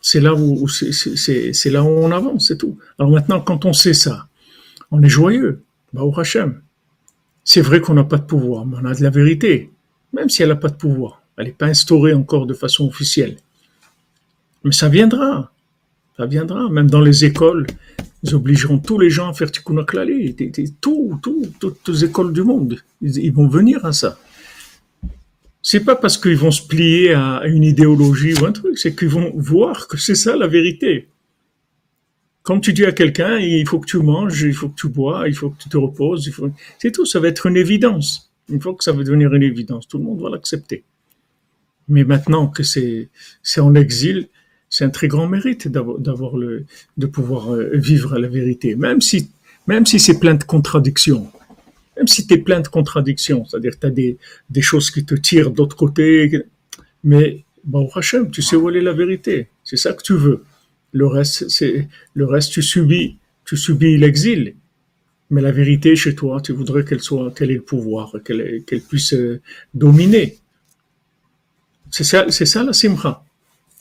C'est 0.01 0.20
là 0.20 0.36
où, 0.36 0.68
c'est 0.68 1.70
là 1.70 1.84
où 1.84 1.88
on 1.88 2.11
avance, 2.11 2.47
c'est 2.47 2.57
tout. 2.57 2.78
Alors 2.99 3.11
maintenant, 3.11 3.41
quand 3.41 3.65
on 3.65 3.74
sait 3.74 3.93
ça, 3.93 4.28
on 4.91 5.01
est 5.01 5.09
joyeux. 5.09 5.63
Bah, 5.93 6.03
au 6.03 6.18
Hachem. 6.20 6.61
C'est 7.43 7.61
vrai 7.61 7.80
qu'on 7.80 7.93
n'a 7.93 8.03
pas 8.03 8.18
de 8.18 8.24
pouvoir, 8.24 8.65
mais 8.65 8.78
on 8.82 8.86
a 8.86 8.93
de 8.93 9.01
la 9.01 9.09
vérité. 9.09 9.72
Même 10.13 10.30
si 10.30 10.43
elle 10.43 10.49
n'a 10.49 10.55
pas 10.55 10.70
de 10.70 10.76
pouvoir. 10.76 11.22
Elle 11.38 11.45
n'est 11.45 11.51
pas 11.53 11.68
instaurée 11.68 12.13
encore 12.13 12.45
de 12.45 12.53
façon 12.53 12.88
officielle. 12.88 13.38
Mais 14.63 14.74
ça 14.74 14.89
viendra. 14.89 15.51
Ça 16.18 16.26
viendra. 16.26 16.70
Même 16.70 16.89
dans 16.89 17.01
les 17.01 17.26
écoles, 17.26 17.68
ils 18.24 18.34
obligeront 18.34 18.80
tous 18.80 18.97
les 18.99 19.09
gens 19.09 19.30
à 19.30 19.34
faire 19.34 19.51
Tikkun 19.51 19.78
HaKlali, 19.78 20.36
tout, 20.82 21.20
tout, 21.22 21.45
toutes 21.59 21.88
les 21.88 22.05
écoles 22.05 22.34
du 22.34 22.43
monde. 22.43 22.78
Ils, 23.01 23.32
vont 23.32 23.47
venir 23.47 23.86
à 23.86 23.93
ça. 23.93 24.18
C'est 25.61 25.84
pas 25.84 25.95
parce 25.95 26.18
qu'ils 26.18 26.38
vont 26.38 26.51
se 26.51 26.65
plier 26.65 27.13
à 27.13 27.43
une 27.45 27.63
idéologie 27.63 28.34
ou 28.34 28.45
un 28.45 28.51
truc, 28.51 28.78
c'est 28.78 28.95
qu'ils 28.95 29.09
vont 29.09 29.32
voir 29.36 29.88
que 29.88 29.97
c'est 29.97 30.15
ça 30.15 30.36
la 30.36 30.47
vérité. 30.47 31.09
Comme 32.41 32.61
tu 32.61 32.72
dis 32.72 32.86
à 32.86 32.93
quelqu'un, 32.93 33.38
il 33.38 33.68
faut 33.68 33.80
que 33.80 33.86
tu 33.86 33.97
manges, 33.97 34.41
il 34.41 34.53
faut 34.53 34.70
que 34.70 34.76
tu 34.80 34.88
bois, 34.88 35.28
il 35.28 35.36
faut 35.36 35.49
que 35.49 35.61
tu 35.61 35.68
te 35.68 35.78
reposes, 35.78 36.32
faut... 36.32 36.49
c'est 36.80 36.91
tout, 36.91 37.05
ça 37.05 37.20
va 37.20 37.28
être 37.28 37.45
une 37.45 37.57
évidence. 37.57 38.32
Une 38.49 38.61
fois 38.61 38.74
que 38.74 38.84
ça 38.84 38.93
va 38.93 39.03
devenir 39.03 39.34
une 39.34 39.43
évidence, 39.43 39.88
tout 39.88 39.97
le 39.97 40.05
monde 40.05 40.22
va 40.22 40.30
l'accepter. 40.30 40.86
Mais 41.89 42.05
maintenant 42.05 42.47
que 42.47 42.63
c'est 42.63 43.09
en 43.57 43.76
exil, 43.76 44.30
c'est 44.70 44.84
un 44.84 44.89
très 44.89 45.07
grand 45.07 45.28
mérite 45.28 45.68
d'avoir 45.68 46.38
le, 46.38 46.65
de 46.97 47.05
pouvoir 47.05 47.53
euh, 47.53 47.72
vivre 47.74 48.18
la 48.18 48.28
vérité, 48.28 48.76
même 48.76 49.01
si, 49.01 49.32
même 49.65 49.86
si 49.86 49.99
c'est 49.99 50.20
plein 50.20 50.36
de 50.36 50.43
contradictions. 50.43 51.32
Même 51.95 52.07
si 52.07 52.28
tu 52.28 52.36
es 52.36 52.38
plein 52.38 52.59
de 52.59 52.68
contradictions, 52.68 53.45
c'est-à-dire 53.45 53.80
tu 53.80 53.88
as 53.88 53.89
des, 53.89 54.18
des 54.49 54.61
choses 54.61 54.91
qui 54.91 55.03
te 55.03 55.15
tirent 55.15 55.49
d'autre 55.51 55.76
côté, 55.76 56.43
mais 57.03 57.43
bon, 57.63 57.89
Hachem, 57.95 58.30
tu 58.30 58.41
sais 58.41 58.55
où 58.55 58.70
est 58.70 58.82
la 58.82 58.93
vérité. 58.93 59.47
C'est 59.63 59.78
ça 59.78 59.93
que 59.93 60.03
tu 60.03 60.13
veux. 60.13 60.43
Le 60.93 61.07
reste, 61.07 61.49
c'est, 61.49 61.88
le 62.13 62.26
reste, 62.26 62.51
tu 62.51 62.61
subis, 62.61 63.18
tu 63.45 63.57
subis 63.57 63.97
l'exil. 63.97 64.55
Mais 65.30 65.41
la 65.41 65.51
vérité 65.51 65.95
chez 65.95 66.15
toi, 66.15 66.39
tu 66.39 66.53
voudrais 66.53 66.86
qu'elle 66.86 67.01
soit, 67.01 67.32
qu'elle 67.34 67.51
ait 67.51 67.55
le 67.55 67.61
pouvoir, 67.61 68.15
qu'elle, 68.24 68.63
qu'elle 68.65 68.82
puisse 68.82 69.13
euh, 69.13 69.41
dominer. 69.74 70.38
C'est 71.91 72.05
ça, 72.05 72.26
c'est 72.30 72.45
ça 72.45 72.63
la 72.63 72.74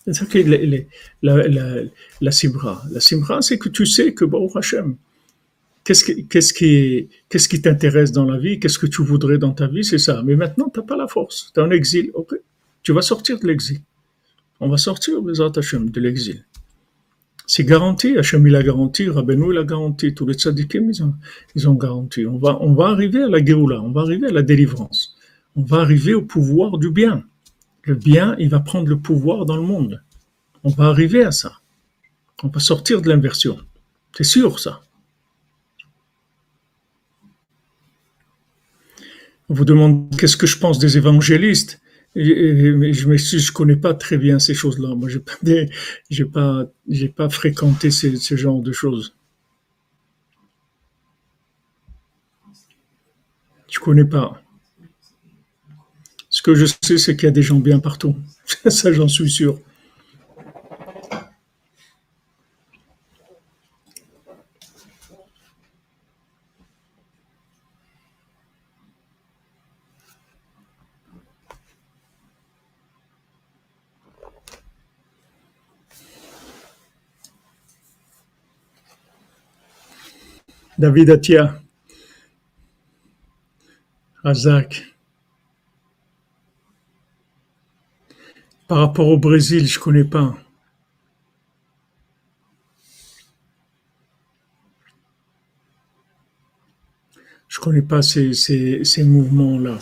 C'est 0.07 0.13
ça 0.13 0.27
que 0.27 0.39
la, 0.39 1.37
la, 1.49 1.83
la, 2.21 2.31
simra. 2.31 2.83
C'est 3.41 3.59
que 3.59 3.69
tu 3.69 3.87
sais 3.87 4.15
que, 4.15 4.25
bon, 4.25 4.49
Hachem, 4.55 4.97
qu'est-ce 5.83 6.53
qui, 7.49 7.61
t'intéresse 7.61 8.13
dans 8.13 8.25
la 8.25 8.39
vie, 8.39 8.61
qu'est-ce 8.61 8.79
que 8.79 8.87
tu 8.87 9.03
voudrais 9.03 9.39
dans 9.39 9.53
ta 9.53 9.67
vie, 9.67 9.85
c'est 9.85 9.99
ça. 9.99 10.23
Mais 10.25 10.37
maintenant, 10.37 10.71
tu 10.73 10.79
n'as 10.79 10.87
pas 10.87 10.97
la 10.97 11.09
force. 11.09 11.51
Tu 11.53 11.61
es 11.61 11.63
en 11.63 11.71
exil. 11.71 12.13
Tu 12.83 12.93
vas 12.93 13.03
sortir 13.03 13.41
de 13.41 13.49
l'exil. 13.49 13.81
On 14.61 14.69
va 14.69 14.77
sortir, 14.77 15.15
Hachem, 15.57 15.91
de 15.91 16.01
l'exil. 16.01 16.45
C'est 17.49 17.65
garanti, 17.65 18.17
Hachem 18.17 18.47
il 18.47 18.57
a 18.57 18.63
garanti, 18.63 19.09
Rabbeinu 19.09 19.53
il 19.53 19.59
a 19.59 19.65
garanti, 19.65 20.15
tous 20.15 20.27
les 20.27 20.35
tzadikim 20.35 20.91
ils 20.91 21.05
ont, 21.05 21.15
ils 21.55 21.69
ont 21.69 21.75
garanti. 21.75 22.27
On 22.27 22.39
va, 22.39 22.59
on 22.61 22.75
va 22.75 22.87
arriver 22.89 23.23
à 23.23 23.29
la 23.29 23.45
Géoula, 23.45 23.81
on 23.83 23.93
va 23.93 24.01
arriver 24.01 24.27
à 24.27 24.33
la 24.33 24.43
délivrance. 24.43 25.17
On 25.55 25.63
va 25.63 25.79
arriver 25.79 26.15
au 26.15 26.23
pouvoir 26.23 26.79
du 26.79 26.91
bien. 26.91 27.25
Le 27.87 27.95
bien, 27.95 28.35
il 28.39 28.49
va 28.49 28.59
prendre 28.59 28.89
le 28.89 28.99
pouvoir 28.99 29.47
dans 29.47 29.57
le 29.57 29.63
monde. 29.63 30.03
On 30.65 30.71
va 30.71 30.87
arriver 30.87 31.23
à 31.23 31.31
ça. 31.31 31.61
On 32.43 32.49
va 32.49 32.59
sortir 32.59 33.01
de 33.01 33.09
l'inversion. 33.09 33.59
C'est 34.17 34.25
sûr 34.25 34.59
ça. 34.59 34.83
On 39.49 39.55
vous 39.55 39.65
demande 39.65 40.17
qu'est-ce 40.19 40.37
que 40.37 40.49
je 40.49 40.59
pense 40.59 40.81
des 40.81 40.99
évangélistes? 40.99 41.81
Je 42.17 42.23
ne 42.23 43.53
connais 43.53 43.77
pas 43.77 43.95
très 43.95 44.19
bien 44.19 44.41
ces 44.41 44.55
choses-là. 44.55 44.97
Moi, 44.97 45.09
pas, 46.33 46.67
j'ai 46.89 47.09
pas, 47.09 47.29
fréquenté 47.29 47.93
ce, 47.93 48.17
ce 48.17 48.37
genre 48.37 48.63
de 48.63 48.73
choses. 48.73 49.15
Je 53.71 53.79
connais 53.79 54.07
pas. 54.07 54.43
Que 56.47 56.55
je 56.55 56.67
sais, 56.81 56.97
c'est 56.97 57.17
qu'il 57.17 57.25
y 57.25 57.29
a 57.29 57.33
des 57.33 57.43
gens 57.43 57.59
bien 57.59 57.81
partout. 57.81 58.15
Ça, 58.69 58.93
j'en 58.93 59.09
suis 59.09 59.29
sûr. 59.29 59.59
David 80.79 81.11
Atia, 81.11 81.61
Razak. 84.23 84.96
Par 88.69 88.79
rapport 88.79 89.09
au 89.09 89.19
Brésil, 89.19 89.67
je 89.67 89.79
connais 89.79 90.05
pas. 90.05 90.37
Je 97.49 97.61
connais 97.61 97.83
pas 97.83 98.03
ces, 98.03 98.35
ces, 98.35 98.85
ces 98.85 99.05
mouvements-là. 99.05 99.79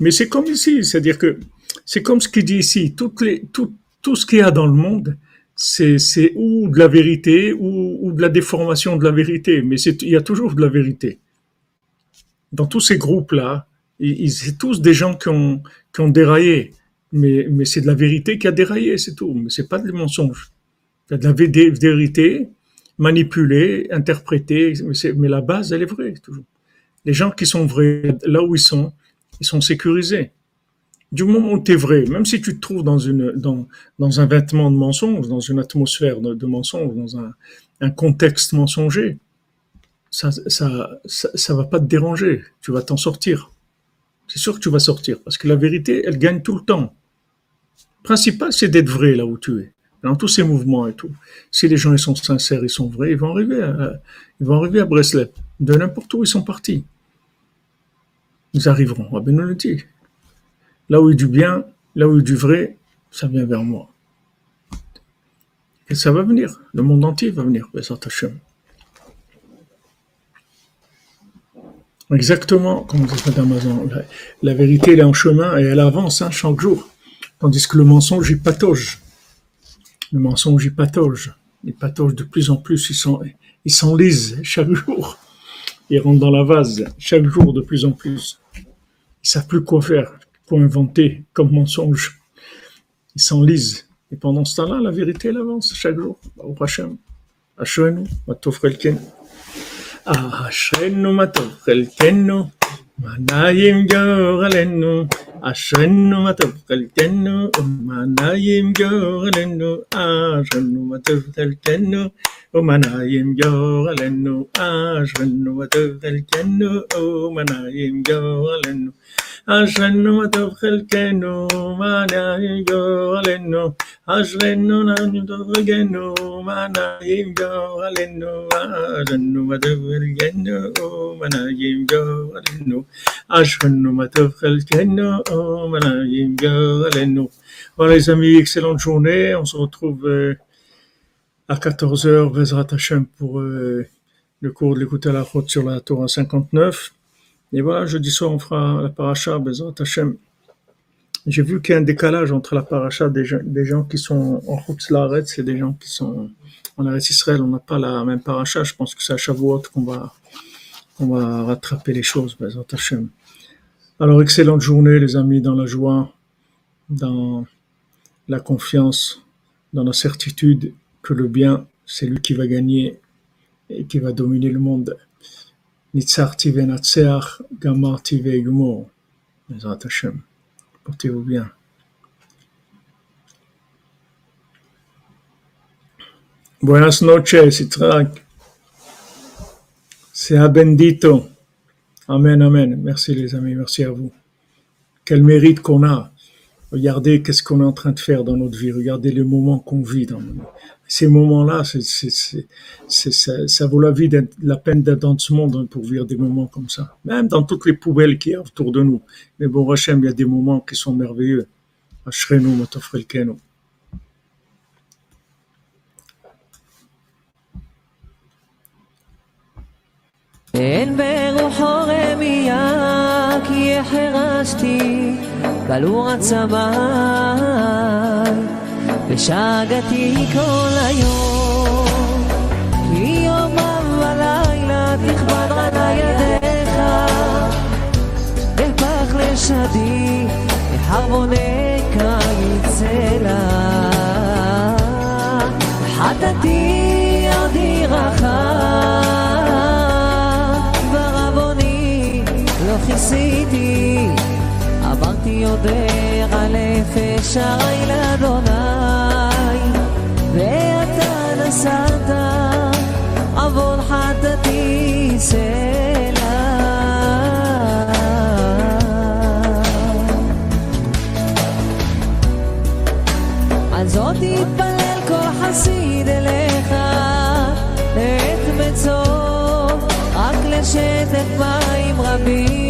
Mais 0.00 0.10
c'est 0.10 0.28
comme 0.28 0.46
ici, 0.46 0.84
c'est-à-dire 0.84 1.18
que 1.18 1.38
c'est 1.84 2.02
comme 2.02 2.20
ce 2.20 2.28
qu'il 2.28 2.44
dit 2.44 2.58
ici. 2.58 2.94
Toutes 2.94 3.20
les, 3.20 3.44
tout, 3.52 3.74
tout 4.02 4.16
ce 4.16 4.26
qu'il 4.26 4.38
y 4.38 4.42
a 4.42 4.50
dans 4.50 4.66
le 4.66 4.72
monde, 4.72 5.16
c'est 5.54 6.32
ou 6.34 6.68
de 6.68 6.78
la 6.78 6.88
vérité 6.88 7.52
ou, 7.52 7.98
ou, 8.00 8.12
de 8.12 8.20
la 8.20 8.28
déformation 8.28 8.96
de 8.96 9.04
la 9.04 9.12
vérité, 9.12 9.62
mais 9.62 9.76
il 9.76 10.08
y 10.08 10.16
a 10.16 10.20
toujours 10.20 10.54
de 10.54 10.60
la 10.60 10.68
vérité. 10.68 11.20
Dans 12.52 12.66
tous 12.66 12.80
ces 12.80 12.98
groupes-là, 12.98 13.68
c'est 14.00 14.58
tous 14.58 14.80
des 14.80 14.94
gens 14.94 15.14
qui 15.14 15.28
ont, 15.28 15.62
qui 15.92 16.00
ont 16.00 16.08
déraillé, 16.08 16.72
mais, 17.14 17.64
c'est 17.64 17.80
de 17.80 17.86
la 17.86 17.94
vérité 17.94 18.38
qui 18.38 18.48
a 18.48 18.52
déraillé, 18.52 18.98
c'est 18.98 19.14
tout, 19.14 19.32
mais 19.34 19.48
c'est 19.48 19.68
pas. 19.68 19.78
Il 19.78 19.86
y 19.86 21.14
a 21.14 21.16
de 21.16 21.24
la 21.24 21.32
vérité 21.32 22.48
manipulée, 22.98 23.86
interprétée, 23.90 24.74
mais, 25.16 25.28
la 25.28 25.40
base, 25.40 25.72
elle 25.72 25.82
est 25.82 25.86
vraie, 25.86 26.14
toujours. 26.14 26.44
Les 27.04 27.12
gens 27.12 27.30
qui 27.30 27.46
sont 27.46 27.66
vrais, 27.66 28.16
là 28.24 28.42
où 28.42 28.54
ils 28.54 28.60
sont, 28.60 28.92
ils 29.40 29.46
sont 29.46 29.60
sécurisés 29.60 30.32
du 31.12 31.22
moment 31.22 31.52
où 31.52 31.62
tu 31.62 31.72
es 31.72 31.76
vrai, 31.76 32.04
même 32.06 32.26
si 32.26 32.40
tu 32.40 32.56
te 32.56 32.60
trouves 32.60 32.82
dans, 32.82 32.98
un 33.08 34.26
vêtement 34.26 34.70
de 34.72 34.76
mensonge, 34.76 35.28
dans 35.28 35.38
une 35.38 35.60
atmosphère 35.60 36.20
de, 36.20 36.46
mensonge, 36.46 36.92
dans 36.96 37.16
un, 37.18 37.32
un, 37.80 37.90
contexte 37.90 38.52
mensonger, 38.52 39.18
ça 40.10 40.32
ça, 40.32 40.90
ça, 41.04 41.30
ça, 41.34 41.54
va 41.54 41.64
pas 41.64 41.78
te 41.78 41.84
déranger. 41.84 42.42
Tu 42.60 42.72
vas 42.72 42.82
t'en 42.82 42.96
sortir. 42.96 43.52
C'est 44.26 44.40
sûr 44.40 44.54
que 44.54 44.58
tu 44.58 44.70
vas 44.70 44.80
sortir 44.80 45.22
parce 45.22 45.38
que 45.38 45.46
la 45.46 45.54
vérité, 45.54 46.02
elle 46.04 46.18
gagne 46.18 46.42
tout 46.42 46.56
le 46.56 46.64
temps. 46.64 46.92
Principal, 48.04 48.52
c'est 48.52 48.68
d'être 48.68 48.90
vrai 48.90 49.14
là 49.14 49.24
où 49.24 49.38
tu 49.38 49.58
es. 49.60 49.72
Dans 50.02 50.14
tous 50.14 50.28
ces 50.28 50.42
mouvements 50.42 50.86
et 50.86 50.92
tout. 50.92 51.10
Si 51.50 51.66
les 51.66 51.78
gens 51.78 51.92
ils 51.92 51.98
sont 51.98 52.14
sincères, 52.14 52.62
ils 52.62 52.68
sont 52.68 52.86
vrais, 52.86 53.12
ils 53.12 53.16
vont 53.16 53.30
arriver 53.30 53.62
à, 53.62 53.94
ils 54.38 54.46
vont 54.46 54.58
arriver 54.58 54.80
à. 54.80 54.86
De 55.60 55.74
n'importe 55.74 56.12
où 56.12 56.22
ils 56.22 56.28
sont 56.28 56.42
partis. 56.42 56.84
Ils 58.52 58.68
arriveront. 58.68 59.08
le 59.18 59.54
dit. 59.54 59.82
Là 60.90 61.00
où 61.00 61.08
il 61.08 61.12
y 61.12 61.14
a 61.14 61.16
du 61.16 61.26
bien, 61.26 61.64
là 61.96 62.06
où 62.06 62.12
il 62.12 62.18
y 62.18 62.20
a 62.20 62.22
du 62.22 62.36
vrai, 62.36 62.76
ça 63.10 63.26
vient 63.26 63.46
vers 63.46 63.64
moi. 63.64 63.90
Et 65.88 65.94
ça 65.94 66.12
va 66.12 66.22
venir. 66.22 66.60
Le 66.74 66.82
monde 66.82 67.04
entier 67.06 67.30
va 67.30 67.42
venir, 67.42 67.70
Exactement 72.12 72.82
comme 72.82 73.06
dit 73.06 73.22
Madame 73.26 73.52
Amazon. 73.52 73.88
La, 73.90 74.02
la, 74.42 74.54
vérité, 74.54 74.92
elle 74.92 75.00
est 75.00 75.04
en 75.04 75.14
chemin 75.14 75.58
et 75.58 75.62
elle 75.62 75.80
avance 75.80 76.20
hein, 76.20 76.30
chaque 76.30 76.60
jour. 76.60 76.93
Tandis 77.38 77.66
que 77.66 77.76
le 77.76 77.84
mensonge, 77.84 78.30
il 78.30 78.40
patauge. 78.40 79.00
Le 80.12 80.20
mensonge, 80.20 80.64
il 80.64 80.74
patauge. 80.74 81.34
Il 81.64 81.74
patauge 81.74 82.14
de 82.14 82.24
plus 82.24 82.50
en 82.50 82.56
plus. 82.56 83.04
Il 83.64 83.72
s'enlise 83.72 84.40
chaque 84.42 84.72
jour. 84.72 85.18
Il 85.90 86.00
rentre 86.00 86.20
dans 86.20 86.30
la 86.30 86.44
vase 86.44 86.84
chaque 86.98 87.26
jour 87.26 87.52
de 87.52 87.60
plus 87.60 87.84
en 87.84 87.92
plus. 87.92 88.40
Ils 88.56 89.28
savent 89.28 89.46
plus 89.46 89.64
quoi 89.64 89.82
faire 89.82 90.12
pour 90.46 90.60
inventer 90.60 91.24
comme 91.32 91.52
mensonge. 91.52 92.20
Ils 93.16 93.22
s'enlisent. 93.22 93.88
Et 94.10 94.16
pendant 94.16 94.44
ce 94.44 94.56
temps-là, 94.56 94.80
la 94.80 94.90
vérité, 94.90 95.28
avance 95.30 95.74
chaque 95.74 95.98
jour. 95.98 96.18
Au 96.38 96.54
Hachem. 96.60 96.96
Ashrenu, 97.56 98.04
Matov 98.26 98.58
Relken. 98.62 98.98
Ashrenu, 100.06 101.12
Matov. 101.12 101.52
Ashrenu, 105.44 106.24
Matov 106.24 106.56
Relkenu. 106.64 107.52
Manayim 107.60 108.72
Goralenu. 108.72 109.84
Ashrenu, 109.92 110.88
Matov 110.88 111.20
Relkenu. 111.36 112.08
Manayim 112.54 113.36
Goralenu. 113.36 114.48
Ashrenu, 114.56 115.52
Matov 115.52 116.00
Relkenu. 116.00 116.88
Manayim 117.36 118.02
Goralenu. 118.02 118.96
אשרנו 119.45 120.17
מה 120.17 120.27
טוב 120.27 120.53
חלקנו, 120.53 121.47
מה 121.79 122.05
נעים 122.11 122.63
גורלנו, 122.69 123.71
אשרנו 124.07 124.83
נעים 124.83 125.25
טוב 125.25 125.53
חלקנו, 125.55 126.13
מה 126.43 126.67
נעים 126.77 127.33
גורלנו, 127.33 128.47
אשרנו 129.09 129.43
מה 129.45 129.57
טוב 129.57 129.79
חלקנו, 129.89 131.15
מה 131.19 131.27
נעים 131.33 131.85
גורלנו, 131.91 132.83
אשרנו 133.29 133.93
מה 133.93 134.07
טוב 134.07 134.31
חלקנו, 134.31 135.11
מה 135.71 135.79
נעים 135.79 136.35
גורלנו. 136.41 137.29
Voilà 137.77 137.95
les 137.95 138.09
amis, 138.09 138.35
excellente 138.35 138.79
journée. 138.79 139.35
On 139.35 139.45
se 139.45 139.57
retrouve 139.57 140.05
euh, 140.05 140.35
à 141.47 141.55
14h, 141.55 142.31
Vezrat 142.33 142.67
Hashem, 142.71 143.05
pour 143.05 143.39
euh, 143.39 143.85
le 144.41 144.51
cours 144.51 144.75
de 144.75 144.79
l'écoute 144.81 145.05
à 145.07 145.11
la 145.11 145.23
route 145.23 145.49
sur 145.49 145.63
la 145.63 145.79
Torah 145.79 146.07
59. 146.07 146.91
Et 147.54 147.60
voilà, 147.60 147.86
jeudi 147.86 148.10
soir, 148.10 148.32
on 148.32 148.40
fera 148.40 148.82
la 148.82 148.88
paracha, 148.88 149.38
Bezrat 149.38 149.74
Hashem. 149.78 150.16
J'ai 151.24 151.42
vu 151.42 151.62
qu'il 151.62 151.72
y 151.72 151.76
a 151.76 151.78
un 151.78 151.82
décalage 151.82 152.32
entre 152.32 152.56
la 152.56 152.62
paracha 152.62 153.08
des 153.08 153.24
gens, 153.24 153.38
des 153.44 153.64
gens 153.64 153.84
qui 153.84 153.96
sont 153.96 154.42
en 154.48 154.56
route 154.56 154.90
l'arrêt 154.90 155.22
et 155.38 155.42
des 155.44 155.56
gens 155.56 155.72
qui 155.74 155.88
sont 155.88 156.30
en 156.76 156.86
arrêt 156.86 156.98
Israël. 156.98 157.40
On 157.42 157.46
n'a 157.46 157.60
pas 157.60 157.78
la 157.78 158.04
même 158.04 158.20
paracha. 158.20 158.64
Je 158.64 158.74
pense 158.74 158.96
que 158.96 159.04
c'est 159.04 159.12
à 159.12 159.16
Shavuot 159.16 159.62
qu'on 159.72 159.84
va, 159.84 160.12
va 160.98 161.44
rattraper 161.44 161.92
les 161.92 162.02
choses, 162.02 162.36
Bezrat 162.36 162.66
Hashem. 162.72 163.08
Alors, 164.00 164.20
excellente 164.20 164.60
journée, 164.60 164.98
les 164.98 165.14
amis, 165.14 165.40
dans 165.40 165.54
la 165.54 165.66
joie, 165.66 166.12
dans 166.90 167.46
la 168.26 168.40
confiance, 168.40 169.22
dans 169.72 169.84
la 169.84 169.92
certitude 169.92 170.74
que 171.02 171.14
le 171.14 171.28
bien, 171.28 171.68
c'est 171.86 172.06
lui 172.06 172.20
qui 172.20 172.34
va 172.34 172.48
gagner 172.48 172.98
et 173.70 173.84
qui 173.84 174.00
va 174.00 174.10
dominer 174.10 174.50
le 174.50 174.58
monde. 174.58 174.96
ניצחתי 175.93 176.51
ואנצח, 176.51 177.41
גמרתי 177.59 178.21
ואגמור, 178.25 178.89
בעזרת 179.49 179.85
השם. 179.85 180.11
portez-vous 180.89 181.21
bien. 181.21 181.47
Buenas 186.61 187.01
noches, 187.01 187.59
Itrak. 187.59 188.25
Sea 190.13 190.47
bendito. 190.47 191.29
Amen, 192.07 192.41
amen. 192.41 192.81
Merci 192.81 193.13
les 193.13 193.35
amis, 193.35 193.55
merci 193.55 193.83
à 193.83 193.91
vous. 193.91 194.11
Quel 195.05 195.23
mérite 195.23 195.59
qu'on 195.61 195.83
a. 195.83 196.11
Regardez 196.71 197.21
qu'est-ce 197.21 197.43
qu'on 197.43 197.61
est 197.61 197.65
en 197.65 197.71
train 197.71 197.91
de 197.91 197.99
faire 197.99 198.23
dans 198.23 198.35
notre 198.35 198.57
vie. 198.57 198.71
Regardez 198.71 199.11
les 199.11 199.23
moments 199.23 199.59
qu'on 199.59 199.83
vit 199.83 200.05
dans 200.05 200.19
notre 200.19 200.39
vie 200.39 200.47
ces 200.86 201.08
moments-là, 201.08 201.62
ça 203.46 203.66
vaut 203.66 203.80
la 203.80 203.90
vie, 203.90 204.10
la 204.42 204.56
peine 204.56 204.82
d'être 204.82 205.00
dans 205.00 205.18
ce 205.18 205.32
monde 205.32 205.56
hein, 205.56 205.66
pour 205.68 205.84
vivre 205.84 206.04
des 206.04 206.16
moments 206.16 206.46
comme 206.46 206.68
ça. 206.68 206.96
Même 207.04 207.28
dans 207.28 207.42
toutes 207.42 207.66
les 207.66 207.72
poubelles 207.72 208.18
qu'il 208.18 208.32
y 208.32 208.34
a 208.34 208.40
autour 208.40 208.70
de 208.70 208.82
nous. 208.82 209.00
Mais 209.38 209.46
bon, 209.46 209.70
Hachem, 209.70 210.00
il 210.00 210.06
y 210.06 210.08
a 210.08 210.12
des 210.12 210.24
moments 210.24 210.60
qui 210.60 210.76
sont 210.76 210.94
merveilleux. 210.94 211.46
אין 220.54 220.96
ברוחו 220.96 221.64
רמייה 221.64 223.38
כי 223.48 223.78
החרשתי 223.78 225.14
בלור 225.68 226.08
ושגתי 229.08 230.26
כל 230.32 230.68
היום 230.86 232.24
כי 232.92 233.26
יומם 233.26 233.98
ולילה 233.98 234.96
תכבד 235.06 235.48
רנה 235.50 235.92
ידיך. 235.92 236.74
בפח 238.54 239.14
לשדי 239.14 240.26
לחרבוני 240.74 241.78
קיץ 241.92 242.68
סלע 242.68 243.38
חטאתי 245.96 247.26
עודי 247.40 247.86
רחב 247.86 248.28
ברבוני 250.92 252.22
לא 252.66 252.76
כיסיתי 252.86 254.08
אמרתי 254.84 255.30
יודע 255.30 256.13
נפש 256.48 257.36
הרי 257.36 257.74
מים 281.38 282.00
רבים 282.00 282.63